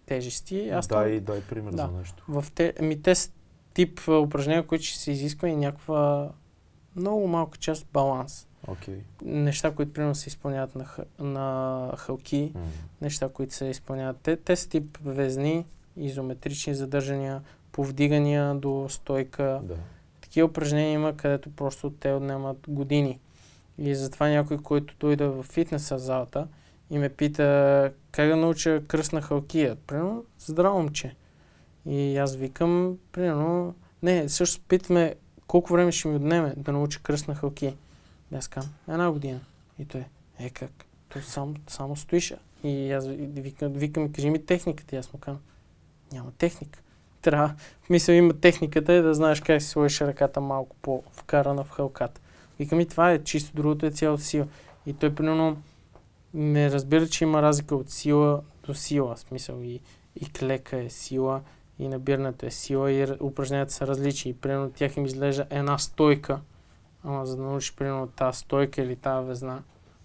[0.06, 0.68] тежести.
[0.68, 1.76] Аз там- дай, дай пример Да.
[1.82, 2.24] за нещо.
[2.28, 3.14] в те, ми, те
[3.74, 6.30] тип упражнения, които ще се изисква и някаква
[6.96, 8.48] много малка част баланс.
[8.68, 8.98] Окей.
[9.22, 10.86] Неща, които примерно се изпълняват на,
[11.20, 12.60] на хълки, М.
[13.02, 14.16] неща, които се изпълняват.
[14.16, 15.64] Те, те са тип везни,
[15.96, 17.42] изометрични задържания,
[17.72, 19.60] повдигания до стойка.
[19.64, 19.74] Да.
[20.34, 23.18] Такива упражнения има, където просто те отнемат години.
[23.78, 26.48] И затова някой, който дойде в фитнеса залата
[26.90, 29.76] и ме пита как да науча кръст на халкия.
[29.76, 31.14] Примерно, здраво момче.
[31.86, 35.14] И аз викам, примерно, не, също питаме
[35.46, 37.76] колко време ще ми отнеме да науча кръст на халки.
[38.34, 39.40] Аз казвам, една година.
[39.78, 40.04] И той,
[40.38, 40.84] е как?
[41.08, 42.36] Той само, само стоише.
[42.64, 44.96] И аз ви- викам, викам, кажи ми техниката.
[44.96, 45.42] И аз му казвам,
[46.12, 46.80] няма техника.
[47.24, 47.54] Трябва,
[47.90, 52.20] мисля, има техниката е да знаеш как си сложиш ръката малко по-вкарана в хълката.
[52.58, 54.46] Викам и това е чисто, другото е цяло сила.
[54.86, 55.56] И той примерно
[56.34, 59.14] не разбира, че има разлика от сила до сила.
[59.14, 59.80] В смисъл и,
[60.20, 61.40] и клека е сила,
[61.78, 64.30] и набирането е сила, и упражненията са различни.
[64.30, 66.40] И примерно тях им изглежда една стойка,
[67.04, 69.62] ама за да научиш примерно тази стойка или тази везна,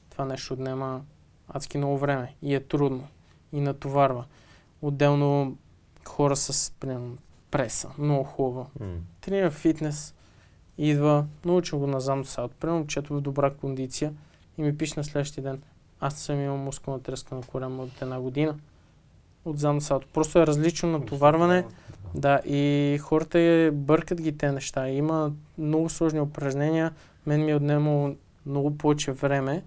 [0.09, 1.01] това нещо отнема
[1.49, 3.07] адски много време и е трудно
[3.53, 4.25] и натоварва.
[4.81, 5.57] Отделно
[6.10, 7.18] хора с примерно,
[7.52, 8.68] преса, много хубаво.
[8.80, 8.98] М.
[9.22, 10.14] Тренира фитнес,
[10.77, 14.14] идва, научил го на задно салто, примерно момчето в добра кондиция
[14.57, 15.61] и ми пише на следващия ден,
[15.99, 18.56] аз съм имал мускулна треска на корема от една година
[19.45, 20.07] от салто.
[20.14, 21.65] Просто е различно натоварване.
[22.15, 24.90] Да, и хората е, бъркат ги те неща.
[24.90, 26.94] Има много сложни упражнения.
[27.26, 28.15] Мен ми е отнемало
[28.45, 29.64] много повече време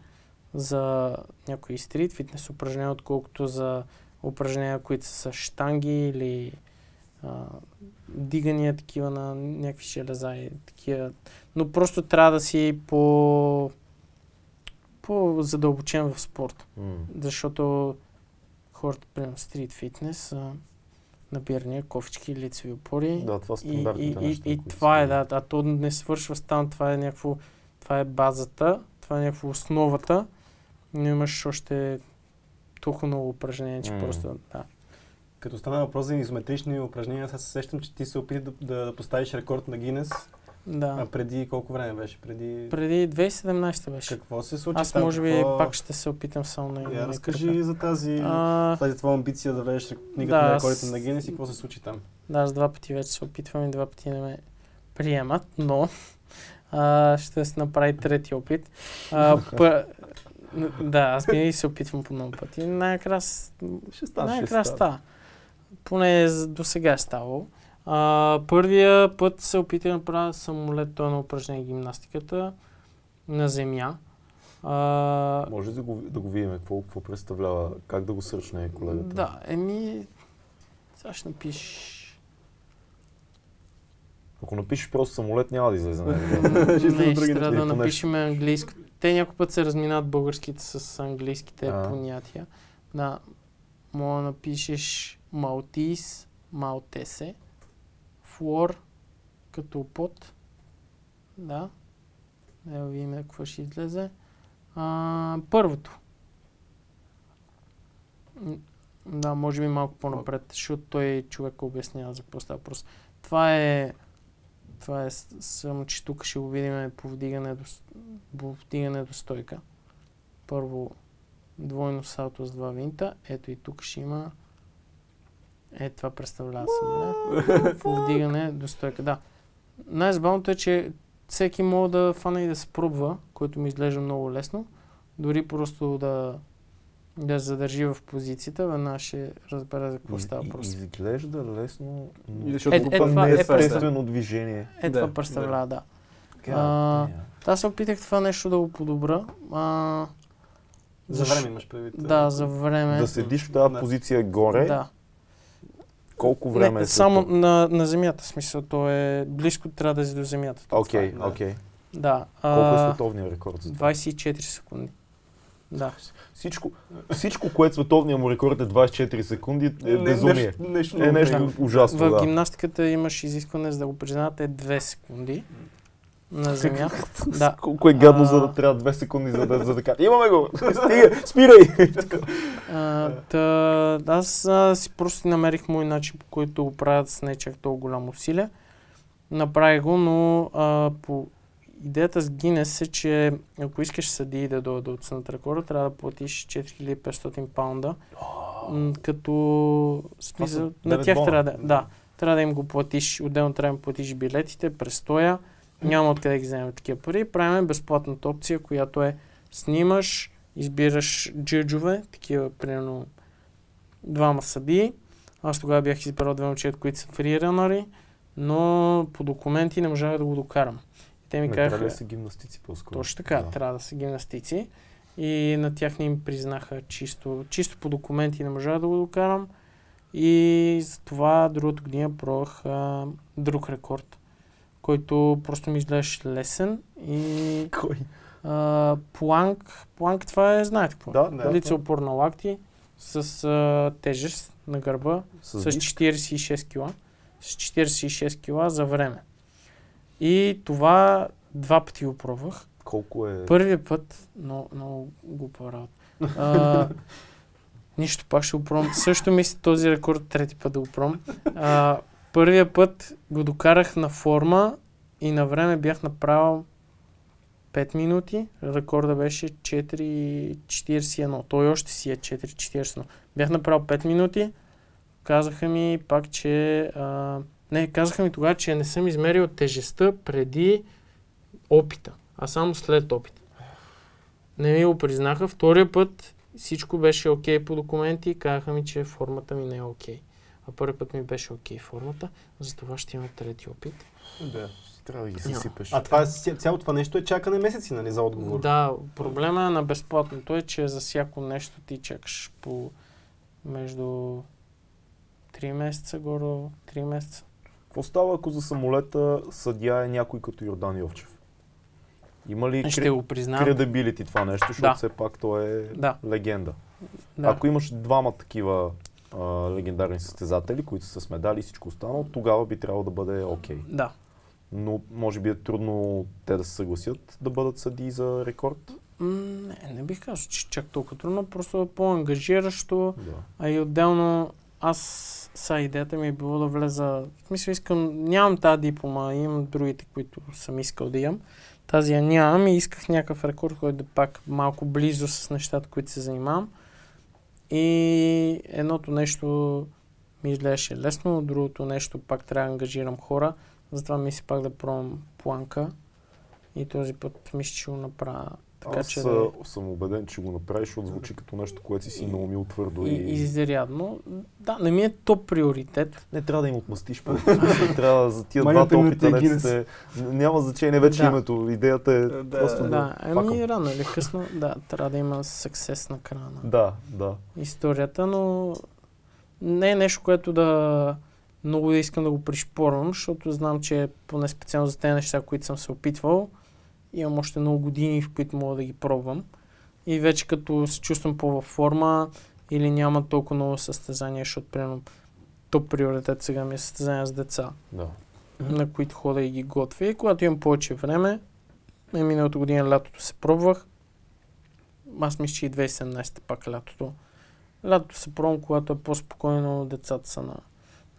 [0.54, 1.16] за
[1.48, 3.82] някои стрит фитнес упражнения, отколкото за
[4.22, 6.52] упражнения, които са с штанги или
[7.22, 7.44] а,
[8.08, 11.12] дигания такива на някакви железа и такива.
[11.56, 13.70] Но просто трябва да си по,
[15.02, 16.66] по-задълбочен в спорт.
[16.76, 16.96] М.
[17.20, 17.96] Защото
[18.72, 20.34] хората, примерно стрит фитнес,
[21.32, 23.22] набирания, кофички, лицеви опори.
[23.26, 26.70] Да, това И, и, и, и това е, да, а то не свършва с там,
[26.70, 27.36] това е някакво,
[27.80, 30.26] това е базата, това е някакво основата,
[30.94, 32.00] но имаш още
[32.82, 34.00] толкова много упражнения, че М.
[34.00, 34.62] просто, да.
[35.40, 38.84] Като стана въпрос за изометрични упражнения, сега се сещам, че ти се опита да, да,
[38.84, 40.10] да поставиш рекорд на Гинес.
[40.10, 40.24] А
[40.68, 41.06] Да.
[41.06, 42.18] преди колко време беше?
[42.18, 42.66] Преди...
[42.70, 44.08] Преди 2017 беше.
[44.10, 45.02] Какво се случи Аз там?
[45.02, 45.58] може би Какво...
[45.58, 47.64] пак ще се опитам само на Я разкажи кръка.
[47.64, 51.24] за тази, А, тази твоя амбиция да влезеш книгата Да, на аз- рекордите на Гинес
[51.24, 52.00] и какво се случи там?
[52.28, 54.38] Да, аз два пъти вече се опитвам и два пъти не ме
[54.94, 55.88] приемат, но
[56.72, 58.70] а, ще се направи трети опит.
[59.12, 59.86] А, пър...
[60.82, 62.66] Да, аз винаги се опитвам по много пъти.
[62.66, 63.20] Най-накрая
[63.92, 64.98] Ще най-накрая става.
[65.84, 67.46] Поне за- до сега е ставало.
[67.86, 72.52] А, първия път се опитах да направя самолет, е на упражнение гимнастиката
[73.28, 73.96] на земя.
[74.62, 79.14] А, Може да го, да го видим какво, какво представлява, как да го сръчне колегата.
[79.14, 80.06] да, еми,
[80.96, 81.88] сега ще напиш
[84.42, 86.04] Ако напишеш просто самолет, няма да излезе.
[86.04, 88.72] не, ще трябва да Поне напишем английско.
[89.02, 91.88] Те някой път се разминават българските с английските А.
[91.88, 92.46] понятия.
[92.94, 93.18] Да,
[93.92, 97.34] мога да напишеш Малтис, Малтесе,
[98.22, 98.82] Флор,
[99.50, 100.32] като под.
[101.38, 101.70] Да.
[102.64, 104.10] Да видим какво ще излезе.
[104.74, 105.98] А, първото.
[109.06, 112.84] Да, може би малко по-напред, защото той човек обяснява за какво става въпрос.
[113.22, 113.92] Това е
[114.82, 117.64] това е само, че тук ще го видим повдигане до,
[118.38, 119.60] повдигане до стойка.
[120.46, 120.90] Първо
[121.58, 123.14] двойно салто с два винта.
[123.28, 124.30] Ето и тук ще има
[125.72, 127.78] е, това представлява самолет.
[127.80, 129.02] Повдигане до стойка.
[129.02, 129.18] Да.
[129.86, 130.92] Най-забавното е, че
[131.28, 134.66] всеки може да фане и да се пробва, което ми изглежда много лесно.
[135.18, 136.38] Дори просто да,
[137.16, 140.72] да задържи в позицията, веднага ще разбере за какво става и- просто.
[140.74, 144.68] Изглежда лесно, но Е, е, пък това- не е, е това- естествено движение.
[144.82, 145.80] Е, Да, това представлява, да.
[146.44, 147.10] God А, damn.
[147.46, 149.24] Аз се опитах това нещо да го подобра.
[149.52, 150.06] А,
[151.08, 151.94] За време имаш предвид.
[151.98, 152.98] Да, за време.
[152.98, 153.80] Да седиш в тази Да.
[153.80, 154.88] позиция горе, Да.
[156.16, 157.36] колко време Не, е само това?
[157.36, 160.62] на, на земята, смисъл, то е близко, трябва да си до земята.
[160.70, 161.14] Окей, е.
[161.20, 161.54] окей.
[161.94, 162.24] Да.
[162.42, 163.78] Колко е световният рекорд за това?
[163.86, 164.90] 24 секунди.
[165.72, 165.90] Да.
[166.34, 166.72] Всичко,
[167.10, 170.34] всичко, което световният му рекорд е 24 секунди, е Не, безумие.
[170.34, 171.52] Нещо, нещо, Е нещо много.
[171.58, 172.20] ужасно, В да.
[172.20, 175.44] гимнастиката имаш изискване за да го признавате 2 секунди
[176.32, 176.88] на земя.
[177.28, 177.54] да.
[177.60, 178.26] Колко е гадно, А.
[178.26, 179.96] за да трябва 2 секунди, за да, за да кажа.
[180.00, 180.48] Имаме го!
[180.56, 181.20] Стига!
[181.26, 181.88] Спирай!
[182.72, 187.34] А, та, аз а, си просто намерих мой начин, по който го правят с не
[187.34, 188.48] чак толкова голямо усилие.
[189.30, 191.26] Направих го, но а, по
[191.84, 195.96] идеята с Гинес е, че ако искаш съдии да дойдат да оценят рекорда, трябва да
[195.96, 197.94] платиш 4500 паунда.
[199.02, 201.26] Като смисъл, на тях бона.
[201.26, 201.86] трябва да, да,
[202.16, 205.38] трябва да им го платиш, отделно трябва да им платиш билетите, престоя,
[205.82, 207.24] няма откъде да ги вземем такива пари.
[207.24, 209.16] Правим безплатната опция, която е
[209.50, 213.06] снимаш, избираш джиджове, такива примерно
[214.02, 214.92] двама съдии.
[215.42, 217.86] Аз тогава бях избрал две момчета, които са фриранъри,
[218.36, 220.78] но по документи не можах да го докарам.
[221.32, 222.98] Те ми Не трябва казаха, да са гимнастици по-скоро.
[222.98, 223.50] точно така, Да.
[223.50, 224.68] трябва да са гимнастици.
[225.16, 229.48] И на тях не им признаха чисто, чисто по документи не можах да го докарам.
[230.14, 233.06] И за това другата година пробвах а,
[233.36, 234.18] друг рекорд,
[234.82, 237.96] който просто ми изглеждаше лесен и Кой?
[238.44, 241.12] А, планк, планк това е, знаете какво?
[241.12, 241.52] Да, Да.
[241.52, 242.58] Лице опор на лакти
[242.98, 245.78] с а, тежест на гърба С, с диск.
[245.90, 246.92] 46 кила.
[247.40, 249.16] С 46 кила за време.
[250.24, 252.66] И това два пъти го пробвах.
[252.84, 253.46] Колко е...
[253.46, 256.88] Първия път, много, много глупа работа.
[257.98, 258.94] Нищо, пак ще го пробвам.
[258.94, 261.20] Също мисля този рекорд трети път да го пробвам.
[262.32, 264.76] Първия път го докарах на форма
[265.20, 266.64] и на време бях направил
[267.72, 268.46] 5 минути.
[268.62, 271.44] Рекорда беше 4.41.
[271.48, 273.02] Той още си е 4.41.
[273.36, 274.52] Бях направил 5 минути.
[275.24, 276.80] Казаха ми пак, че...
[276.96, 277.38] А,
[277.72, 280.84] не, казаха ми тогава, че не съм измерил тежестта преди
[281.70, 283.42] опита, а само след опита.
[284.58, 285.48] Не ми го признаха.
[285.48, 288.38] Втория път всичко беше окей по документи.
[288.38, 290.20] Казаха ми, че формата ми не е окей.
[290.68, 292.28] А първи път ми беше окей формата.
[292.60, 293.94] Затова ще има трети опит.
[294.52, 294.70] Да.
[295.04, 295.92] Трябва да ги съсипеш.
[295.92, 298.60] А това е, ця- цялото това нещо е чакане месеци, нали, за отговор?
[298.60, 302.90] Да, проблема е на безплатното е, че за всяко нещо ти чакаш по
[303.64, 304.02] между
[305.52, 307.44] 3 месеца, горе 3 месеца.
[307.92, 311.38] Какво става, ако за самолета съдия е някой като Йордан Йовчев?
[312.48, 313.10] Има ли Ще кри...
[313.10, 313.64] го признавам.
[313.64, 314.94] кредабилити това нещо, защото Да.
[314.94, 316.16] все пак той е Да.
[316.26, 316.72] легенда.
[317.38, 317.48] Да.
[317.48, 318.90] Ако имаш двама такива
[319.32, 319.38] а,
[319.70, 323.78] легендарни състезатели, които са с медали и всичко останало, тогава би трябвало да бъде окей.
[323.88, 324.10] Да.
[324.72, 328.92] Но може би е трудно те да се съгласят да бъдат съдии за рекорд.
[329.20, 333.32] Не, не бих казал, че чак толкова трудно, просто е по-ангажиращо, Да.
[333.58, 338.56] а и отделно аз са идеята ми е било да влеза, в смисъл искам, нямам
[338.56, 341.40] тази диплома, имам другите, които съм искал да имам.
[341.86, 345.88] Тази я нямам и исках някакъв рекорд, който да е пак малко близо с нещата,
[345.88, 346.72] които се занимавам.
[347.70, 349.46] И едното нещо
[350.44, 353.54] ми изглеждаше лесно, другото нещо пак трябва да ангажирам хора,
[353.92, 355.90] затова мисля пак да пробвам планка
[356.76, 358.50] и този път мисля, че го направя
[358.82, 362.10] така, Аз че да съм убеден, че го направиш, защото звучи като нещо, което си
[362.10, 363.06] си наумил твърдо.
[363.06, 364.20] и, И, и изрядно.
[364.60, 366.26] Да, не ми е топ приоритет.
[366.32, 367.34] Не трябва да им отмъстиш по
[367.96, 369.84] Трябва за тия двата опита, не сте,
[370.18, 371.28] няма значение вече Да.
[371.28, 371.68] името.
[371.70, 376.08] Идеята е Да, просто да, Да, ами рано или късно, да, трябва да има съксес
[376.08, 377.34] на края на Да, да.
[377.56, 378.72] историята, но
[379.62, 381.16] не е нещо, което да
[381.64, 385.66] много да искам да го пришпорвам, защото знам, че поне специално за тези неща, които
[385.66, 386.48] съм се опитвал,
[387.12, 389.44] имам още много години, в които мога да ги пробвам.
[390.06, 392.30] И вече като се чувствам по-във форма
[392.70, 395.02] или няма толкова много състезания, защото примерно
[395.70, 398.08] топ приоритет сега ми е състезания с деца, да.
[398.60, 400.06] на които хода и ги готвя.
[400.06, 401.40] И когато имам повече време,
[402.14, 403.86] е миналата година лятото се пробвах.
[405.20, 407.12] Аз мисля, че и 2017 пак лятото.
[407.86, 410.54] Лятото се пробвам, когато е по-спокойно, децата са на,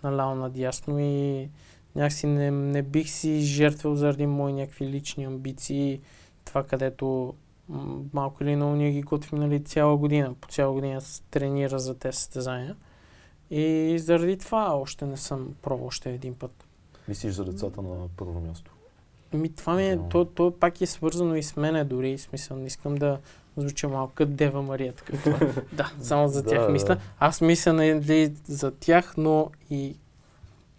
[0.03, 1.49] наляво надясно и
[1.95, 6.01] някакси не, не бих си жертвал заради мои някакви лични амбиции.
[6.45, 7.33] Това, където
[8.13, 10.33] малко или много ние ги готвим нали, цяла година.
[10.41, 12.75] По цяла година се тренира за тези състезания.
[13.51, 16.67] И заради това още не съм пробвал още един път.
[17.07, 18.71] Мислиш за децата на първо място.
[19.33, 20.09] Ми, това ми е, Да.
[20.09, 23.19] то, то пак е свързано и с мене дори, в смисъл, не искам да
[23.57, 25.37] звуча малко Дева Мария, така.
[25.73, 26.69] да, само за тях да.
[26.69, 26.97] мисля.
[27.19, 29.95] Аз мисля нали, за тях, но и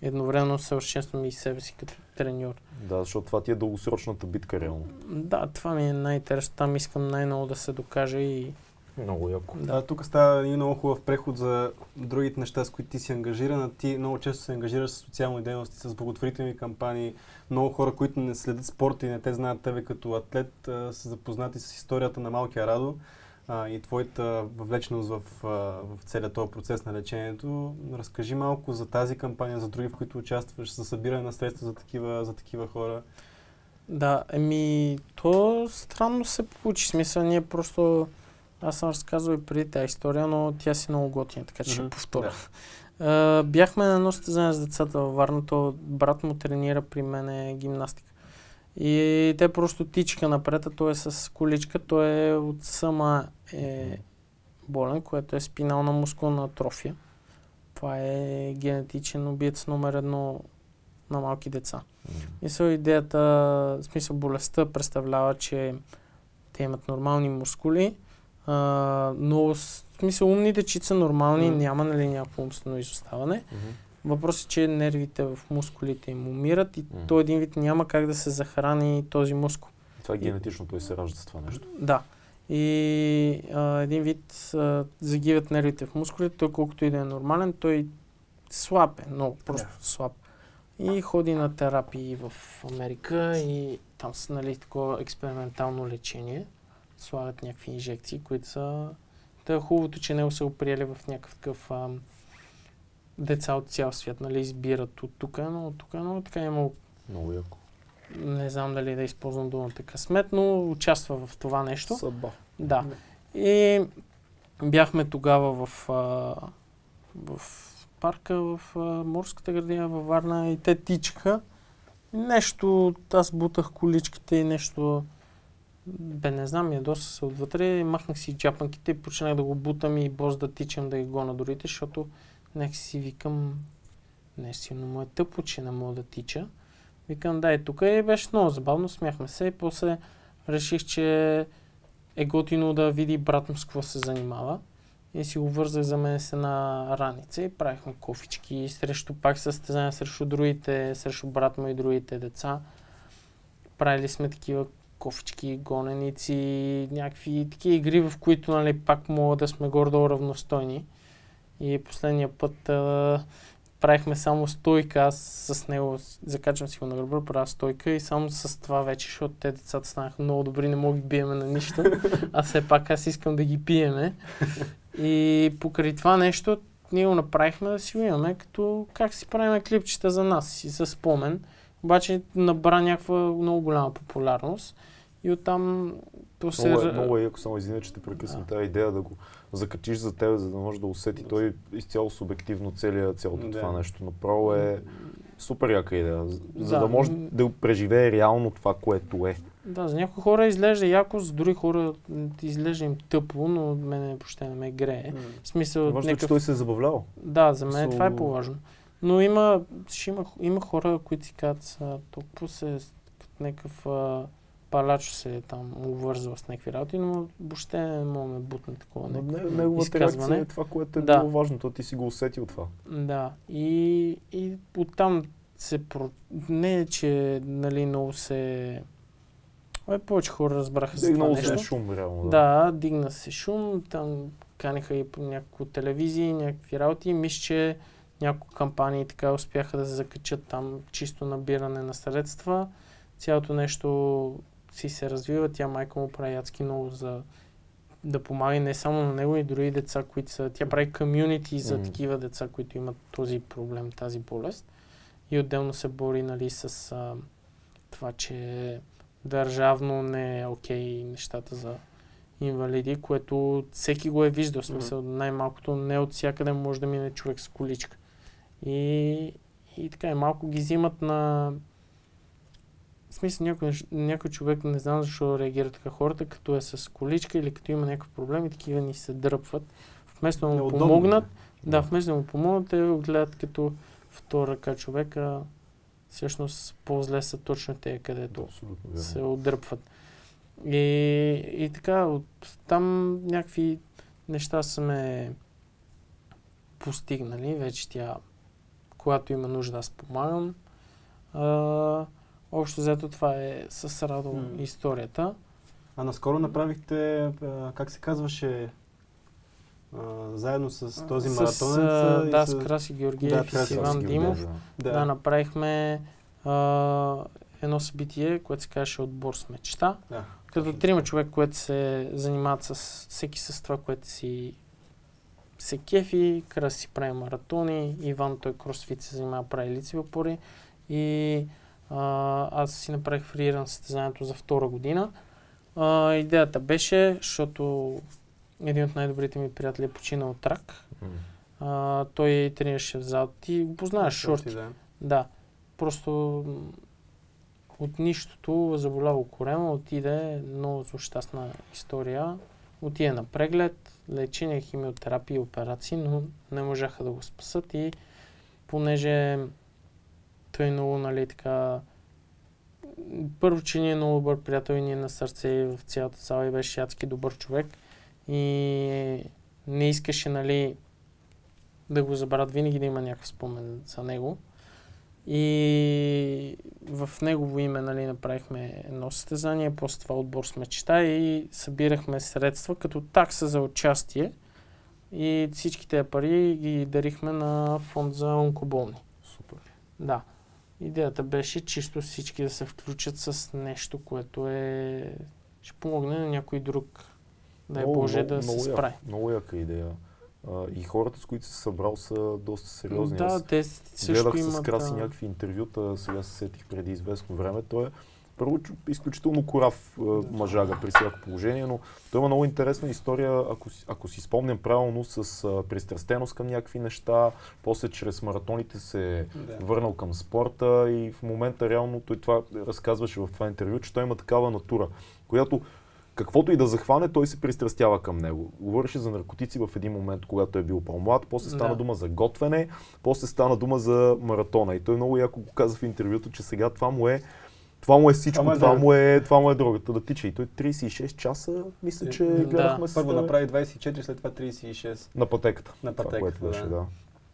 [0.05, 2.55] едновременно съвършенствам и себе си като треньор.
[2.83, 4.87] Да, защото това ти е дългосрочната битка реално.
[5.09, 6.55] Да, това ми е най-интересно.
[6.57, 8.53] Там искам най-много да се докажа и
[8.99, 9.57] Много яко.
[9.61, 13.63] Да, тук става един много хубав преход за другите неща, с които ти си ангажиран.
[13.63, 17.15] А Ти много често се ангажираш с социални дейности, с благотворителни кампании.
[17.51, 21.09] Много хора, които не следят спорта и не те знаят тебе като атлет, а, са
[21.09, 22.97] запознати с историята на малкия Радо
[23.49, 27.75] а, и твоята въвлеченост в, в целият този процес на лечението.
[27.93, 31.75] Разкажи малко за тази кампания, за други, в които участваш, за събиране на средства за
[31.75, 33.03] такива, за такива хора.
[33.89, 36.89] Да, еми, то странно се получи.
[36.89, 38.09] Смисъл, ние просто...
[38.63, 41.83] Аз съм разказвал и преди тази история, но тя си много готина, така че ще
[41.83, 42.33] Мгм, повторя.
[42.99, 43.39] да.
[43.39, 47.59] А, бяхме на едно състезание с децата във Варна, то брат му тренира при мен
[47.59, 48.14] гимнастика.
[48.77, 53.99] И те просто тичаха напред, а той е с количка, той е от сама е
[54.69, 56.95] болен, което е спинална мускулна атрофия.
[57.75, 60.41] Това е генетичен убиец номер едно
[61.11, 61.81] на малки деца.
[62.43, 65.75] Мисъл идеята, в смисъл болестта представлява, че
[66.53, 67.95] те имат нормални мускули,
[68.47, 68.55] а,
[69.19, 69.57] но в
[69.99, 71.59] смисъл умните чици са нормални, Мгм.
[71.59, 73.45] няма нали някакво умствено изоставане.
[73.53, 73.67] Мгм.
[74.05, 77.07] Въпросът е, че нервите в мускулите им умират и Мгм.
[77.07, 79.71] то един вид няма как да се захрани този мускул.
[80.03, 81.69] Това е генетично, той се ражда с това нещо.
[81.79, 82.03] Да.
[82.49, 87.53] И а, един вид а, загиват нервите в мускулите, той колкото и да е нормален,
[87.53, 87.87] той
[88.51, 89.85] слаб е, много просто Да.
[89.87, 90.13] слаб.
[90.79, 92.33] И ходи на терапии в
[92.73, 96.47] Америка и там са нали, такова експериментално лечение.
[96.99, 98.89] Слагат някакви инжекции, които са...
[99.45, 102.01] Та е хубавото, че него са го приели в някакъв такъв ам,
[103.19, 106.73] деца от цял свят, нали, избират от тук, но от тук, но така е имало
[107.09, 107.59] Много яко.
[108.17, 111.97] не знам дали да използвам думата късмет, но участва в това нещо.
[111.97, 112.31] Съдба.
[112.59, 112.85] Да.
[113.35, 113.85] И
[114.63, 116.35] бяхме тогава в, а,
[117.17, 117.41] в
[118.01, 121.41] парка, в а, морската градина във Варна и те тичаха.
[122.13, 125.05] Нещо, аз бутах количките и нещо,
[125.87, 130.09] бе не знам, ядоса се отвътре, махнах си джапанките и почнах да го бутам и
[130.09, 132.09] боз да тичам да ги гона дорите, защото
[132.55, 133.59] някак си викам,
[134.39, 136.49] не силно му е тъпо, че не мога да тича.
[137.09, 139.99] Викам, дай тук и беше много забавно, смяхме се и после
[140.49, 141.47] реших, че
[142.17, 144.59] е готино да види брат му с какво се занимава.
[145.15, 149.93] И си го вързах за мен с една раница и правихме кофички срещу пак състезания
[149.93, 152.61] срещу другите, срещу брат му и другите деца.
[153.79, 154.67] Правили сме такива
[154.99, 160.85] кофички, гоненици, някакви такива игри, в които нали, пак мога да сме гордо равностойни.
[161.61, 163.25] И последния път а,
[163.81, 165.17] правихме само стойка, аз
[165.53, 169.35] с него закачвам си го на гърба, правя стойка и само с това вече, защото
[169.41, 171.85] те децата станаха много добри, не мога ги биеме на нищо,
[172.33, 174.15] а все пак аз искам да ги пиеме.
[174.99, 176.59] И покрай това нещо,
[176.93, 180.69] ние го направихме да си го имаме, като как си правим клипчета за нас и
[180.69, 181.41] за спомен.
[181.83, 184.77] Обаче набра някаква много голяма популярност
[185.25, 185.93] и оттам
[186.39, 186.69] то се...
[186.69, 188.47] Много е, много е яко, само извиня, че те прекъсвам Да.
[188.55, 189.17] тази идея да го
[189.57, 193.61] закачиш за тебе, за да може да усети той изцяло субективно целия, цялото Да.
[193.61, 194.05] това нещо.
[194.05, 194.83] Направо е
[195.39, 196.25] супер яка идея,
[196.57, 196.81] за Да.
[196.81, 199.37] да може да преживее реално това, което е.
[199.65, 201.93] Да, за някои хора изглежда яко, за други хора
[202.43, 205.13] изглежда им тъпо, но мене въобще не ме грее.
[205.15, 205.21] М.
[205.43, 206.29] В смисъл, Важно е, че някакъв...
[206.29, 207.05] той се е забавлявал.
[207.17, 208.57] Да, за мен това е по-важно.
[209.03, 211.79] Но има, ще има, има хора, които си казват,
[212.11, 212.79] толкова се
[213.41, 214.27] някакъв а,
[214.75, 219.09] палач се там увързва с някакви работи, но въобще не мога да ме бутне такова.
[219.09, 221.19] Но не- Неговата реакция е това, което е Да.
[221.19, 221.59] било важно.
[221.59, 222.67] То ти си го усетил това.
[222.91, 225.23] Да, и, и оттам
[225.57, 225.85] се...
[225.89, 226.11] Про...
[226.49, 228.83] Не е, че нали, много се...
[229.87, 231.59] Ой, повече хора разбраха за това нещо.
[231.59, 232.29] се шум, реално.
[232.31, 237.13] Да, дигна се шум, там канеха и по няколко телевизии, някакви работи.
[237.13, 237.77] Мисля, че
[238.21, 242.69] няколко кампании така успяха да се закачат там чисто набиране на средства.
[243.19, 244.39] Цялото нещо
[244.75, 245.53] си се развива.
[245.53, 247.23] Тя майка му прави адски много за
[248.05, 250.51] да помага не само на него, и други деца, които са...
[250.51, 254.67] Тя прави комюнити за такива деца, които имат този проблем, тази болест.
[255.31, 257.15] И отделно се бори нали, с а,
[257.91, 258.81] това, че
[259.25, 261.75] държавно не е окей нещата за
[262.41, 264.63] инвалиди, което всеки го е виждал.
[264.63, 267.97] В смисъл, най-малкото не от всякъде може да мине човек с количка.
[268.67, 269.33] И,
[269.77, 271.53] и така, и малко ги взимат на...
[273.15, 277.39] В смисъл, някой, някой човек, не знам защо реагира така хората, като е с количка
[277.39, 279.63] или като има някакъв проблем и такива ни се дръпват.
[280.21, 280.79] Вместо да му Неудобно.
[280.79, 281.25] помогнат,
[281.65, 283.73] да, вместо да му помогнат, те го гледат като
[284.11, 285.41] втора ръка човека.
[286.11, 289.91] Всъщност по-зле са точно те, където Абсолютно се отдръпват.
[290.65, 290.77] И,
[291.53, 293.79] и така, от там някакви
[294.29, 295.33] неща са ме
[296.79, 297.55] постигнали.
[297.55, 298.17] Вече тя,
[298.99, 300.55] когато има нужда, аз помагам.
[301.33, 302.07] А,
[302.55, 304.43] общо взето това е с Радо М.
[304.59, 305.35] историята.
[305.97, 307.31] А наскоро направихте,
[307.75, 308.71] как се казваше,
[310.35, 311.47] заедно с този и да,
[312.47, 314.47] с- с Краси Георгиев Да, и с Краси Иван Краси Димов.
[314.79, 316.03] Да, да направихме
[316.45, 317.17] а,
[317.63, 319.97] едно събитие, което се казваше Отбор с мечта.
[320.11, 320.25] Да.
[320.47, 322.75] Като трима човек, които се занимават с
[323.11, 324.55] всеки с това, което си
[325.59, 330.39] се кефи, Крас си прави маратони, Иван той кросфит се занимава, прави лицеви опори
[330.89, 331.47] и
[331.91, 335.13] а, аз си направих фрииран състезанието за втора година.
[335.77, 337.95] А, идеята беше, защото
[338.65, 340.85] един от най-добрите ми приятели е починал от рак.
[341.61, 343.29] А, той тренираше в зал.
[343.41, 344.51] Ти го познаваш, Шорти.
[344.51, 344.69] Да.
[345.01, 345.27] Да,
[345.77, 346.45] просто
[347.79, 352.39] от нищото заболява корема, отиде много злощастна история.
[352.83, 357.93] Отиде на преглед, лечение, химиотерапия и операции, но не можаха да го спасат и
[358.67, 359.39] понеже
[360.57, 361.81] той много, нали, така...
[363.41, 366.47] Първо, че ни е много добър приятел и ни е на сърце в цялата зала
[366.47, 367.67] и беше адски добър човек
[368.29, 369.25] и
[369.67, 370.77] не искаше, нали,
[371.91, 374.39] да го забравят, винаги да има някакъв спомен за него.
[375.27, 376.57] И
[376.91, 382.77] в негово име нали, направихме едно състезание, после това отбор с мечта и събирахме средства
[382.77, 384.33] като такса за участие.
[385.13, 389.03] И всички тези пари ги дарихме на фонд за онкоболни.
[389.23, 389.59] Супер.
[390.01, 390.23] Да.
[390.81, 395.17] Идеята беше чисто всички да се включат с нещо, което е...
[395.63, 397.05] ще помогне на някой друг,
[397.69, 398.95] да е Боже, да се много, справи.
[399.07, 399.91] Много яка идея.
[400.49, 403.17] А, и хората, с които се събрал, са доста сериозни.
[403.17, 404.53] Да, Аз те също гледах имат...
[404.53, 407.63] с Краси а, някакви интервюта, сега се сетих преди известно време.
[407.63, 407.91] Той е
[408.37, 408.59] първо
[408.89, 409.99] изключително корав
[410.31, 411.79] мъжага при всяко положение, но
[412.13, 416.79] той има много интересна история, ако, ако си спомням правилно, с а, пристрастеност към някакви
[416.79, 417.31] неща,
[417.63, 419.67] после чрез маратоните се Да.
[419.67, 424.03] върнал към спорта и в момента реално той това разказваше в това интервю, че той
[424.03, 424.89] има такава натура,
[425.29, 425.61] която
[426.15, 428.53] каквото и да захване, той се пристрастява към него.
[428.61, 431.77] Говореше за наркотици в един момент, когато е бил по-млад, после стана Да.
[431.77, 432.69] дума за готвене,
[433.03, 434.75] после стана дума за маратона.
[434.75, 437.23] И той много яко го каза в интервюто, че сега това му е
[437.85, 440.05] това му е всичко, Това му е това, му е, това му е другата да
[440.05, 440.29] тича.
[440.29, 441.53] И той 36 часа,
[441.83, 442.45] мисля, че Да.
[442.45, 445.75] гледахме с Първо направи 24, след това 36 на пътеката.
[445.83, 446.21] на Това, пътеката.
[446.21, 446.85] което беше, да.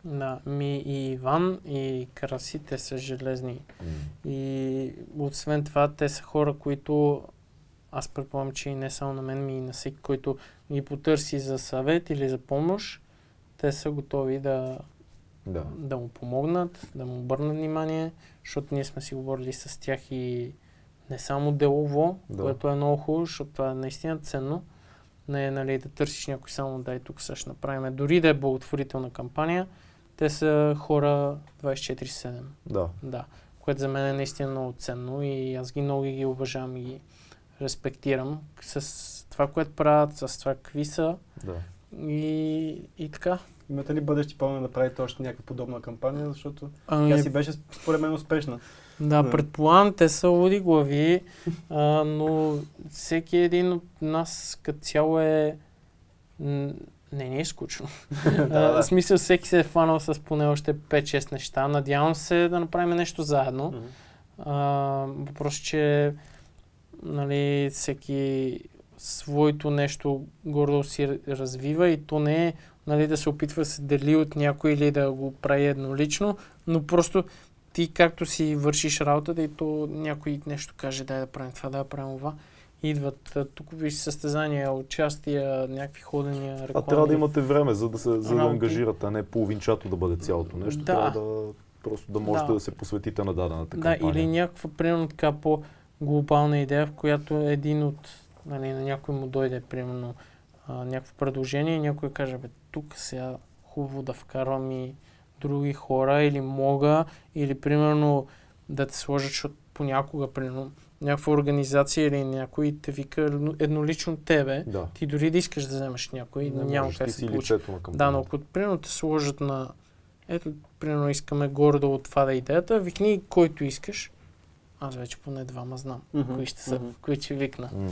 [0.05, 3.61] Да, ми и Иван и Краси, те са железни.
[4.27, 7.23] И освен това, те са хора, които
[7.93, 10.37] аз предполагам, че и не само на мен, ми и на всеки, който
[10.73, 13.03] ги потърси за съвет или за помощ,
[13.57, 14.79] те са готови да,
[15.47, 15.65] Да.
[15.79, 18.13] да му помогнат, да му обърнат внимание,
[18.45, 20.53] защото ние сме си говорили с тях и
[21.11, 22.43] не само делово, Да.
[22.43, 24.65] което е много хубаво, защото това е наистина ценно.
[25.29, 27.97] Не е нали, да търсиш някой само дай тук сега ще направим.
[27.97, 29.67] Дори да е благотворителна кампания,
[30.17, 32.41] те са хора 24-7.
[32.67, 32.89] Да.
[33.03, 33.25] Да,
[33.61, 37.01] което за мен е наистина много ценно и аз ги много ги уважавам и ги
[37.61, 41.55] респектирам с това, което правят, с това какви са Да.
[41.99, 43.39] и, и така.
[43.71, 47.53] Имате ли бъдещи планове да направите още някаква подобна кампания, защото Ами, тя си беше
[47.53, 48.61] според мен успешна.
[49.01, 49.31] да, да.
[49.31, 51.21] предполагам, те са луди глави,
[51.71, 52.55] а, но
[52.91, 55.57] всеки един от нас като цяло е...
[56.41, 56.75] Не,
[57.13, 57.89] не е скучно.
[58.25, 58.83] да, да.
[58.83, 61.69] В смисъл, всеки се е фанал с поне още 5-6 неща.
[61.69, 63.75] Надявам се да направим нещо заедно.
[64.39, 64.55] А,
[65.09, 66.15] въпрос, че
[67.03, 68.59] нали, всеки
[68.99, 72.55] своето нещо гордо си развива и то не е
[72.91, 76.37] нали, да се опитва да се дели от някой или да го прави еднолично,
[76.67, 77.25] но просто
[77.73, 81.85] ти както си вършиш работата и то някой нещо каже дай да правим това, да
[81.85, 82.35] правим това.
[82.83, 86.73] Идват тук виж състезания, участия, някакви ходения, реклами.
[86.75, 89.97] А трябва да имате време, за да се за да ангажирате, а не половинчато да
[89.97, 90.79] бъде цялото нещо.
[90.81, 90.85] Да.
[90.85, 91.53] Трябва да
[91.83, 92.55] просто да можете Да.
[92.55, 92.61] да.
[92.61, 94.13] се посветите на дадената Да, кампания.
[94.13, 98.09] или някаква, примерно, така по-глобална идея, в която един от,
[98.47, 100.15] нали, на някой му дойде, примерно,
[100.71, 104.95] а, някакво предложение и някой каже, бе, тук сега хубаво да вкарвам и
[105.41, 108.27] други хора, или мога, или, примерно,
[108.69, 114.65] да те сложат, защото понякога, примерно, някаква организация или някой те вика едно- еднолично тебе,
[114.67, 114.87] Да.
[114.95, 117.55] ти дори да искаш да вземеш някой, Не няма как да се получи.
[117.89, 119.69] Да, но ако примерно те сложат на...
[120.29, 124.11] Ето, примерно искаме гордо от това да е идеята, викни който искаш.
[124.81, 126.03] Аз вече поне двама знам.
[126.15, 126.35] Мгм.
[126.35, 126.87] Кои ще са, Мгм.
[127.03, 127.71] кои ще викна.
[127.75, 127.89] М.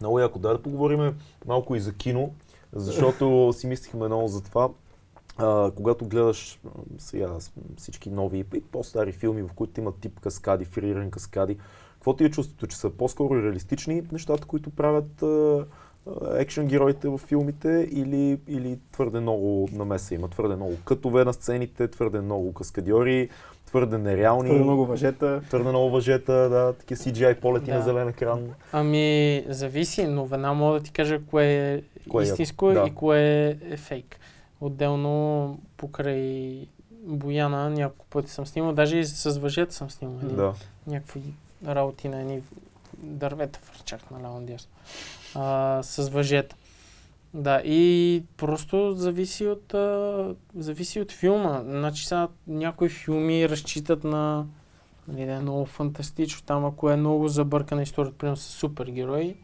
[0.00, 0.38] Много яко.
[0.38, 1.14] Да, да поговорим
[1.46, 2.34] малко и за кино,
[2.72, 4.68] защото си мислихме много за това.
[5.36, 6.60] А, когато гледаш
[6.98, 7.30] сега
[7.76, 11.58] всички нови и по-стари филми, в които имат тип каскади, фриран каскади,
[11.94, 15.66] какво ти е чувството, че са по-скоро реалистични нещата, които правят а,
[16.36, 21.88] екшен героите в филмите или, или твърде много намеса има, твърде много кътове на сцените,
[21.88, 23.28] твърде много каскадьори,
[23.74, 25.42] твърде нереални, Твърде много въжета.
[25.48, 27.74] твърде много въжета, да, такива CGI полети Да.
[27.74, 28.48] на зелен екран.
[28.72, 32.88] Ами, зависи, но веднага мога да ти кажа кое е Кое е истинско яко, да.
[32.88, 33.20] и кое
[33.62, 34.16] е фейк.
[34.60, 36.66] Отделно, покрай
[37.02, 40.16] Бояна, няколко пъти съм снимал, даже и с въжета съм снимал.
[40.16, 40.52] едни Да.
[40.86, 41.20] някакви
[41.66, 42.42] работи на едни
[42.94, 44.70] дървета върчах на ляво надясно.
[45.34, 46.56] А, с въжета.
[47.34, 51.62] Да, и просто зависи от, а, зависи от филма.
[51.64, 54.46] Значи сега някои филми разчитат на
[55.08, 56.42] нали, да е много фантастично.
[56.46, 59.36] Там ако е много забъркана историята, примерно с супергерои,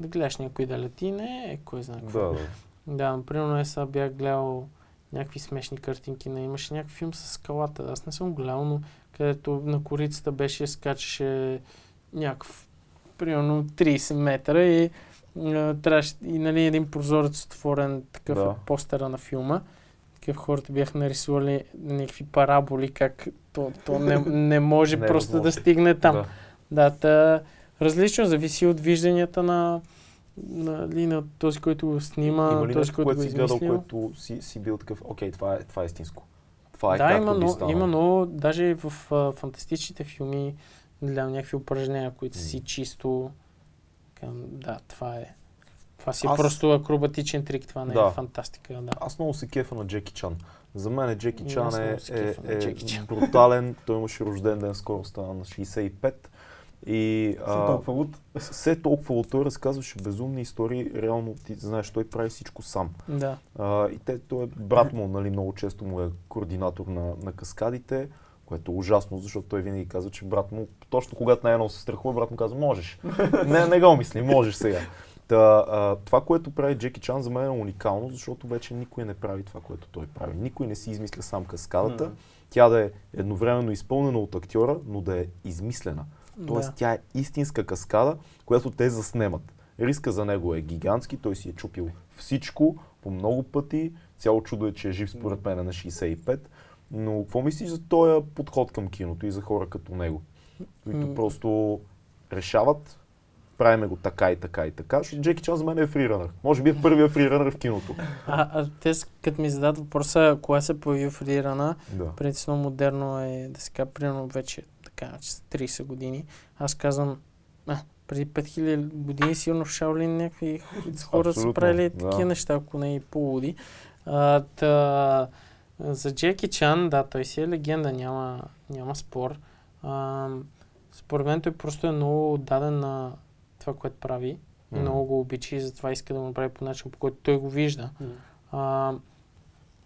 [0.00, 2.18] да гледаш някой да лети, не е кой знае какво.
[2.18, 2.48] Да, да.
[2.86, 4.68] Да, например, аз сега бях гледал
[5.12, 7.86] някакви смешни картинки, на имаше някакъв филм с скалата.
[7.92, 8.80] Аз не съм гледал, но
[9.12, 11.60] където на корицата беше, скачаше
[12.12, 12.68] някакъв,
[13.18, 14.90] примерно 30 метра и
[15.82, 18.44] трябваше, и нали, един прозорец отворен, такъв Да.
[18.44, 19.60] е постера на филма.
[20.20, 25.40] Такъв хората бяха нарисували някакви параболи, как то, то не, не може Не е просто
[25.40, 26.14] да стигне там.
[26.14, 26.24] Да.
[26.70, 27.42] Да, та,
[27.82, 29.80] различно зависи от вижданията на,
[30.36, 34.10] нали, на този, който го снима, Има ли този, който което го си гледал, което
[34.14, 36.22] си, си бил такъв, окей, това е, това е истинско.
[36.72, 40.54] Това е да, има, но, има, но даже в а, фантастичните филми
[41.02, 43.30] гледам някакви упражнения, които са си чисто
[44.20, 45.34] към, да, това е.
[45.98, 48.06] Това си е Аз- просто акробатичен трик, това не Да.
[48.06, 48.74] е фантастика.
[48.74, 48.92] Да.
[49.00, 50.36] Аз много се кефа на Джеки Чан.
[50.74, 53.06] За мен Джеки Чан е, се е, е Джеки Чан.
[53.06, 53.76] брутален.
[53.86, 56.14] Той имаше рожден ден, скоро стана на 65.
[56.86, 58.08] И Си а, толкова луд.
[58.38, 60.90] все толкова от той разказваше безумни истории.
[60.94, 62.90] Реално, ти знаеш, той прави всичко сам.
[63.08, 63.36] да.
[63.58, 67.32] А, и те, той е брат му, нали, много често му е координатор на, на
[67.32, 68.08] каскадите,
[68.50, 72.14] което е ужасно, защото той винаги казва, че брат му, точно когато най-много се страхува,
[72.14, 72.98] брат му казва, можеш.
[73.46, 74.80] не, не го мисли, можеш сега.
[75.28, 79.14] Та, а, това, което прави Джеки Чан за мен е уникално, защото вече никой не
[79.14, 80.36] прави това, което той прави.
[80.36, 82.10] Никой не си измисля сам каскадата.
[82.50, 86.04] Тя да е едновременно изпълнена от актьора, но да е измислена.
[86.46, 86.74] Тоест да.
[86.74, 88.16] тя е истинска каскада,
[88.46, 89.52] която те заснемат.
[89.80, 93.92] Риска за него е гигантски, той си е чупил всичко по много пъти.
[94.18, 96.40] Цяло чудо е, че е жив според мен на 65.
[96.90, 100.22] Но какво мислиш за този подход към киното и за хора като него?
[100.84, 101.14] Които М.
[101.14, 101.80] просто
[102.32, 102.98] решават,
[103.58, 106.28] правиме го така и така и така, защото Джеки Чан за мен е фриранър.
[106.44, 107.94] Може би е първия фриранър в киното.
[108.26, 108.92] А, а те,
[109.22, 112.12] като ми зададат въпроса, кога се появи фрирана, Да.
[112.16, 116.24] принципно модерно е, да се кажа, примерно вече така, че са 30 години.
[116.58, 117.18] Аз казвам,
[117.66, 117.76] а,
[118.06, 120.58] преди 5000 години сигурно в Шаолин някакви
[121.04, 122.10] хора са Абсолютно, правили да.
[122.10, 123.54] такива неща, ако не и полуди.
[124.06, 125.28] А, та,
[125.80, 129.38] за Джеки Чан, да, той си е легенда, няма, няма спор.
[129.82, 130.28] А,
[130.92, 133.12] според мен той просто е много даден на
[133.58, 134.38] това, което прави
[134.72, 134.80] М.
[134.80, 137.50] много го обича и затова иска да го направи по начин, по който той го
[137.50, 137.90] вижда.
[138.52, 138.92] А,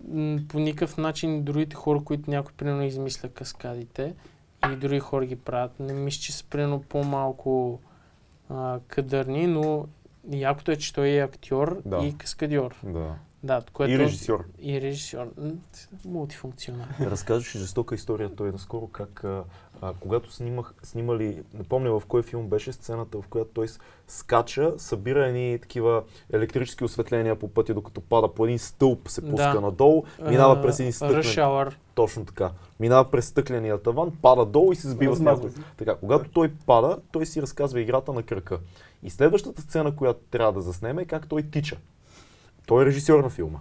[0.08, 4.14] м, по никакъв начин другите хора, които някой примерно измисля каскадите
[4.72, 7.80] и други хора ги правят, не мисля, че са примерно по-малко
[8.50, 9.86] а, кадърни, но
[10.30, 11.98] якото е, че той е актьор Да.
[11.98, 12.76] и каскадьор.
[12.84, 13.14] да.
[13.44, 14.44] Да, което И режисьор.
[14.58, 15.26] И режисьор.
[15.38, 15.52] М,
[16.04, 16.94] Мултифункционален.
[17.00, 19.44] Разказваше жестока история той наскоро, как а,
[19.82, 23.66] а, когато снимах, снимали, не помня в кой филм беше сцената, в която той
[24.08, 26.02] скача, събира едни такива
[26.32, 29.60] електрически осветления по пътя, докато пада по един стълб, се пуска Да.
[29.60, 32.50] надолу, минава през един стъклен, точно така,
[32.80, 35.50] минава през стъкления таван, пада долу и се сбива с някой.
[35.76, 38.58] Така, когато той пада, той си разказва играта на кръка.
[39.02, 41.76] И следващата сцена, която трябва да заснеме е как той тича.
[42.66, 43.58] Той е режисьор на филма.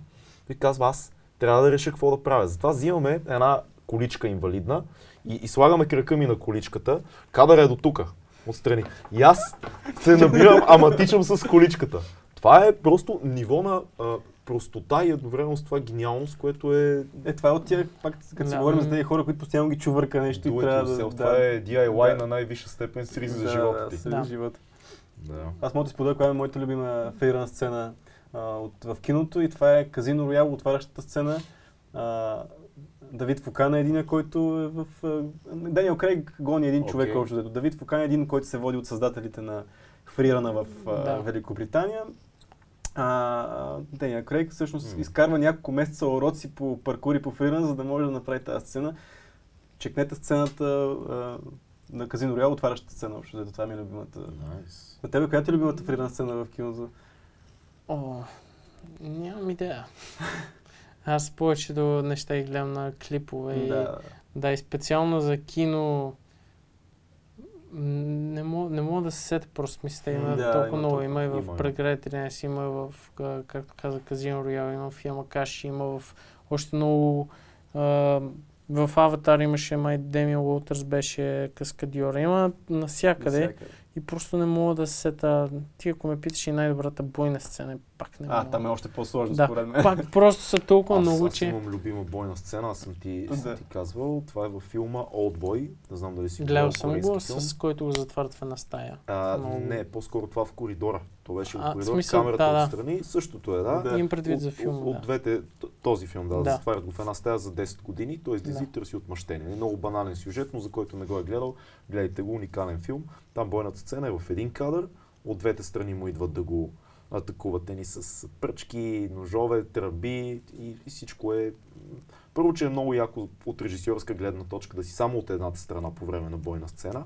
[0.47, 2.47] Той казва, аз трябва да реша какво да правя.
[2.47, 4.83] Затова взимаме една количка инвалидна
[5.25, 6.99] и, и слагаме кръка ми на количката,
[7.31, 8.05] кадър е до тука,
[8.47, 8.83] отстрани.
[9.11, 9.55] И аз
[10.01, 11.99] се набирам, ама тичам с количката.
[12.35, 14.15] Това е просто ниво на а,
[14.45, 18.49] простота и едновременно с това гениалност, което е Е, това е от тия, пак като
[18.49, 18.57] си Да.
[18.57, 20.97] говорим за тези хора, които постоянно ги чувърка нещо и do it трябва да...
[20.97, 21.09] yourself.
[21.09, 22.15] да, Това е DIY да.
[22.17, 24.09] на най-висша степен с риск за да, живота да, ти.
[24.09, 24.23] Да.
[24.23, 24.59] живота.
[25.17, 25.33] Да.
[25.61, 27.93] Аз мога да споделя коя е моята любима фейрана сцена
[28.33, 31.37] а, от, в киното и това е Казино Роял, отварящата сцена.
[31.93, 32.37] А,
[33.11, 34.87] Давид Фукан е един, който е в...
[35.53, 37.21] Даниел Крейг гони един човек, Окей.
[37.21, 37.35] общо.
[37.35, 37.49] взето.
[37.49, 39.63] Давид Фукан е един, който се води от създателите на
[40.05, 41.19] фрирана в а, Да.
[41.21, 42.03] Великобритания.
[42.95, 45.01] А, Даниел Крейг всъщност М.
[45.01, 48.65] изкарва няколко месеца уроци по паркур и по фрирана, за да може да направи тази
[48.65, 48.95] сцена.
[49.77, 50.65] Чекнете сцената
[51.09, 51.37] а,
[51.91, 53.37] на Казино Роял, отварящата сцена, общо.
[53.37, 53.51] взето.
[53.51, 54.19] Това ми е любимата.
[54.19, 55.03] Nice.
[55.03, 56.89] На тебе, коя ти е любимата фрирана сцена в киното?
[57.87, 58.23] О,
[59.01, 59.85] нямам идея.
[61.05, 63.97] Аз повечето неща ги гледам на клипове и Да.
[64.35, 66.15] Да, и специално за кино
[67.73, 70.89] не мога, не мога да се сета просто мисля, има Да, да, толкова има много.
[70.89, 71.05] толкова.
[71.05, 72.93] Има и в Преград 13, има и в,
[73.47, 76.15] както каза, Казино Роял, има в Ямакаши, има в
[76.51, 77.29] още много...
[77.73, 77.81] А,
[78.69, 82.19] в Аватар имаше май Демиан Уолтърс беше каскадиора.
[82.19, 83.71] Има навсякъде Навсякъде.
[83.95, 85.49] И просто не мога да се сета.
[85.77, 88.39] Ти ако ме питаш и най-добрата бойна сцена, пак не мога.
[88.39, 89.83] А, там е още по-сложно, Да, според мен.
[89.83, 91.45] Пак просто са толкова Аз, много, аз че...
[91.45, 93.37] имам любима бойна сцена, аз съм ти, Да.
[93.37, 94.23] съм ти казвал.
[94.27, 95.69] Това е във филма Oldboy.
[95.91, 98.97] Не знам дали си Гледал съм го, с който го затварят в една стая.
[99.07, 99.59] А, много.
[99.59, 101.01] Не, по-скоро това в коридора.
[101.23, 102.63] То беше в коридора, смисъл, камерата да, да.
[102.65, 103.03] отстрани.
[103.03, 103.81] Същото е, да.
[103.81, 103.99] Да.
[103.99, 104.89] Им предвид От- за филма, от, да.
[104.89, 105.41] от двете,
[105.81, 106.51] този филм, да, Да.
[106.51, 108.63] затварят го в една стая за 10 години, той излиза Да.
[108.63, 109.55] и търси отмъщение.
[109.55, 111.55] Много банален сюжет, но за който не го е гледал,
[111.89, 113.03] гледайте го, уникален филм.
[113.33, 114.87] Там бойната сцена е в един кадър,
[115.25, 116.69] от двете страни му идват да го
[117.11, 120.09] атакуват ни с пръчки, ножове, тръби
[120.53, 121.53] и, и всичко е...
[122.33, 125.95] Първо, че е много яко от режисьорска гледна точка да си само от едната страна
[125.95, 127.03] по време на бойна сцена.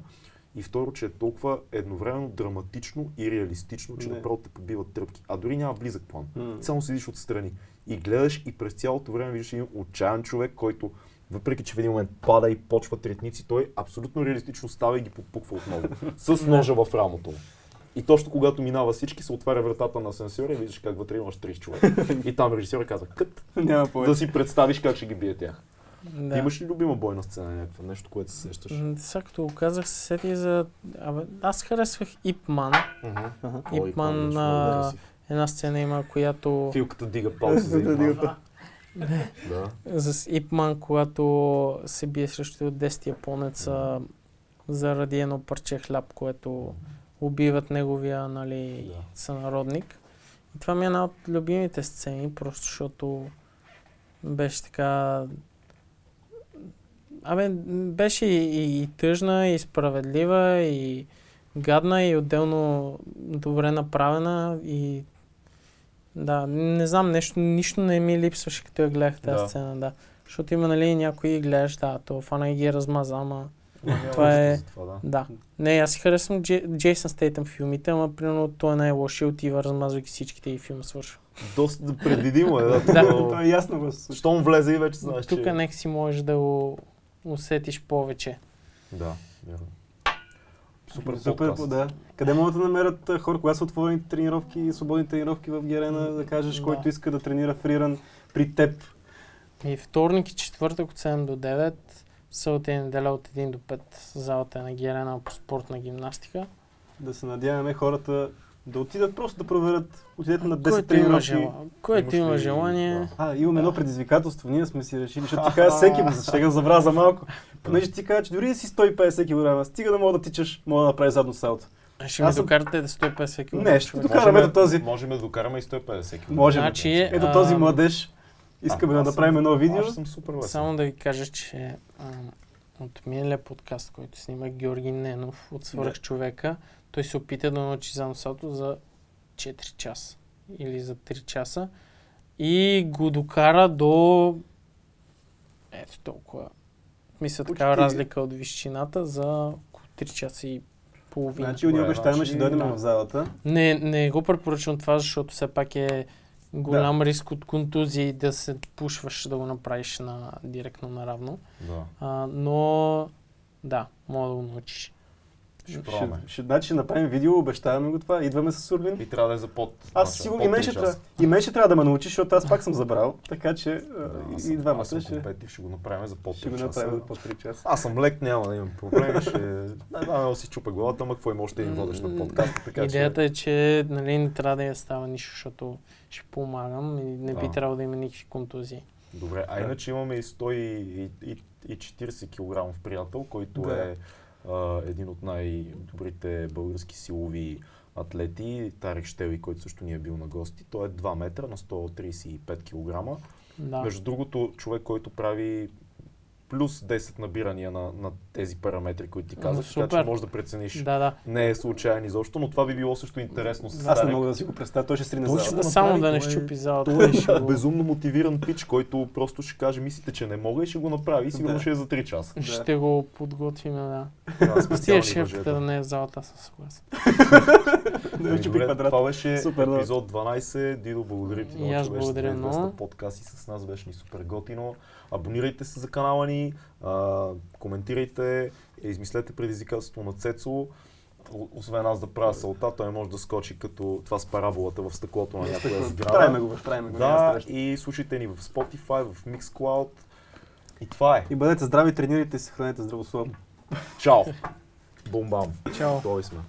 [0.58, 5.22] И второ, че е толкова едновременно драматично и реалистично, че направо те побиват тръпки.
[5.28, 6.26] А дори няма близък план.
[6.36, 6.58] М.
[6.62, 7.52] Само седиш отстрани
[7.88, 10.92] и гледаш и през цялото време виждаш един отчаян човек, който
[11.32, 15.10] въпреки, че в един момент пада и почва третници, той абсолютно реалистично става и ги
[15.10, 15.88] подпуква отново.
[16.18, 17.34] с ножа в рамото.
[17.96, 21.36] И точно когато минава всички, се отваря вратата на асансьора и виждаш как вътре имаш
[21.36, 22.06] 30 човека.
[22.30, 23.46] И там режисьора казва, кът,
[24.06, 25.64] да си представиш как ще ги бие тях.
[26.14, 26.38] Да.
[26.38, 27.86] Имаш ли любима бойна сцена някаква?
[27.86, 28.84] Нещо, което се сещаш?
[28.98, 30.66] Сега като го казах, се сетих за...
[31.00, 32.74] Абе, аз харесвах Ипман.
[33.04, 33.62] Аха.
[33.72, 34.32] Ой, Ипман
[35.30, 36.70] една сцена има, която...
[36.74, 38.36] Филката дига палца за Да, Ипман.
[39.50, 40.02] Да.
[40.02, 44.02] с Ипман, когато се бие срещу 10 японеца
[44.68, 46.76] заради едно парче хляб, което
[47.22, 49.04] убиват неговия нали, Да.
[49.14, 50.00] сънародник.
[50.56, 53.26] И това ми е една от любимите сцени, просто защото
[54.24, 55.24] беше така...
[57.28, 61.06] Абе, беше и, и, и тъжна, и справедлива, и
[61.58, 65.04] гадна, и отделно добре направена, и
[66.16, 69.50] да, не знам, нещо, нищо не ми липсваше, като я гледах тази Да.
[69.50, 69.92] сцена, да.
[70.26, 73.48] Защото има, нали, някои гледаш, да, то фана и ги размаза, ама
[73.88, 75.00] Ама Това е- Това, да.
[75.04, 75.26] да.
[75.60, 79.64] Не, аз си харесвам Джей, Джейсън Стейтън в филмите, ама примерно той е най-лошия, отива,
[79.64, 81.20] размазвайки всичките и филма свършва.
[81.56, 82.70] Доста предвидимо е, да.
[82.80, 82.84] Да.
[82.86, 83.92] това- Това е ясно.
[84.14, 85.54] Щом влезе и вече знаеш, Тук че...
[85.54, 86.78] нека си можеш да го
[87.34, 88.40] усетиш повече.
[88.92, 89.14] Да,
[89.48, 89.66] вярно.
[90.94, 91.88] Супер, Супер, да.
[92.16, 96.56] Къде могат да намерят хора, кога са отворените тренировки, свободни тренировки в Герена, да кажеш,
[96.56, 96.64] Да.
[96.64, 97.98] който иска да тренира фриран
[98.34, 98.84] при теб?
[99.66, 101.74] И вторник и четвъртък от 7 до 9,
[102.32, 103.80] събота и неделя от 1 до 5,
[104.14, 106.48] залата е на Герена по спортна гимнастика.
[107.00, 108.30] Да се надяваме хората
[108.68, 110.06] да отидат просто да проверят.
[110.18, 111.32] Отидете на 10 Който има, тренировки.
[111.90, 113.08] Имаш има ли- желание.
[113.18, 114.50] А, имаме едно предизвикателство.
[114.50, 117.26] Ние сме си решили, защото ти каза всеки, ще го забравя за малко.
[117.64, 119.26] Понеже ти каза, че дори да си 150
[119.60, 121.66] кг, стига да мога да тичаш, мога да направиш задно салто.
[122.08, 123.54] ще ми Аз съм- докарате да 150 кг.
[123.54, 124.78] Не, ще докараме до този.
[124.78, 126.30] Можем да докараме и 150 кг.
[126.30, 126.62] Можем.
[126.62, 128.10] Значи, Ето този младеж.
[128.64, 129.80] Искаме да направим едно видео.
[129.80, 130.50] Аз съм супер лесен.
[130.50, 132.04] Само да ви кажа, че а,
[132.80, 136.56] от миналия подкаст, който снима Георги Ненов от Свърх човека,
[136.98, 138.78] той се опита да научи задно салто за
[139.36, 140.18] 4 часа
[140.60, 141.70] или за 3 часа
[142.40, 144.38] и го докара до
[145.72, 146.50] ето толкова.
[147.22, 147.54] Мисля Почти.
[147.54, 150.62] такава разлика от височината за около 3 часа и
[151.10, 151.48] половина.
[151.48, 152.66] Значи, ние обещаваме, ще дойдем да.
[152.66, 153.32] в залата.
[153.46, 156.06] Не, не го препоръчвам това, защото все пак е
[156.54, 161.40] голям риск от контузии да се пушваш да го направиш на, директно наравно.
[161.62, 161.84] Да.
[162.00, 163.10] А, но
[163.64, 164.94] да, мога да го научиш.
[165.68, 166.22] Ще Ще, пробваме.
[166.28, 168.24] ще, значи ще направим видео, обещаваме го това.
[168.24, 169.02] Идваме с Сурбин.
[169.02, 169.74] И трябва да е за под.
[169.94, 172.36] Аз значи, сигурно и мен ще трябва, и мен ще трябва да ме научиш, защото
[172.36, 173.16] аз пак съм забрал.
[173.30, 176.52] Така че Да, аз и, двамата ще, компетив, ще го направим за под ще 3
[176.52, 176.80] го часа.
[176.80, 177.62] направим по 3 часа.
[177.66, 179.22] Аз съм лек, няма да имам проблеми.
[179.22, 179.68] Ще...
[179.68, 183.24] Знам, да си чупа главата, ама какво има още един водещ на подкаста, така Идеята
[183.24, 185.78] е, че нали, не трябва да я става нищо, защото
[186.10, 187.52] ще помагам и не би Да.
[187.52, 188.84] трябвало да има никакви контузии.
[189.14, 189.62] Добре, а Да.
[189.62, 191.40] иначе имаме и 140
[192.28, 192.34] кг
[192.84, 193.84] приятел, който Да.
[193.84, 193.96] е
[194.50, 197.60] а, един от най-добрите български силови
[197.96, 200.64] атлети, Тарик Штеви, който също ни е бил на гости.
[200.64, 203.22] Той е 2 метра на 135 кг.
[203.60, 203.82] Да.
[203.82, 205.70] Между другото, човек, който прави
[206.50, 210.74] плюс 10 набирания на, на тези параметри, които ти казах, така че можеш да прецениш.
[210.76, 211.14] Да, да.
[211.28, 213.70] Не е случайен изобщо, но това би било също интересно.
[213.70, 214.12] С Аз не Тарик.
[214.12, 215.68] мога да си го представя, той ще срине Той ще залата.
[215.68, 216.94] Да, само да не е- щупи залата.
[216.94, 220.68] Той е го- безумно мотивиран пич, който просто ще каже, мислите, че не мога и
[220.68, 221.28] ще го направи.
[221.28, 221.62] И сигурно Да.
[221.62, 222.42] ще е за 3 часа.
[222.42, 224.08] Ще го подготвим, да.
[224.40, 226.84] Това С специални тия шефката да не е в залата, аз съм съгласен.
[228.20, 228.76] Да.
[228.78, 229.76] Това беше Супер, да.
[229.76, 230.76] епизод 12.
[230.76, 232.76] Дидо, благодаря ти И много, аз че беше благодаря с 200 много.
[232.76, 234.76] подкаст и с нас беше ни супер готино.
[235.12, 236.54] Абонирайте се за канала ни,
[236.84, 237.28] а,
[237.60, 238.52] коментирайте,
[238.84, 240.68] измислете предизвикателство на Цецо.
[241.52, 245.38] Освен аз да правя салта, той може да скочи като това с параболата в стъклото
[245.38, 246.14] на някоя сграда.
[246.14, 246.98] Правиме го, правиме го.
[246.98, 249.90] Да, и слушайте ни в Spotify, в Mixcloud.
[250.82, 251.26] И това е.
[251.30, 253.34] И бъдете здрави, тренирайте и се хранете здравословно.
[254.00, 254.24] Чао!
[255.10, 255.52] Бум-бам!
[255.78, 255.96] Чао.
[255.96, 256.40] Готови сме.